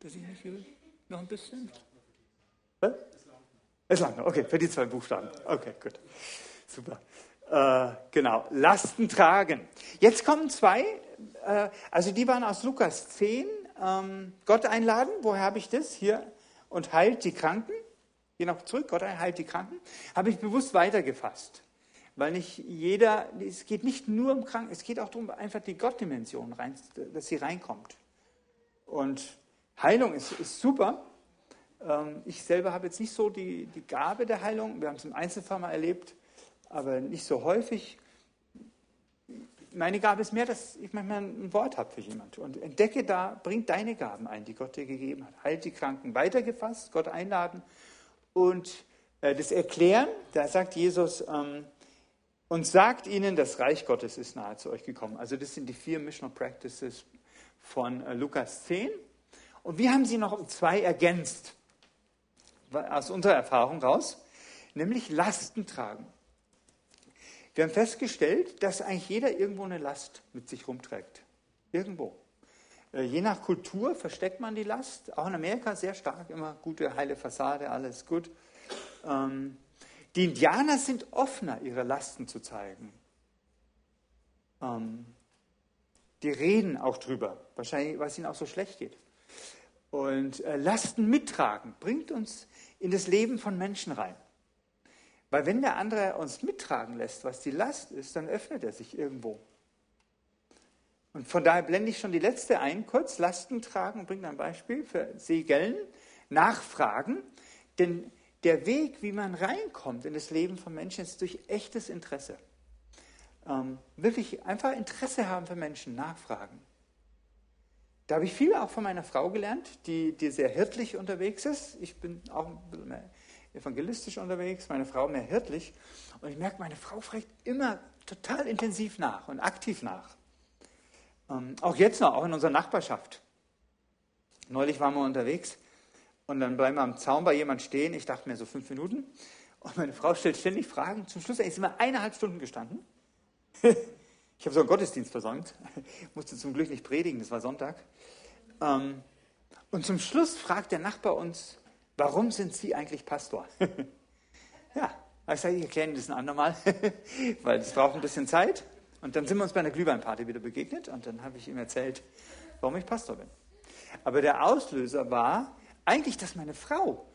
Dass 0.00 0.14
ich 0.14 0.22
nicht 0.22 0.44
will? 0.44 0.64
Noch 1.08 1.20
ein 1.20 1.26
bisschen? 1.26 1.70
Was? 2.80 2.92
Ist 3.88 4.00
lang, 4.00 4.18
okay, 4.20 4.44
für 4.44 4.58
die 4.58 4.68
zwei 4.68 4.86
Buchstaben. 4.86 5.28
Okay, 5.44 5.74
gut. 5.80 6.00
Super. 6.66 7.00
Äh, 7.48 7.94
genau, 8.10 8.46
Lasten 8.50 9.08
tragen. 9.08 9.68
Jetzt 10.00 10.24
kommen 10.24 10.50
zwei, 10.50 10.84
äh, 11.46 11.70
also 11.90 12.12
die 12.12 12.26
waren 12.28 12.44
aus 12.44 12.62
Lukas 12.62 13.08
10, 13.10 13.46
ähm, 13.82 14.32
Gott 14.44 14.66
einladen, 14.66 15.10
woher 15.22 15.42
habe 15.42 15.58
ich 15.58 15.68
das? 15.68 15.92
Hier, 15.92 16.26
und 16.68 16.92
heilt 16.92 17.24
die 17.24 17.32
Kranken. 17.32 17.72
Hier 18.36 18.46
noch 18.46 18.62
zurück, 18.62 18.88
Gott 18.88 19.02
heilt 19.02 19.38
die 19.38 19.44
Kranken. 19.44 19.76
Habe 20.14 20.30
ich 20.30 20.38
bewusst 20.38 20.74
weitergefasst. 20.74 21.62
Weil 22.16 22.32
nicht 22.32 22.58
jeder, 22.58 23.28
es 23.40 23.66
geht 23.66 23.84
nicht 23.84 24.08
nur 24.08 24.32
um 24.32 24.44
Kranken, 24.44 24.72
es 24.72 24.82
geht 24.82 25.00
auch 25.00 25.08
darum, 25.08 25.30
einfach 25.30 25.60
die 25.60 25.76
Gottdimension 25.76 26.52
rein, 26.52 26.74
dass 27.14 27.26
sie 27.26 27.36
reinkommt. 27.36 27.96
Und 28.86 29.38
Heilung 29.82 30.14
ist, 30.14 30.32
ist 30.32 30.60
super. 30.60 31.02
Ähm, 31.86 32.22
ich 32.24 32.42
selber 32.42 32.72
habe 32.72 32.86
jetzt 32.86 33.00
nicht 33.00 33.12
so 33.12 33.30
die, 33.30 33.66
die 33.66 33.86
Gabe 33.86 34.26
der 34.26 34.42
Heilung. 34.42 34.80
Wir 34.80 34.88
haben 34.88 34.96
es 34.96 35.04
im 35.04 35.14
Einzelfall 35.14 35.58
mal 35.58 35.72
erlebt 35.72 36.14
aber 36.68 37.00
nicht 37.00 37.24
so 37.24 37.42
häufig. 37.42 37.98
Meine 39.76 40.00
Gabe 40.00 40.22
ist 40.22 40.32
mehr, 40.32 40.46
dass 40.46 40.76
ich 40.76 40.94
manchmal 40.94 41.18
ein 41.18 41.52
Wort 41.52 41.76
habe 41.76 41.90
für 41.90 42.00
jemanden 42.00 42.40
und 42.40 42.56
entdecke 42.62 43.04
da, 43.04 43.38
bring 43.42 43.66
deine 43.66 43.94
Gaben 43.94 44.26
ein, 44.26 44.46
die 44.46 44.54
Gott 44.54 44.74
dir 44.76 44.86
gegeben 44.86 45.26
hat. 45.26 45.34
Halt 45.44 45.66
die 45.66 45.70
Kranken 45.70 46.14
weitergefasst, 46.14 46.92
Gott 46.92 47.08
einladen 47.08 47.62
und 48.32 48.86
äh, 49.20 49.34
das 49.34 49.52
Erklären, 49.52 50.08
da 50.32 50.48
sagt 50.48 50.76
Jesus, 50.76 51.22
ähm, 51.28 51.66
und 52.48 52.66
sagt 52.66 53.06
ihnen, 53.06 53.36
das 53.36 53.58
Reich 53.58 53.84
Gottes 53.84 54.16
ist 54.16 54.34
nahe 54.34 54.56
zu 54.56 54.70
euch 54.70 54.82
gekommen. 54.82 55.18
Also 55.18 55.36
das 55.36 55.52
sind 55.52 55.66
die 55.66 55.74
vier 55.74 55.98
Missional 55.98 56.34
Practices 56.34 57.04
von 57.60 58.02
äh, 58.06 58.14
Lukas 58.14 58.64
10. 58.64 58.88
Und 59.62 59.76
wir 59.76 59.92
haben 59.92 60.06
sie 60.06 60.16
noch 60.16 60.32
um 60.32 60.48
zwei 60.48 60.80
ergänzt, 60.80 61.54
aus 62.72 63.10
unserer 63.10 63.34
Erfahrung 63.34 63.82
raus, 63.82 64.24
nämlich 64.72 65.10
Lasten 65.10 65.66
tragen. 65.66 66.06
Wir 67.56 67.64
haben 67.64 67.72
festgestellt, 67.72 68.62
dass 68.62 68.82
eigentlich 68.82 69.08
jeder 69.08 69.38
irgendwo 69.38 69.64
eine 69.64 69.78
Last 69.78 70.22
mit 70.34 70.46
sich 70.46 70.68
rumträgt. 70.68 71.22
Irgendwo. 71.72 72.14
Äh, 72.92 73.04
je 73.04 73.22
nach 73.22 73.40
Kultur 73.40 73.94
versteckt 73.94 74.40
man 74.40 74.54
die 74.54 74.62
Last. 74.62 75.16
Auch 75.16 75.26
in 75.26 75.34
Amerika 75.34 75.74
sehr 75.74 75.94
stark, 75.94 76.28
immer 76.28 76.52
gute, 76.60 76.94
heile 76.94 77.16
Fassade, 77.16 77.70
alles 77.70 78.04
gut. 78.04 78.30
Ähm, 79.06 79.56
die 80.16 80.24
Indianer 80.24 80.76
sind 80.76 81.06
offener, 81.12 81.62
ihre 81.62 81.82
Lasten 81.82 82.28
zu 82.28 82.40
zeigen. 82.40 82.92
Ähm, 84.60 85.06
die 86.22 86.30
reden 86.30 86.76
auch 86.76 86.98
drüber, 86.98 87.40
wahrscheinlich, 87.54 87.98
weil 87.98 88.08
es 88.08 88.18
ihnen 88.18 88.26
auch 88.26 88.34
so 88.34 88.44
schlecht 88.44 88.78
geht. 88.78 88.98
Und 89.90 90.44
äh, 90.44 90.58
Lasten 90.58 91.08
mittragen 91.08 91.74
bringt 91.80 92.10
uns 92.10 92.48
in 92.80 92.90
das 92.90 93.06
Leben 93.06 93.38
von 93.38 93.56
Menschen 93.56 93.92
rein. 93.92 94.14
Weil 95.30 95.46
wenn 95.46 95.60
der 95.60 95.76
andere 95.76 96.16
uns 96.16 96.42
mittragen 96.42 96.96
lässt, 96.96 97.24
was 97.24 97.40
die 97.40 97.50
Last 97.50 97.90
ist, 97.90 98.14
dann 98.14 98.28
öffnet 98.28 98.62
er 98.62 98.72
sich 98.72 98.96
irgendwo. 98.96 99.40
Und 101.12 101.26
von 101.26 101.42
daher 101.42 101.62
blende 101.62 101.90
ich 101.90 101.98
schon 101.98 102.12
die 102.12 102.18
letzte 102.18 102.60
ein, 102.60 102.86
kurz 102.86 103.18
Lasten 103.18 103.62
tragen 103.62 104.00
und 104.00 104.06
bringe 104.06 104.28
ein 104.28 104.36
Beispiel 104.36 104.84
für 104.84 105.12
Segeln, 105.16 105.74
nachfragen. 106.28 107.22
Denn 107.78 108.12
der 108.44 108.66
Weg, 108.66 109.02
wie 109.02 109.12
man 109.12 109.34
reinkommt 109.34 110.04
in 110.04 110.14
das 110.14 110.30
Leben 110.30 110.58
von 110.58 110.74
Menschen, 110.74 111.02
ist 111.02 111.20
durch 111.20 111.40
echtes 111.48 111.88
Interesse. 111.88 112.36
Ähm, 113.48 113.78
wirklich 113.96 114.44
einfach 114.44 114.72
Interesse 114.72 115.28
haben 115.28 115.46
für 115.46 115.56
Menschen, 115.56 115.94
nachfragen. 115.94 116.60
Da 118.06 118.16
habe 118.16 118.24
ich 118.24 118.32
viel 118.32 118.54
auch 118.54 118.70
von 118.70 118.84
meiner 118.84 119.02
Frau 119.02 119.30
gelernt, 119.30 119.68
die, 119.86 120.12
die 120.12 120.30
sehr 120.30 120.48
hirtlich 120.48 120.96
unterwegs 120.96 121.44
ist. 121.46 121.76
Ich 121.80 121.96
bin 121.96 122.22
auch 122.30 122.46
ein 122.46 122.58
bisschen 122.70 122.88
mehr 122.88 123.10
evangelistisch 123.56 124.18
unterwegs, 124.18 124.68
meine 124.68 124.84
Frau 124.84 125.08
mehr 125.08 125.22
hirtlich. 125.22 125.72
Und 126.20 126.30
ich 126.30 126.36
merke, 126.36 126.58
meine 126.58 126.76
Frau 126.76 127.00
fragt 127.00 127.26
immer 127.44 127.78
total 128.04 128.46
intensiv 128.46 128.98
nach 128.98 129.28
und 129.28 129.40
aktiv 129.40 129.82
nach. 129.82 130.16
Ähm, 131.28 131.56
auch 131.60 131.76
jetzt 131.76 132.00
noch, 132.00 132.14
auch 132.14 132.24
in 132.24 132.32
unserer 132.32 132.50
Nachbarschaft. 132.50 133.20
Neulich 134.48 134.78
waren 134.78 134.94
wir 134.94 135.04
unterwegs 135.04 135.58
Und 136.28 136.40
dann 136.40 136.56
bleiben 136.56 136.76
wir 136.76 136.82
am 136.82 136.96
Zaun 136.96 137.24
bei 137.24 137.34
jemand 137.34 137.62
stehen. 137.62 137.94
Ich 137.94 138.04
dachte 138.04 138.28
mir 138.28 138.36
so 138.36 138.46
fünf 138.46 138.68
Minuten. 138.70 139.04
Und 139.60 139.76
meine 139.76 139.92
Frau 139.92 140.14
stellt 140.14 140.36
ständig 140.36 140.66
Fragen. 140.66 141.06
Zum 141.08 141.22
Schluss 141.22 141.38
sind 141.38 141.60
wir 141.60 141.80
eineinhalb 141.80 142.14
Stunden 142.14 142.38
gestanden. 142.38 142.84
Ich 144.38 144.44
habe 144.44 144.52
so 144.52 144.60
einen 144.60 144.68
Gottesdienst 144.68 145.10
versäumt. 145.10 145.54
Musste 146.14 146.36
zum 146.36 146.52
Glück 146.52 146.68
nicht 146.68 146.84
predigen, 146.84 147.20
das 147.20 147.30
war 147.30 147.40
Sonntag. 147.40 147.76
Ähm, 148.60 149.02
und 149.70 149.86
zum 149.86 149.98
Schluss 149.98 150.36
fragt 150.36 150.72
der 150.72 150.78
Nachbar 150.78 151.16
uns, 151.16 151.56
warum 151.96 152.30
sind 152.30 152.54
Sie 152.54 152.74
eigentlich 152.74 153.04
Pastor? 153.04 153.46
ja, 154.74 154.90
ich 155.32 155.40
sage, 155.40 155.56
ich 155.56 155.62
erkläre 155.62 155.88
Ihnen 155.88 155.96
das 155.96 156.08
ein 156.08 156.16
andermal, 156.16 156.56
weil 157.42 157.60
es 157.60 157.72
braucht 157.72 157.94
ein 157.94 158.00
bisschen 158.00 158.26
Zeit. 158.26 158.64
Und 159.00 159.14
dann 159.14 159.26
sind 159.26 159.36
wir 159.36 159.44
uns 159.44 159.52
bei 159.52 159.60
einer 159.60 159.70
Glühweinparty 159.70 160.26
wieder 160.26 160.40
begegnet 160.40 160.88
und 160.88 161.06
dann 161.06 161.22
habe 161.22 161.38
ich 161.38 161.46
ihm 161.48 161.58
erzählt, 161.58 162.02
warum 162.60 162.76
ich 162.76 162.86
Pastor 162.86 163.16
bin. 163.16 163.28
Aber 164.04 164.20
der 164.20 164.44
Auslöser 164.44 165.10
war 165.10 165.54
eigentlich, 165.84 166.16
dass 166.16 166.34
meine 166.34 166.54
Frau 166.54 167.06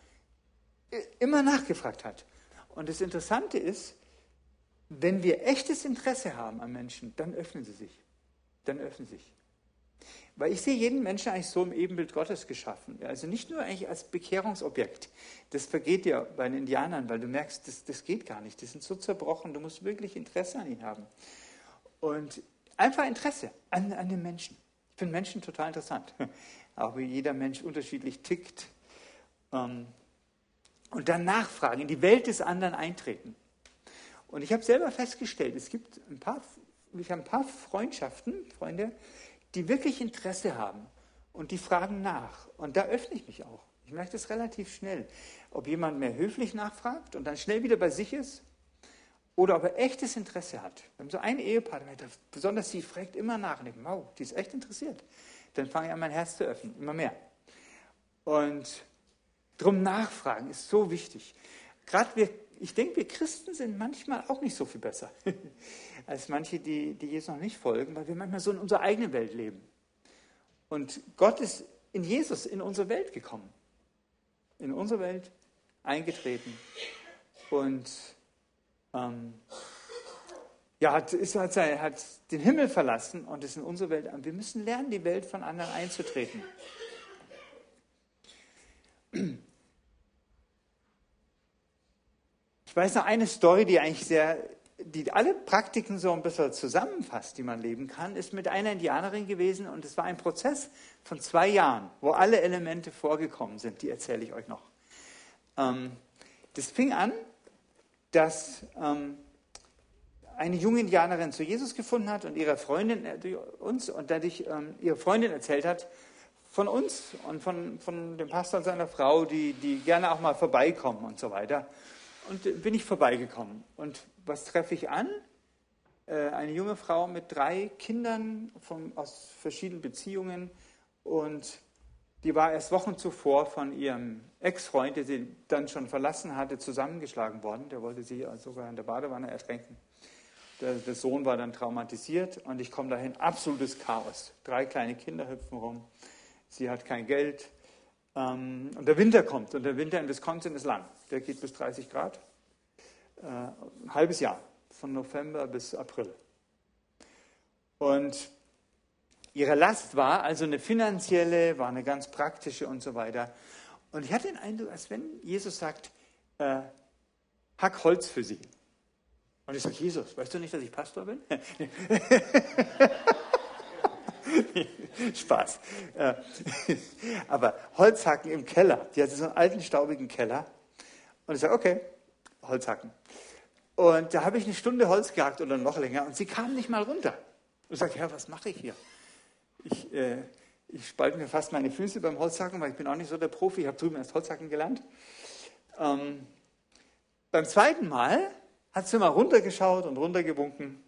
immer 1.19 1.41
nachgefragt 1.43 2.05
hat. 2.05 2.25
Und 2.69 2.87
das 2.87 3.01
Interessante 3.01 3.57
ist, 3.57 3.95
wenn 4.89 5.23
wir 5.23 5.47
echtes 5.47 5.85
Interesse 5.85 6.35
haben 6.35 6.61
an 6.61 6.71
Menschen, 6.71 7.15
dann 7.15 7.33
öffnen 7.33 7.63
sie 7.63 7.73
sich. 7.73 8.03
Dann 8.65 8.79
öffnen 8.79 9.07
sie 9.07 9.15
sich. 9.15 9.33
Weil 10.41 10.53
ich 10.53 10.61
sehe 10.63 10.73
jeden 10.73 11.03
Menschen 11.03 11.31
eigentlich 11.31 11.49
so 11.49 11.61
im 11.61 11.71
Ebenbild 11.71 12.13
Gottes 12.13 12.47
geschaffen. 12.47 12.97
Also 13.03 13.27
nicht 13.27 13.51
nur 13.51 13.59
eigentlich 13.59 13.87
als 13.87 14.05
Bekehrungsobjekt. 14.05 15.09
Das 15.51 15.67
vergeht 15.67 16.05
dir 16.05 16.21
bei 16.35 16.49
den 16.49 16.57
Indianern, 16.57 17.07
weil 17.09 17.19
du 17.19 17.27
merkst, 17.27 17.67
das, 17.67 17.83
das 17.83 18.03
geht 18.05 18.25
gar 18.25 18.41
nicht. 18.41 18.59
Die 18.59 18.65
sind 18.65 18.81
so 18.81 18.95
zerbrochen, 18.95 19.53
du 19.53 19.59
musst 19.59 19.83
wirklich 19.83 20.15
Interesse 20.15 20.57
an 20.57 20.65
ihnen 20.65 20.81
haben. 20.81 21.05
Und 21.99 22.41
einfach 22.75 23.05
Interesse 23.05 23.51
an, 23.69 23.93
an 23.93 24.09
den 24.09 24.23
Menschen. 24.23 24.57
Ich 24.93 24.97
finde 24.97 25.11
Menschen 25.11 25.43
total 25.43 25.67
interessant. 25.67 26.15
Auch 26.75 26.97
wie 26.97 27.05
jeder 27.05 27.33
Mensch 27.33 27.61
unterschiedlich 27.61 28.21
tickt. 28.21 28.65
Ähm, 29.53 29.85
und 30.89 31.07
dann 31.07 31.23
nachfragen, 31.23 31.81
in 31.81 31.87
die 31.87 32.01
Welt 32.01 32.25
des 32.25 32.41
anderen 32.41 32.73
eintreten. 32.73 33.35
Und 34.27 34.41
ich 34.41 34.51
habe 34.51 34.63
selber 34.63 34.89
festgestellt, 34.89 35.55
es 35.55 35.69
gibt 35.69 36.01
ein 36.09 36.19
paar, 36.19 36.41
ich 36.97 37.11
habe 37.11 37.21
ein 37.21 37.25
paar 37.25 37.43
Freundschaften, 37.43 38.43
Freunde, 38.57 38.91
die 39.55 39.67
wirklich 39.67 40.01
Interesse 40.01 40.57
haben 40.57 40.85
und 41.33 41.51
die 41.51 41.57
fragen 41.57 42.01
nach. 42.01 42.47
Und 42.57 42.77
da 42.77 42.85
öffne 42.85 43.15
ich 43.15 43.27
mich 43.27 43.43
auch. 43.43 43.63
Ich 43.85 43.91
merke 43.91 44.11
das 44.11 44.29
relativ 44.29 44.73
schnell. 44.73 45.07
Ob 45.49 45.67
jemand 45.67 45.99
mehr 45.99 46.15
höflich 46.15 46.53
nachfragt 46.53 47.15
und 47.15 47.25
dann 47.25 47.37
schnell 47.37 47.63
wieder 47.63 47.75
bei 47.75 47.89
sich 47.89 48.13
ist 48.13 48.43
oder 49.35 49.55
ob 49.55 49.63
er 49.63 49.79
echtes 49.79 50.15
Interesse 50.15 50.61
hat. 50.61 50.83
Haben 50.97 51.09
so 51.09 51.17
ein 51.17 51.39
Ehepaar, 51.39 51.81
besonders 52.31 52.71
sie 52.71 52.81
fragt 52.81 53.15
immer 53.15 53.37
nach 53.37 53.59
und 53.59 53.65
denkt, 53.65 53.79
wow, 53.83 54.05
die 54.17 54.23
ist 54.23 54.35
echt 54.35 54.53
interessiert. 54.53 55.03
Dann 55.53 55.67
fange 55.67 55.87
ich 55.87 55.93
an, 55.93 55.99
mein 55.99 56.11
Herz 56.11 56.37
zu 56.37 56.45
öffnen, 56.45 56.75
immer 56.79 56.93
mehr. 56.93 57.15
Und 58.23 58.83
drum 59.57 59.83
nachfragen 59.83 60.49
ist 60.49 60.69
so 60.69 60.89
wichtig. 60.89 61.35
Gerade 61.85 62.15
wir 62.15 62.29
ich 62.61 62.75
denke, 62.75 62.97
wir 62.97 63.07
Christen 63.07 63.55
sind 63.55 63.77
manchmal 63.77 64.23
auch 64.27 64.39
nicht 64.41 64.55
so 64.55 64.65
viel 64.65 64.79
besser 64.79 65.11
als 66.05 66.29
manche, 66.29 66.59
die, 66.59 66.93
die 66.93 67.07
Jesus 67.07 67.29
noch 67.29 67.41
nicht 67.41 67.57
folgen, 67.57 67.95
weil 67.95 68.07
wir 68.07 68.15
manchmal 68.15 68.39
so 68.39 68.51
in 68.51 68.57
unserer 68.57 68.81
eigenen 68.81 69.13
Welt 69.13 69.33
leben. 69.33 69.61
Und 70.69 71.01
Gott 71.17 71.39
ist 71.39 71.65
in 71.93 72.03
Jesus 72.03 72.45
in 72.45 72.61
unsere 72.61 72.89
Welt 72.89 73.13
gekommen, 73.13 73.49
in 74.59 74.73
unsere 74.73 74.99
Welt 74.99 75.31
eingetreten 75.83 76.57
und 77.49 77.89
ähm, 78.93 79.33
ja, 80.79 80.93
hat, 80.93 81.13
ist, 81.13 81.35
hat, 81.35 81.55
hat 81.55 82.03
den 82.31 82.41
Himmel 82.41 82.67
verlassen 82.67 83.25
und 83.25 83.43
ist 83.43 83.57
in 83.57 83.63
unsere 83.63 83.91
Welt. 83.91 84.09
Wir 84.23 84.33
müssen 84.33 84.65
lernen, 84.65 84.89
die 84.89 85.03
Welt 85.03 85.25
von 85.25 85.43
anderen 85.43 85.71
einzutreten. 85.71 86.43
Ich 89.11 89.37
weiß 92.75 92.95
noch 92.95 93.05
eine 93.05 93.27
Story, 93.27 93.65
die 93.65 93.79
eigentlich 93.79 94.05
sehr, 94.05 94.37
die 94.85 95.11
alle 95.11 95.33
Praktiken 95.33 95.99
so 95.99 96.13
ein 96.13 96.21
bisschen 96.21 96.53
zusammenfasst, 96.53 97.37
die 97.37 97.43
man 97.43 97.61
leben 97.61 97.87
kann, 97.87 98.15
ist 98.15 98.33
mit 98.33 98.47
einer 98.47 98.71
Indianerin 98.71 99.27
gewesen 99.27 99.67
und 99.67 99.85
es 99.85 99.97
war 99.97 100.05
ein 100.05 100.17
Prozess 100.17 100.69
von 101.03 101.19
zwei 101.19 101.47
Jahren, 101.47 101.89
wo 102.01 102.11
alle 102.11 102.41
Elemente 102.41 102.91
vorgekommen 102.91 103.59
sind. 103.59 103.81
Die 103.81 103.89
erzähle 103.89 104.23
ich 104.23 104.33
euch 104.33 104.47
noch. 104.47 104.61
Ähm, 105.57 105.91
das 106.53 106.67
fing 106.67 106.93
an, 106.93 107.13
dass 108.11 108.65
ähm, 108.81 109.17
eine 110.37 110.55
junge 110.55 110.79
Indianerin 110.79 111.31
zu 111.31 111.43
Jesus 111.43 111.75
gefunden 111.75 112.09
hat 112.09 112.25
und 112.25 112.35
ihrer 112.35 112.57
Freundin 112.57 113.05
äh, 113.05 113.35
uns 113.59 113.89
und 113.89 114.11
dadurch 114.11 114.45
ähm, 114.49 114.75
ihre 114.79 114.97
Freundin 114.97 115.31
erzählt 115.31 115.65
hat 115.65 115.87
von 116.51 116.67
uns 116.67 117.13
und 117.27 117.41
von, 117.41 117.79
von 117.79 118.17
dem 118.17 118.27
Pastor 118.27 118.57
und 118.57 118.63
seiner 118.65 118.87
Frau, 118.87 119.23
die, 119.23 119.53
die 119.53 119.79
gerne 119.79 120.11
auch 120.11 120.19
mal 120.19 120.35
vorbeikommen 120.35 121.05
und 121.05 121.19
so 121.19 121.31
weiter. 121.31 121.65
Und 122.29 122.61
bin 122.61 122.73
ich 122.73 122.83
vorbeigekommen. 122.83 123.63
Und 123.77 124.03
was 124.25 124.45
treffe 124.45 124.73
ich 124.73 124.89
an? 124.89 125.07
Äh, 126.05 126.29
eine 126.29 126.51
junge 126.51 126.75
Frau 126.75 127.07
mit 127.07 127.25
drei 127.29 127.69
Kindern 127.77 128.51
von, 128.59 128.91
aus 128.95 129.31
verschiedenen 129.39 129.81
Beziehungen. 129.81 130.51
Und 131.03 131.59
die 132.23 132.35
war 132.35 132.51
erst 132.51 132.71
Wochen 132.71 132.97
zuvor 132.97 133.45
von 133.45 133.77
ihrem 133.77 134.21
Ex-Freund, 134.39 134.95
der 134.95 135.05
sie 135.05 135.35
dann 135.47 135.67
schon 135.67 135.87
verlassen 135.87 136.35
hatte, 136.35 136.57
zusammengeschlagen 136.57 137.41
worden. 137.43 137.69
Der 137.69 137.81
wollte 137.81 138.03
sie 138.03 138.27
sogar 138.37 138.69
in 138.69 138.75
der 138.75 138.83
Badewanne 138.83 139.29
ertränken. 139.29 139.75
Der, 140.61 140.75
der 140.75 140.93
Sohn 140.93 141.25
war 141.25 141.37
dann 141.37 141.53
traumatisiert 141.53 142.37
und 142.45 142.61
ich 142.61 142.69
komme 142.69 142.89
dahin, 142.89 143.17
absolutes 143.17 143.79
Chaos. 143.79 144.31
Drei 144.43 144.65
kleine 144.65 144.93
Kinder 144.95 145.27
hüpfen 145.27 145.57
rum. 145.57 145.83
Sie 146.49 146.69
hat 146.69 146.85
kein 146.85 147.07
Geld. 147.07 147.49
Ähm, 148.15 148.69
und 148.77 148.87
der 148.87 148.97
Winter 148.97 149.23
kommt 149.23 149.55
und 149.55 149.63
der 149.63 149.77
Winter 149.77 149.99
in 149.99 150.07
Wisconsin 150.07 150.53
ist 150.55 150.65
lang. 150.65 150.85
Der 151.09 151.21
geht 151.21 151.41
bis 151.41 151.53
30 151.53 151.89
Grad. 151.89 152.19
Äh, 153.21 153.25
ein 153.25 153.93
halbes 153.93 154.19
Jahr, 154.19 154.41
von 154.71 154.93
November 154.93 155.45
bis 155.45 155.75
April. 155.75 156.11
Und 157.77 158.31
ihre 159.33 159.53
Last 159.53 159.95
war 159.95 160.23
also 160.23 160.45
eine 160.45 160.57
finanzielle, 160.57 161.59
war 161.59 161.69
eine 161.69 161.83
ganz 161.83 162.09
praktische 162.09 162.67
und 162.67 162.81
so 162.81 162.95
weiter. 162.95 163.31
Und 163.91 164.05
ich 164.05 164.13
hatte 164.13 164.27
den 164.27 164.37
Eindruck, 164.37 164.71
als 164.71 164.89
wenn 164.89 165.03
Jesus 165.21 165.59
sagt, 165.59 165.91
äh, 166.39 166.61
hack 167.59 167.83
Holz 167.83 168.07
für 168.07 168.23
sie. 168.23 168.39
Und 169.45 169.55
ich 169.55 169.61
sage, 169.61 169.75
Jesus, 169.75 170.17
weißt 170.17 170.33
du 170.33 170.39
nicht, 170.39 170.53
dass 170.53 170.63
ich 170.63 170.71
Pastor 170.71 171.05
bin? 171.05 171.21
Spaß. 175.13 175.59
Äh, 175.95 176.13
aber 177.27 177.55
Holzhacken 177.77 178.31
im 178.31 178.45
Keller. 178.45 178.87
Die 178.95 179.03
hatte 179.03 179.15
so 179.15 179.25
einen 179.25 179.37
alten, 179.37 179.61
staubigen 179.61 180.07
Keller. 180.07 180.47
Und 181.27 181.35
ich 181.35 181.41
sage, 181.41 181.53
okay, 181.53 181.81
Holzhacken. 182.43 182.91
Und 183.75 184.13
da 184.13 184.23
habe 184.23 184.37
ich 184.37 184.45
eine 184.45 184.53
Stunde 184.53 184.87
Holz 184.87 185.13
gehackt 185.13 185.41
oder 185.41 185.57
noch 185.57 185.77
länger 185.77 186.05
und 186.05 186.15
sie 186.15 186.25
kam 186.25 186.55
nicht 186.55 186.69
mal 186.69 186.83
runter. 186.83 187.13
Und 187.67 187.73
ich 187.73 187.79
sage, 187.79 187.97
ja, 187.97 188.11
was 188.11 188.27
mache 188.27 188.49
ich 188.49 188.57
hier? 188.57 188.75
Ich, 189.63 189.93
äh, 189.93 190.17
ich 190.67 190.87
spalte 190.87 191.17
mir 191.17 191.27
fast 191.27 191.51
meine 191.51 191.71
Füße 191.71 191.99
beim 192.01 192.19
Holzhacken, 192.19 192.59
weil 192.61 192.71
ich 192.71 192.77
bin 192.77 192.87
auch 192.87 192.95
nicht 192.95 193.09
so 193.09 193.17
der 193.17 193.27
Profi. 193.27 193.61
Ich 193.61 193.67
habe 193.67 193.77
drüben 193.77 193.95
erst 193.95 194.13
Holzhacken 194.13 194.49
gelernt. 194.49 194.81
Ähm, 195.79 196.25
beim 197.31 197.45
zweiten 197.45 197.87
Mal 197.87 198.29
hat 198.71 198.87
sie 198.87 198.97
mal 198.97 199.07
runtergeschaut 199.07 199.85
und 199.85 199.97
runtergewunken. 199.97 200.83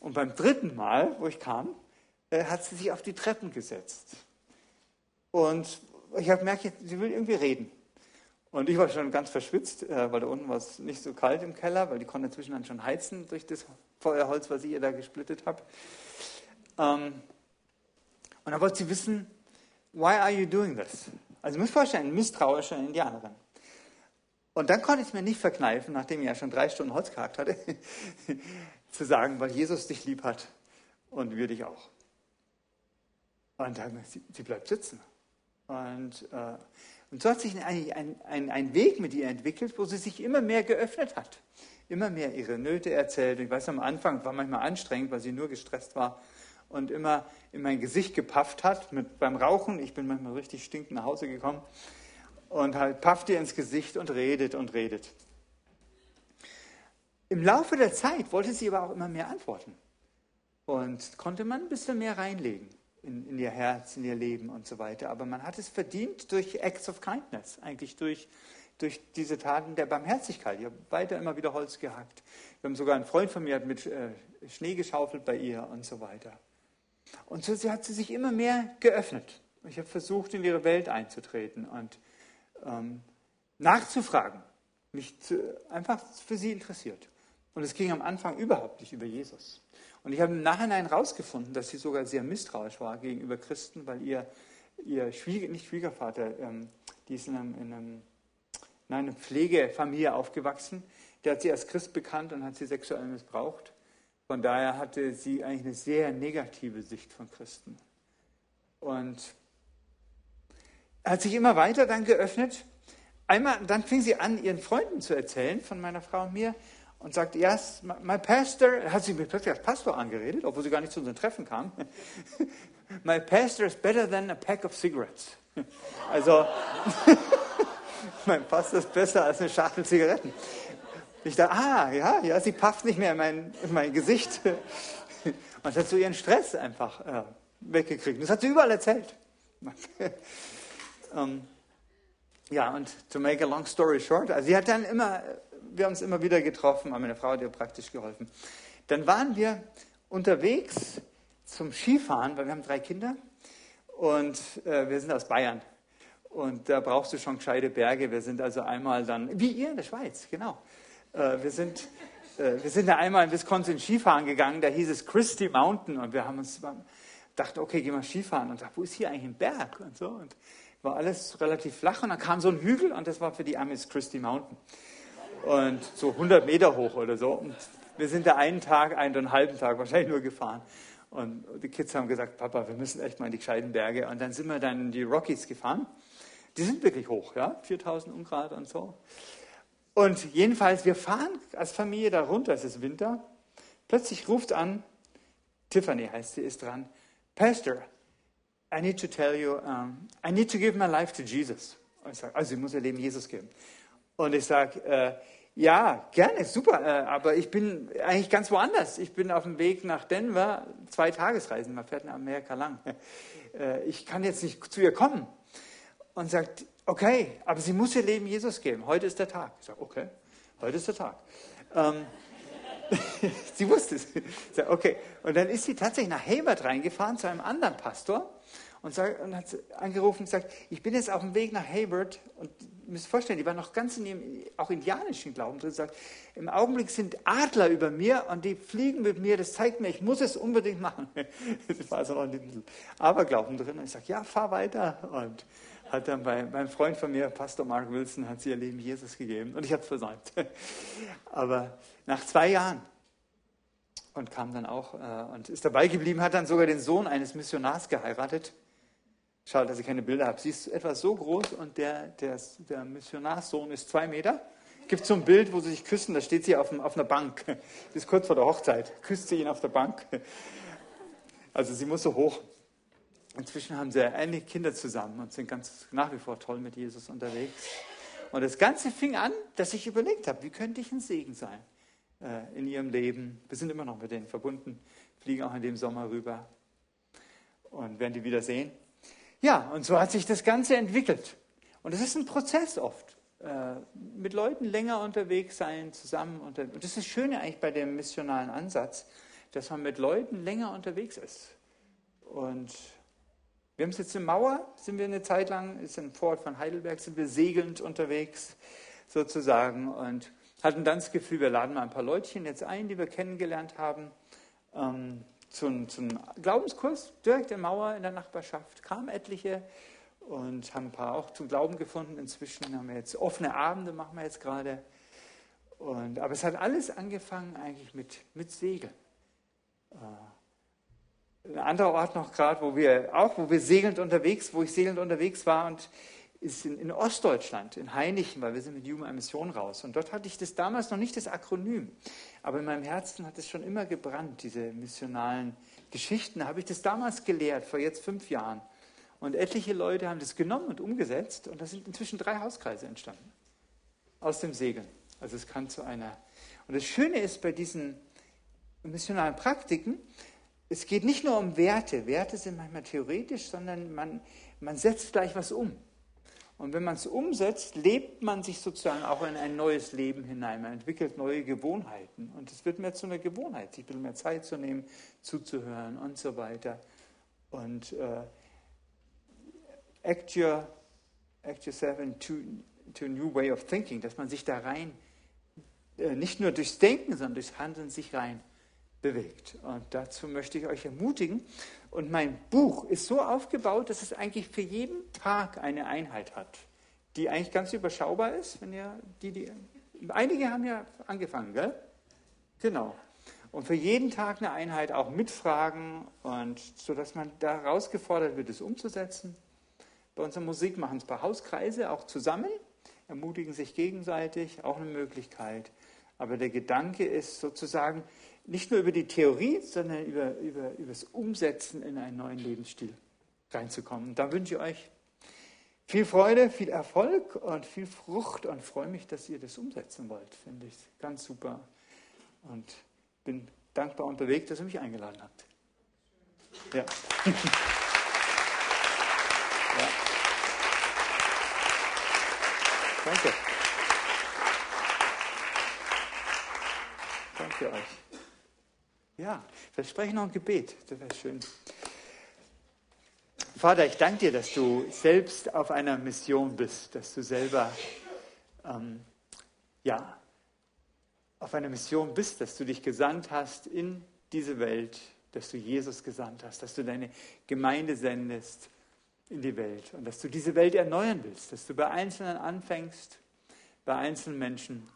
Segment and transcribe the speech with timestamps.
[0.00, 1.68] Und beim dritten Mal, wo ich kam,
[2.30, 4.16] äh, hat sie sich auf die Treppen gesetzt.
[5.30, 5.80] Und
[6.18, 7.70] ich habe gemerkt, sie will irgendwie reden.
[8.52, 11.42] Und ich war schon ganz verschwitzt, äh, weil da unten war es nicht so kalt
[11.42, 13.64] im Keller, weil die konnte inzwischen dann schon heizen durch das
[13.98, 15.62] Feuerholz, was ich ihr da gesplittet habe.
[16.78, 17.14] Ähm,
[18.44, 19.26] und dann wollte sie wissen,
[19.94, 21.06] why are you doing this?
[21.40, 23.34] Also, ihr müsst vorstellen, misstrauische Indianerin.
[24.52, 27.10] Und dann konnte ich es mir nicht verkneifen, nachdem ich ja schon drei Stunden Holz
[27.10, 27.56] gehackt hatte,
[28.90, 30.46] zu sagen, weil Jesus dich lieb hat
[31.10, 31.88] und wir dich auch.
[33.56, 35.00] Und dann, sie, sie bleibt sitzen.
[35.68, 36.58] Und, äh,
[37.12, 40.22] und so hat sich ein, ein, ein, ein Weg mit ihr entwickelt, wo sie sich
[40.22, 41.40] immer mehr geöffnet hat.
[41.90, 43.38] Immer mehr ihre Nöte erzählt.
[43.38, 46.22] Ich weiß, am Anfang war manchmal anstrengend, weil sie nur gestresst war
[46.70, 49.78] und immer in mein Gesicht gepafft hat mit, beim Rauchen.
[49.78, 51.60] Ich bin manchmal richtig stinkend nach Hause gekommen
[52.48, 55.12] und halt pafft ihr ins Gesicht und redet und redet.
[57.28, 59.76] Im Laufe der Zeit wollte sie aber auch immer mehr antworten
[60.64, 62.70] und konnte man ein bisschen mehr reinlegen.
[63.02, 65.10] In, in ihr Herz, in ihr Leben und so weiter.
[65.10, 68.28] Aber man hat es verdient durch Acts of Kindness, eigentlich durch,
[68.78, 70.60] durch diese Taten der Barmherzigkeit.
[70.60, 72.22] Ich habe weiter immer wieder Holz gehackt.
[72.60, 74.10] Wir haben sogar einen Freund von mir hat mit äh,
[74.48, 76.38] Schnee geschaufelt bei ihr und so weiter.
[77.26, 79.40] Und so hat sie sich immer mehr geöffnet.
[79.68, 81.98] Ich habe versucht, in ihre Welt einzutreten und
[82.64, 83.00] ähm,
[83.58, 84.42] nachzufragen,
[84.92, 87.08] mich zu, einfach für sie interessiert.
[87.54, 89.61] Und es ging am Anfang überhaupt nicht über Jesus.
[90.04, 94.02] Und ich habe im Nachhinein herausgefunden, dass sie sogar sehr misstrauisch war gegenüber Christen, weil
[94.02, 94.26] ihr,
[94.84, 96.68] ihr Schwieger, nicht Schwiegervater, ähm,
[97.08, 98.02] die ist in, einem, in, einem,
[98.88, 100.82] in einer Pflegefamilie aufgewachsen,
[101.24, 103.72] der hat sie als Christ bekannt und hat sie sexuell missbraucht.
[104.26, 107.76] Von daher hatte sie eigentlich eine sehr negative Sicht von Christen.
[108.80, 109.34] Und
[111.04, 112.64] hat sich immer weiter dann geöffnet.
[113.26, 116.54] Einmal, dann fing sie an, ihren Freunden zu erzählen von meiner Frau und mir
[117.02, 120.80] und sagt, yes, my pastor, hat sie mich plötzlich als Pastor angeredet, obwohl sie gar
[120.80, 121.72] nicht zu unseren Treffen kam.
[123.04, 125.36] my pastor is better than a pack of cigarettes.
[126.10, 126.46] Also,
[128.26, 130.32] mein Pastor ist besser als eine Schachtel Zigaretten.
[131.24, 134.40] Ich dachte, ah, ja, ja, sie pafft nicht mehr in mein, in mein Gesicht.
[135.62, 137.22] Und hat so ihren Stress einfach äh,
[137.60, 138.22] weggekriegt.
[138.22, 139.14] Das hat sie überall erzählt.
[139.60, 139.70] um,
[141.16, 141.48] ähm,
[142.50, 145.22] ja, und to make a long story short, also sie hat dann immer
[145.74, 148.28] wir haben uns immer wieder getroffen, meine Frau hat ihr praktisch geholfen.
[148.88, 149.62] Dann waren wir
[150.08, 151.00] unterwegs
[151.44, 153.16] zum Skifahren, weil wir haben drei Kinder
[153.96, 155.62] und äh, wir sind aus Bayern.
[156.28, 158.10] Und da brauchst du schon gescheite Berge.
[158.10, 160.58] Wir sind also einmal dann, wie ihr in der Schweiz, genau.
[161.12, 161.88] Äh, wir, sind,
[162.38, 166.12] äh, wir sind da einmal in Wisconsin Skifahren gegangen, da hieß es Christie Mountain und
[166.12, 169.34] wir haben uns gedacht, okay, gehen wir Skifahren und dachte, wo ist hier eigentlich ein
[169.34, 170.08] Berg und so.
[170.08, 170.36] Und
[170.82, 173.56] war alles relativ flach und dann kam so ein Hügel und das war für die
[173.56, 174.56] Amis Christie Mountain
[175.44, 177.32] und so 100 Meter hoch oder so.
[177.32, 177.54] Und
[177.96, 180.62] wir sind da einen Tag, einen halben Tag wahrscheinlich nur gefahren.
[181.10, 184.08] Und die Kids haben gesagt, Papa, wir müssen echt mal in die gescheiten Berge.
[184.08, 185.86] Und dann sind wir dann in die Rockies gefahren.
[186.56, 188.94] Die sind wirklich hoch, ja, 4000 Ungrad und so.
[189.94, 193.22] Und jedenfalls, wir fahren als Familie da runter, es ist Winter.
[193.88, 194.82] Plötzlich ruft an,
[195.68, 196.88] Tiffany heißt sie, ist dran,
[197.34, 197.82] Pastor,
[198.74, 201.76] I need to tell you, um, I need to give my life to Jesus.
[202.04, 203.48] Und ich sage, also ich muss ihr Leben Jesus geben.
[204.16, 205.14] Und ich sage, äh,
[205.54, 208.98] ja, gerne, super, äh, aber ich bin eigentlich ganz woanders.
[208.98, 212.78] Ich bin auf dem Weg nach Denver, zwei Tagesreisen, man fährt nach Amerika lang.
[213.54, 215.26] Äh, ich kann jetzt nicht zu ihr kommen.
[216.14, 218.86] Und sagt, okay, aber sie muss ihr Leben Jesus geben.
[218.86, 219.52] Heute ist der Tag.
[219.60, 220.08] Ich sage, okay,
[220.62, 221.16] heute ist der Tag.
[221.74, 222.06] Ähm,
[223.54, 224.16] sie wusste es.
[224.16, 224.22] Ich
[224.54, 224.96] sag, okay.
[225.22, 228.32] Und dann ist sie tatsächlich nach Hebert reingefahren zu einem anderen Pastor
[228.80, 229.44] und, sagt, und hat
[229.76, 232.50] angerufen und gesagt, ich bin jetzt auf dem Weg nach Hayward und
[232.92, 235.96] müsst vorstellen, die war noch ganz in ihrem auch indianischen Glauben drin, sagt,
[236.34, 240.02] im Augenblick sind Adler über mir und die fliegen mit mir, das zeigt mir, ich
[240.02, 241.08] muss es unbedingt machen.
[241.68, 242.64] das war also noch ein
[242.98, 243.78] Aberglauben drin.
[243.78, 244.98] Und ich sage, ja, fahr weiter.
[245.10, 245.44] Und
[245.90, 249.18] hat dann bei meinem Freund von mir, Pastor Mark Wilson, hat sie ihr Leben Jesus
[249.18, 249.54] gegeben.
[249.54, 250.32] Und ich habe es versäumt.
[251.32, 252.80] Aber nach zwei Jahren
[254.14, 257.34] und kam dann auch äh, und ist dabei geblieben, hat dann sogar den Sohn eines
[257.34, 258.52] Missionars geheiratet.
[259.44, 260.40] Schade, dass ich keine Bilder habe.
[260.40, 264.40] Sie ist etwa so groß und der, der, der Missionarssohn ist zwei Meter.
[264.88, 267.44] Gibt so ein Bild, wo sie sich küssen, da steht sie auf, auf einer Bank.
[267.46, 267.56] Das
[267.94, 269.02] ist kurz vor der Hochzeit.
[269.02, 270.06] Küsst sie ihn auf der Bank.
[271.54, 272.40] Also sie muss so hoch.
[273.36, 277.08] Inzwischen haben sie einige Kinder zusammen und sind ganz nach wie vor toll mit Jesus
[277.08, 277.52] unterwegs.
[278.30, 281.58] Und das Ganze fing an, dass ich überlegt habe, wie könnte ich ein Segen sein
[282.20, 283.40] äh, in ihrem Leben.
[283.48, 284.78] Wir sind immer noch mit denen verbunden,
[285.20, 286.48] fliegen auch in dem Sommer rüber
[287.70, 288.70] und werden die wieder sehen.
[289.42, 291.36] Ja, und so hat sich das Ganze entwickelt.
[291.82, 293.16] Und es ist ein Prozess oft.
[293.40, 293.74] Äh,
[294.16, 296.40] mit Leuten länger unterwegs sein, zusammen.
[296.40, 299.04] Unter und das ist das Schöne eigentlich bei dem missionalen Ansatz,
[299.50, 301.50] dass man mit Leuten länger unterwegs ist.
[302.20, 302.72] Und
[303.76, 306.58] wir haben es jetzt in Mauer, sind wir eine Zeit lang, ist ein Vorort von
[306.58, 308.56] Heidelberg, sind wir segelnd unterwegs
[309.08, 310.30] sozusagen und
[310.62, 313.76] hatten dann das Gefühl, wir laden mal ein paar Leutchen jetzt ein, die wir kennengelernt
[313.76, 314.12] haben.
[314.72, 319.62] Ähm, zum, zum Glaubenskurs direkt in Mauer in der Nachbarschaft, kamen etliche
[320.20, 322.18] und haben ein paar auch zum Glauben gefunden.
[322.18, 324.82] Inzwischen haben wir jetzt offene Abende, machen wir jetzt gerade.
[325.78, 328.92] Und, aber es hat alles angefangen eigentlich mit, mit Segeln.
[329.90, 329.96] Äh,
[331.44, 335.00] ein anderer Ort noch gerade, wo wir auch, wo wir segelnd unterwegs, wo ich segelnd
[335.00, 335.88] unterwegs war und
[336.42, 339.84] ist in, in, Ostdeutschland, in Heinichen, weil wir sind mit Juma Mission raus.
[339.84, 341.90] Und dort hatte ich das damals noch nicht das Akronym.
[342.42, 345.56] Aber in meinem Herzen hat es schon immer gebrannt, diese missionalen
[345.90, 346.40] Geschichten.
[346.40, 348.60] Da habe ich das damals gelehrt, vor jetzt fünf Jahren.
[349.20, 351.46] Und etliche Leute haben das genommen und umgesetzt.
[351.46, 353.32] Und da sind inzwischen drei Hauskreise entstanden.
[354.18, 354.88] Aus dem Segeln.
[355.20, 356.16] Also es kann zu einer.
[356.66, 358.00] Und das Schöne ist bei diesen
[358.82, 359.98] missionalen Praktiken,
[360.68, 362.06] es geht nicht nur um Werte.
[362.06, 364.20] Werte sind manchmal theoretisch, sondern man,
[364.58, 365.76] man setzt gleich was um.
[366.58, 370.62] Und wenn man es umsetzt, lebt man sich sozusagen auch in ein neues Leben hinein.
[370.62, 372.32] Man entwickelt neue Gewohnheiten.
[372.36, 374.84] Und es wird mehr zu einer Gewohnheit, sich ein bisschen mehr Zeit zu nehmen,
[375.22, 376.78] zuzuhören und so weiter.
[377.50, 378.22] Und äh,
[380.02, 380.68] act, your,
[381.42, 382.34] act yourself into,
[382.86, 384.92] into a new way of thinking, dass man sich da rein,
[385.98, 388.40] äh, nicht nur durchs Denken, sondern durchs Handeln sich rein
[389.02, 389.56] bewegt.
[389.62, 391.44] Und dazu möchte ich euch ermutigen.
[391.92, 396.58] Und mein Buch ist so aufgebaut, dass es eigentlich für jeden Tag eine Einheit hat,
[397.16, 398.62] die eigentlich ganz überschaubar ist.
[398.62, 399.52] Wenn ihr die, die,
[400.08, 401.74] einige haben ja angefangen, gell?
[402.60, 402.94] Genau.
[403.50, 408.48] Und für jeden Tag eine Einheit auch mit Fragen und so, man da herausgefordert wird,
[408.48, 409.36] es umzusetzen.
[410.14, 412.48] Bei unserer Musik machen es ein paar Hauskreise auch zusammen,
[413.08, 415.70] ermutigen sich gegenseitig, auch eine Möglichkeit.
[416.16, 418.02] Aber der Gedanke ist sozusagen,
[418.44, 422.92] nicht nur über die Theorie, sondern über, über, über das Umsetzen in einen neuen Lebensstil
[423.50, 424.14] reinzukommen.
[424.14, 424.90] da wünsche ich euch
[425.86, 430.34] viel Freude, viel Erfolg und viel Frucht und freue mich, dass ihr das umsetzen wollt.
[430.42, 431.60] Finde ich ganz super
[432.44, 432.74] und
[433.24, 435.44] bin dankbar und bewegt, dass ihr mich eingeladen habt.
[436.72, 436.80] Ja.
[439.78, 439.88] ja.
[443.04, 443.34] Danke.
[447.36, 448.21] Danke euch.
[449.18, 450.74] Ja, vielleicht spreche ich noch ein Gebet.
[450.88, 451.40] Das wäre schön.
[453.56, 457.70] Vater, ich danke dir, dass du selbst auf einer Mission bist, dass du selber
[458.64, 459.00] ähm,
[459.84, 460.18] ja,
[461.38, 464.02] auf einer Mission bist, dass du dich gesandt hast in
[464.32, 464.98] diese Welt,
[465.32, 467.10] dass du Jesus gesandt hast, dass du deine
[467.46, 468.70] Gemeinde sendest
[469.28, 473.18] in die Welt und dass du diese Welt erneuern willst, dass du bei Einzelnen anfängst,
[473.84, 474.88] bei einzelnen Menschen,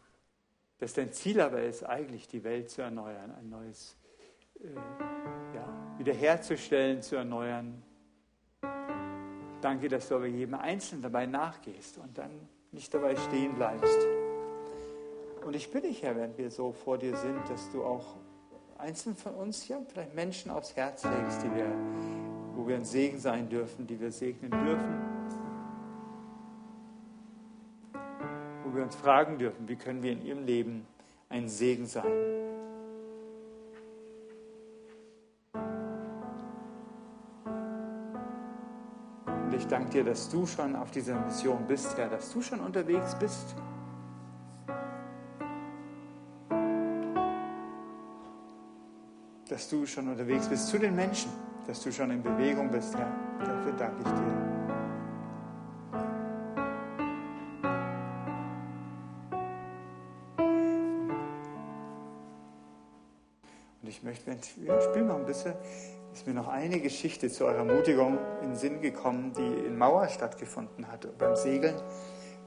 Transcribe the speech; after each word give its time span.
dass 0.79 0.93
dein 0.93 1.13
Ziel 1.13 1.41
aber 1.41 1.61
ist, 1.61 1.83
eigentlich 1.83 2.27
die 2.27 2.43
Welt 2.43 2.69
zu 2.69 2.81
erneuern, 2.81 3.33
ein 3.35 3.49
neues 3.49 3.95
ja, 4.63 5.97
wiederherzustellen, 5.97 7.01
zu 7.01 7.15
erneuern. 7.15 7.81
Danke, 9.61 9.87
dass 9.87 10.09
du 10.09 10.15
aber 10.15 10.27
jedem 10.27 10.55
Einzelnen 10.55 11.01
dabei 11.01 11.25
nachgehst 11.25 11.97
und 11.97 12.17
dann 12.17 12.31
nicht 12.71 12.93
dabei 12.93 13.15
stehen 13.15 13.55
bleibst. 13.55 13.97
Und 15.45 15.55
ich 15.55 15.71
bitte 15.71 15.87
dich, 15.87 16.03
Herr, 16.03 16.15
während 16.15 16.37
wir 16.37 16.51
so 16.51 16.73
vor 16.73 16.97
dir 16.97 17.15
sind, 17.15 17.49
dass 17.49 17.71
du 17.71 17.83
auch 17.83 18.17
einzeln 18.77 19.15
von 19.15 19.33
uns 19.33 19.67
ja 19.67 19.77
vielleicht 19.87 20.13
Menschen 20.13 20.51
aufs 20.51 20.75
Herz 20.75 21.03
legst, 21.03 21.41
die 21.43 21.55
wir, 21.55 21.65
wo 22.55 22.67
wir 22.67 22.75
ein 22.75 22.85
Segen 22.85 23.19
sein 23.19 23.49
dürfen, 23.49 23.87
die 23.87 23.99
wir 23.99 24.11
segnen 24.11 24.51
dürfen. 24.51 25.01
Wo 28.63 28.75
wir 28.75 28.83
uns 28.83 28.95
fragen 28.95 29.37
dürfen, 29.37 29.67
wie 29.67 29.75
können 29.75 30.03
wir 30.03 30.11
in 30.11 30.25
ihrem 30.25 30.45
Leben 30.45 30.85
ein 31.29 31.47
Segen 31.47 31.85
sein. 31.85 32.36
Ich 39.67 39.71
danke 39.71 39.89
dir, 39.89 40.05
dass 40.05 40.29
du 40.29 40.45
schon 40.45 40.77
auf 40.77 40.91
dieser 40.91 41.19
Mission 41.19 41.65
bist, 41.67 41.97
Herr, 41.97 42.07
dass 42.07 42.31
du 42.31 42.41
schon 42.41 42.61
unterwegs 42.61 43.13
bist. 43.19 43.53
Dass 49.49 49.67
du 49.67 49.85
schon 49.85 50.07
unterwegs 50.07 50.47
bist 50.47 50.69
zu 50.69 50.79
den 50.79 50.95
Menschen, 50.95 51.31
dass 51.67 51.83
du 51.83 51.91
schon 51.91 52.11
in 52.11 52.23
Bewegung 52.23 52.71
bist, 52.71 52.95
Herr. 52.97 53.11
Dafür 53.39 53.73
danke 53.73 53.97
ich 53.97 54.09
dir. 54.09 54.47
Und 63.81 63.89
ich 63.89 64.01
möchte, 64.01 64.31
wir 64.31 64.81
spielen 64.81 65.07
noch 65.07 65.17
ein 65.17 65.25
bisschen 65.25 65.55
mir 66.27 66.33
noch 66.33 66.49
eine 66.49 66.81
Geschichte 66.81 67.29
zu 67.31 67.45
eurer 67.45 67.59
Ermutigung 67.59 68.17
in 68.41 68.49
den 68.49 68.55
Sinn 68.57 68.81
gekommen, 68.81 69.31
die 69.31 69.65
in 69.65 69.77
Mauer 69.77 70.09
stattgefunden 70.09 70.91
hat, 70.91 71.07
beim 71.17 71.37
Segeln. 71.37 71.75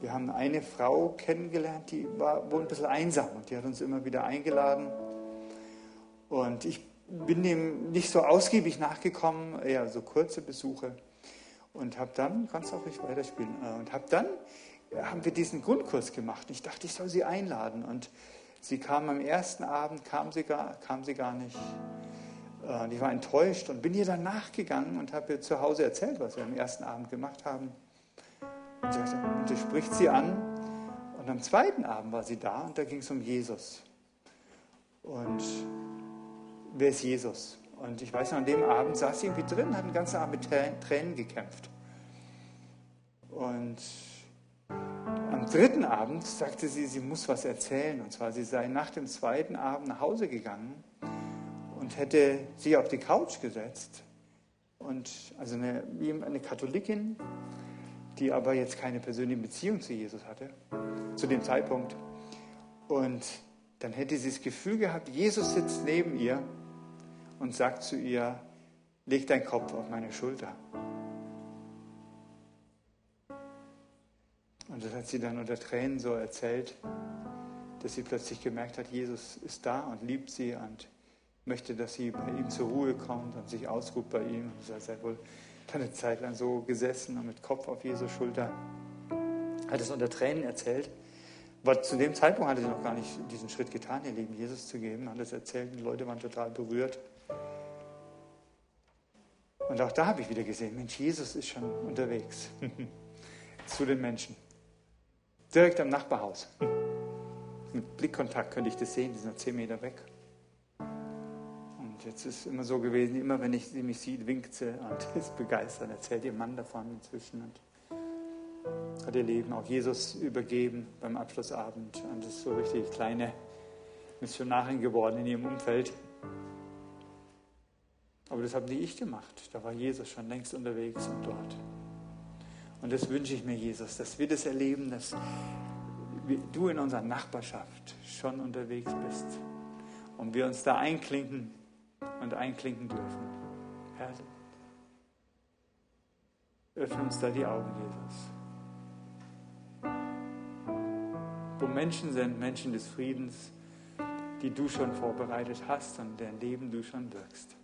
Wir 0.03 0.12
haben 0.12 0.31
eine 0.31 0.61
Frau 0.61 1.14
kennengelernt, 1.16 1.91
die 1.91 2.07
war 2.18 2.51
wohl 2.51 2.61
ein 2.61 2.68
bisschen 2.68 2.87
einsam 2.87 3.28
und 3.37 3.49
die 3.49 3.57
hat 3.57 3.64
uns 3.64 3.81
immer 3.81 4.05
wieder 4.05 4.24
eingeladen. 4.24 4.89
Und 6.28 6.66
ich 6.66 6.87
bin 7.09 7.43
dem 7.43 7.91
nicht 7.91 8.11
so 8.11 8.20
ausgiebig 8.20 8.78
nachgekommen, 8.78 9.61
eher 9.62 9.89
so 9.89 10.03
kurze 10.03 10.43
Besuche. 10.43 10.95
Und 11.72 11.99
habe 11.99 12.11
dann, 12.14 12.49
kannst 12.53 12.72
du 12.72 12.76
auch 12.76 12.85
nicht 12.85 13.03
weiterspielen, 13.03 13.55
äh, 13.64 13.78
und 13.78 13.93
habe 13.93 14.05
dann, 14.11 14.26
haben 14.95 15.24
wir 15.24 15.33
diesen 15.33 15.62
Grundkurs 15.62 16.12
gemacht. 16.12 16.51
Ich 16.51 16.62
dachte, 16.62 16.87
ich 16.87 16.93
soll 16.93 17.09
sie 17.09 17.24
einladen. 17.24 17.85
Und 17.85 18.11
sie 18.61 18.78
kam 18.78 19.09
am 19.09 19.20
ersten 19.20 19.64
Abend, 19.64 20.05
kam 20.05 20.33
sie 20.33 20.43
gar, 20.43 20.74
kam 20.81 21.03
sie 21.03 21.14
gar 21.14 21.33
nicht. 21.33 21.57
Äh, 22.66 22.84
und 22.84 22.92
ich 22.92 23.00
war 23.00 23.11
enttäuscht 23.11 23.68
und 23.68 23.82
bin 23.82 23.94
ihr 23.94 24.04
dann 24.04 24.22
nachgegangen 24.22 24.98
und 24.98 25.12
habe 25.12 25.34
ihr 25.34 25.40
zu 25.40 25.61
Hause 25.61 25.84
erzählt, 25.84 26.20
was 26.20 26.36
wir 26.36 26.44
am 26.44 26.54
ersten 26.54 26.84
Abend 26.84 27.11
gemacht 27.11 27.44
haben. 27.44 27.72
Und 28.82 28.92
sie, 28.92 29.00
und 29.00 29.48
sie 29.48 29.56
spricht 29.56 29.92
sie 29.94 30.08
an. 30.08 30.36
Und 31.18 31.28
am 31.28 31.42
zweiten 31.42 31.84
Abend 31.84 32.12
war 32.12 32.22
sie 32.22 32.38
da 32.38 32.62
und 32.62 32.78
da 32.78 32.84
ging 32.84 33.00
es 33.00 33.11
um 33.11 33.20
Jesus. 33.20 33.82
Und 35.02 35.42
wer 36.74 36.88
ist 36.88 37.02
Jesus? 37.02 37.58
Und 37.76 38.02
ich 38.02 38.12
weiß 38.12 38.32
noch, 38.32 38.38
an 38.38 38.44
dem 38.44 38.62
Abend 38.62 38.96
saß 38.96 39.20
sie 39.20 39.26
irgendwie 39.26 39.54
drin, 39.54 39.76
hat 39.76 39.84
den 39.84 39.92
ganzen 39.92 40.16
Abend 40.16 40.40
mit 40.50 40.82
Tränen 40.82 41.14
gekämpft. 41.14 41.70
Und 43.30 43.76
am 44.68 45.46
dritten 45.46 45.84
Abend 45.84 46.26
sagte 46.26 46.68
sie, 46.68 46.86
sie 46.86 47.00
muss 47.00 47.28
was 47.28 47.44
erzählen. 47.44 48.00
Und 48.00 48.12
zwar, 48.12 48.32
sie 48.32 48.44
sei 48.44 48.68
nach 48.68 48.90
dem 48.90 49.06
zweiten 49.06 49.56
Abend 49.56 49.88
nach 49.88 50.00
Hause 50.00 50.28
gegangen 50.28 50.84
und 51.91 51.99
hätte 51.99 52.38
sie 52.57 52.76
auf 52.76 52.86
die 52.86 52.99
Couch 52.99 53.41
gesetzt. 53.41 54.05
Und 54.78 55.11
also 55.41 55.57
eine, 55.57 55.82
eine 56.24 56.38
Katholikin, 56.38 57.16
die 58.20 58.30
aber 58.30 58.53
jetzt 58.53 58.78
keine 58.78 59.01
persönliche 59.01 59.41
Beziehung 59.41 59.80
zu 59.80 59.93
Jesus 59.93 60.24
hatte, 60.24 60.51
zu 61.16 61.26
dem 61.26 61.43
Zeitpunkt. 61.43 61.97
Und 62.86 63.24
dann 63.80 63.93
hätte 63.93 64.16
sie 64.18 64.30
das 64.30 64.41
Gefühl 64.41 64.78
gehabt, 64.78 65.09
Jesus 65.09 65.55
sitzt 65.55 65.84
neben 65.84 66.16
ihr 66.16 66.41
und 67.41 67.57
sagt 67.57 67.82
zu 67.82 67.97
ihr, 67.97 68.38
leg 69.07 69.26
deinen 69.26 69.45
Kopf 69.45 69.74
auf 69.74 69.91
meine 69.91 70.12
Schulter. 70.12 70.55
Und 74.68 74.84
das 74.84 74.95
hat 74.95 75.09
sie 75.09 75.18
dann 75.18 75.38
unter 75.38 75.57
Tränen 75.57 75.99
so 75.99 76.12
erzählt, 76.14 76.76
dass 77.82 77.97
sie 77.97 78.03
plötzlich 78.03 78.41
gemerkt 78.41 78.78
hat, 78.78 78.86
Jesus 78.93 79.38
ist 79.38 79.66
da 79.66 79.80
und 79.80 80.05
liebt 80.05 80.30
sie 80.30 80.55
und 80.55 80.88
möchte, 81.51 81.74
dass 81.74 81.94
sie 81.94 82.12
bei 82.12 82.28
ihm 82.28 82.48
zur 82.48 82.68
Ruhe 82.68 82.94
kommt 82.94 83.36
und 83.36 83.51
sich 83.51 83.66
ausruht 83.66 84.09
bei 84.09 84.22
ihm. 84.22 84.53
Und 84.53 84.70
er 84.70 84.94
hat 84.94 85.03
wohl 85.03 85.18
eine 85.72 85.92
Zeit 85.92 86.20
lang 86.20 86.34
so 86.34 86.61
gesessen 86.61 87.18
und 87.18 87.26
mit 87.26 87.42
Kopf 87.42 87.68
auf 87.68 87.84
Jesu 87.84 88.09
Schulter. 88.09 88.51
Hat 89.68 89.80
es 89.80 89.90
unter 89.90 90.09
Tränen 90.09 90.44
erzählt. 90.44 90.88
Aber 91.62 91.82
zu 91.82 91.96
dem 91.96 92.14
Zeitpunkt 92.14 92.51
hatte 92.51 92.62
sie 92.62 92.68
noch 92.68 92.82
gar 92.82 92.94
nicht 92.94 93.11
diesen 93.30 93.48
Schritt 93.48 93.70
getan, 93.70 94.03
ihr 94.05 94.12
Leben 94.12 94.34
Jesus 94.34 94.68
zu 94.68 94.78
geben. 94.78 95.11
Hat 95.11 95.18
es 95.18 95.32
erzählt 95.32 95.72
und 95.72 95.78
die 95.78 95.82
Leute 95.82 96.07
waren 96.07 96.18
total 96.18 96.51
berührt. 96.51 96.98
Und 99.68 99.80
auch 99.80 99.92
da 99.92 100.07
habe 100.07 100.22
ich 100.22 100.30
wieder 100.30 100.42
gesehen, 100.42 100.74
Mensch, 100.76 100.98
Jesus 100.98 101.36
ist 101.36 101.48
schon 101.48 101.64
unterwegs 101.86 102.48
zu 103.66 103.84
den 103.84 104.01
Menschen. 104.01 104.36
Direkt 105.55 105.80
am 105.80 105.88
Nachbarhaus. 105.88 106.48
Mit 107.72 107.96
Blickkontakt 107.96 108.53
könnte 108.53 108.70
ich 108.70 108.76
das 108.76 108.94
sehen, 108.94 109.12
die 109.12 109.18
sind 109.18 109.30
noch 109.30 109.36
zehn 109.36 109.55
Meter 109.55 109.80
weg. 109.82 110.03
Und 112.01 112.07
jetzt 112.07 112.24
ist 112.24 112.40
es 112.40 112.46
immer 112.46 112.64
so 112.64 112.78
gewesen, 112.78 113.16
immer 113.16 113.38
wenn 113.42 113.53
ich 113.53 113.68
sie 113.68 113.82
mich 113.82 114.01
sieht, 114.01 114.26
winkt 114.26 114.55
sie 114.55 114.68
und 114.70 115.07
ist 115.16 115.36
begeistert, 115.36 115.90
erzählt 115.90 116.24
ihr 116.24 116.32
Mann 116.32 116.57
davon 116.57 116.90
inzwischen 116.92 117.42
und 117.42 119.07
hat 119.07 119.14
ihr 119.14 119.22
Leben 119.22 119.53
auch 119.53 119.66
Jesus 119.66 120.14
übergeben 120.14 120.86
beim 120.98 121.18
Abschlussabend. 121.18 122.03
Und 122.11 122.24
ist 122.24 122.42
so 122.42 122.55
richtig 122.55 122.90
kleine 122.90 123.34
Missionarin 124.22 124.80
geworden 124.80 125.18
in 125.18 125.26
ihrem 125.26 125.44
Umfeld. 125.44 125.92
Aber 128.30 128.40
das 128.40 128.55
habe 128.55 128.66
nicht 128.70 128.80
ich 128.82 128.96
gemacht. 128.96 129.51
Da 129.53 129.62
war 129.62 129.72
Jesus 129.72 130.09
schon 130.09 130.26
längst 130.26 130.55
unterwegs 130.55 131.07
und 131.07 131.26
dort. 131.26 131.57
Und 132.80 132.94
das 132.94 133.11
wünsche 133.11 133.34
ich 133.34 133.44
mir, 133.44 133.57
Jesus, 133.57 133.98
dass 133.98 134.18
wir 134.18 134.26
das 134.26 134.46
erleben, 134.46 134.90
dass 134.90 135.14
du 136.53 136.68
in 136.68 136.78
unserer 136.78 137.03
Nachbarschaft 137.03 137.94
schon 138.07 138.40
unterwegs 138.40 138.90
bist 139.07 139.26
und 140.16 140.32
wir 140.32 140.46
uns 140.46 140.62
da 140.62 140.78
einklinken 140.78 141.59
und 142.20 142.34
einklinken 142.34 142.88
dürfen. 142.88 143.20
Herr, 143.96 144.12
öffne 146.76 147.03
uns 147.03 147.18
da 147.18 147.30
die 147.30 147.44
Augen, 147.44 147.70
Jesus. 147.76 148.30
Wo 151.59 151.66
Menschen 151.66 152.12
sind, 152.12 152.38
Menschen 152.38 152.72
des 152.72 152.86
Friedens, 152.86 153.53
die 154.40 154.51
du 154.51 154.68
schon 154.68 154.92
vorbereitet 154.92 155.62
hast 155.68 155.98
und 155.98 156.18
deren 156.18 156.40
Leben 156.40 156.70
du 156.70 156.82
schon 156.82 157.12
wirkst. 157.12 157.57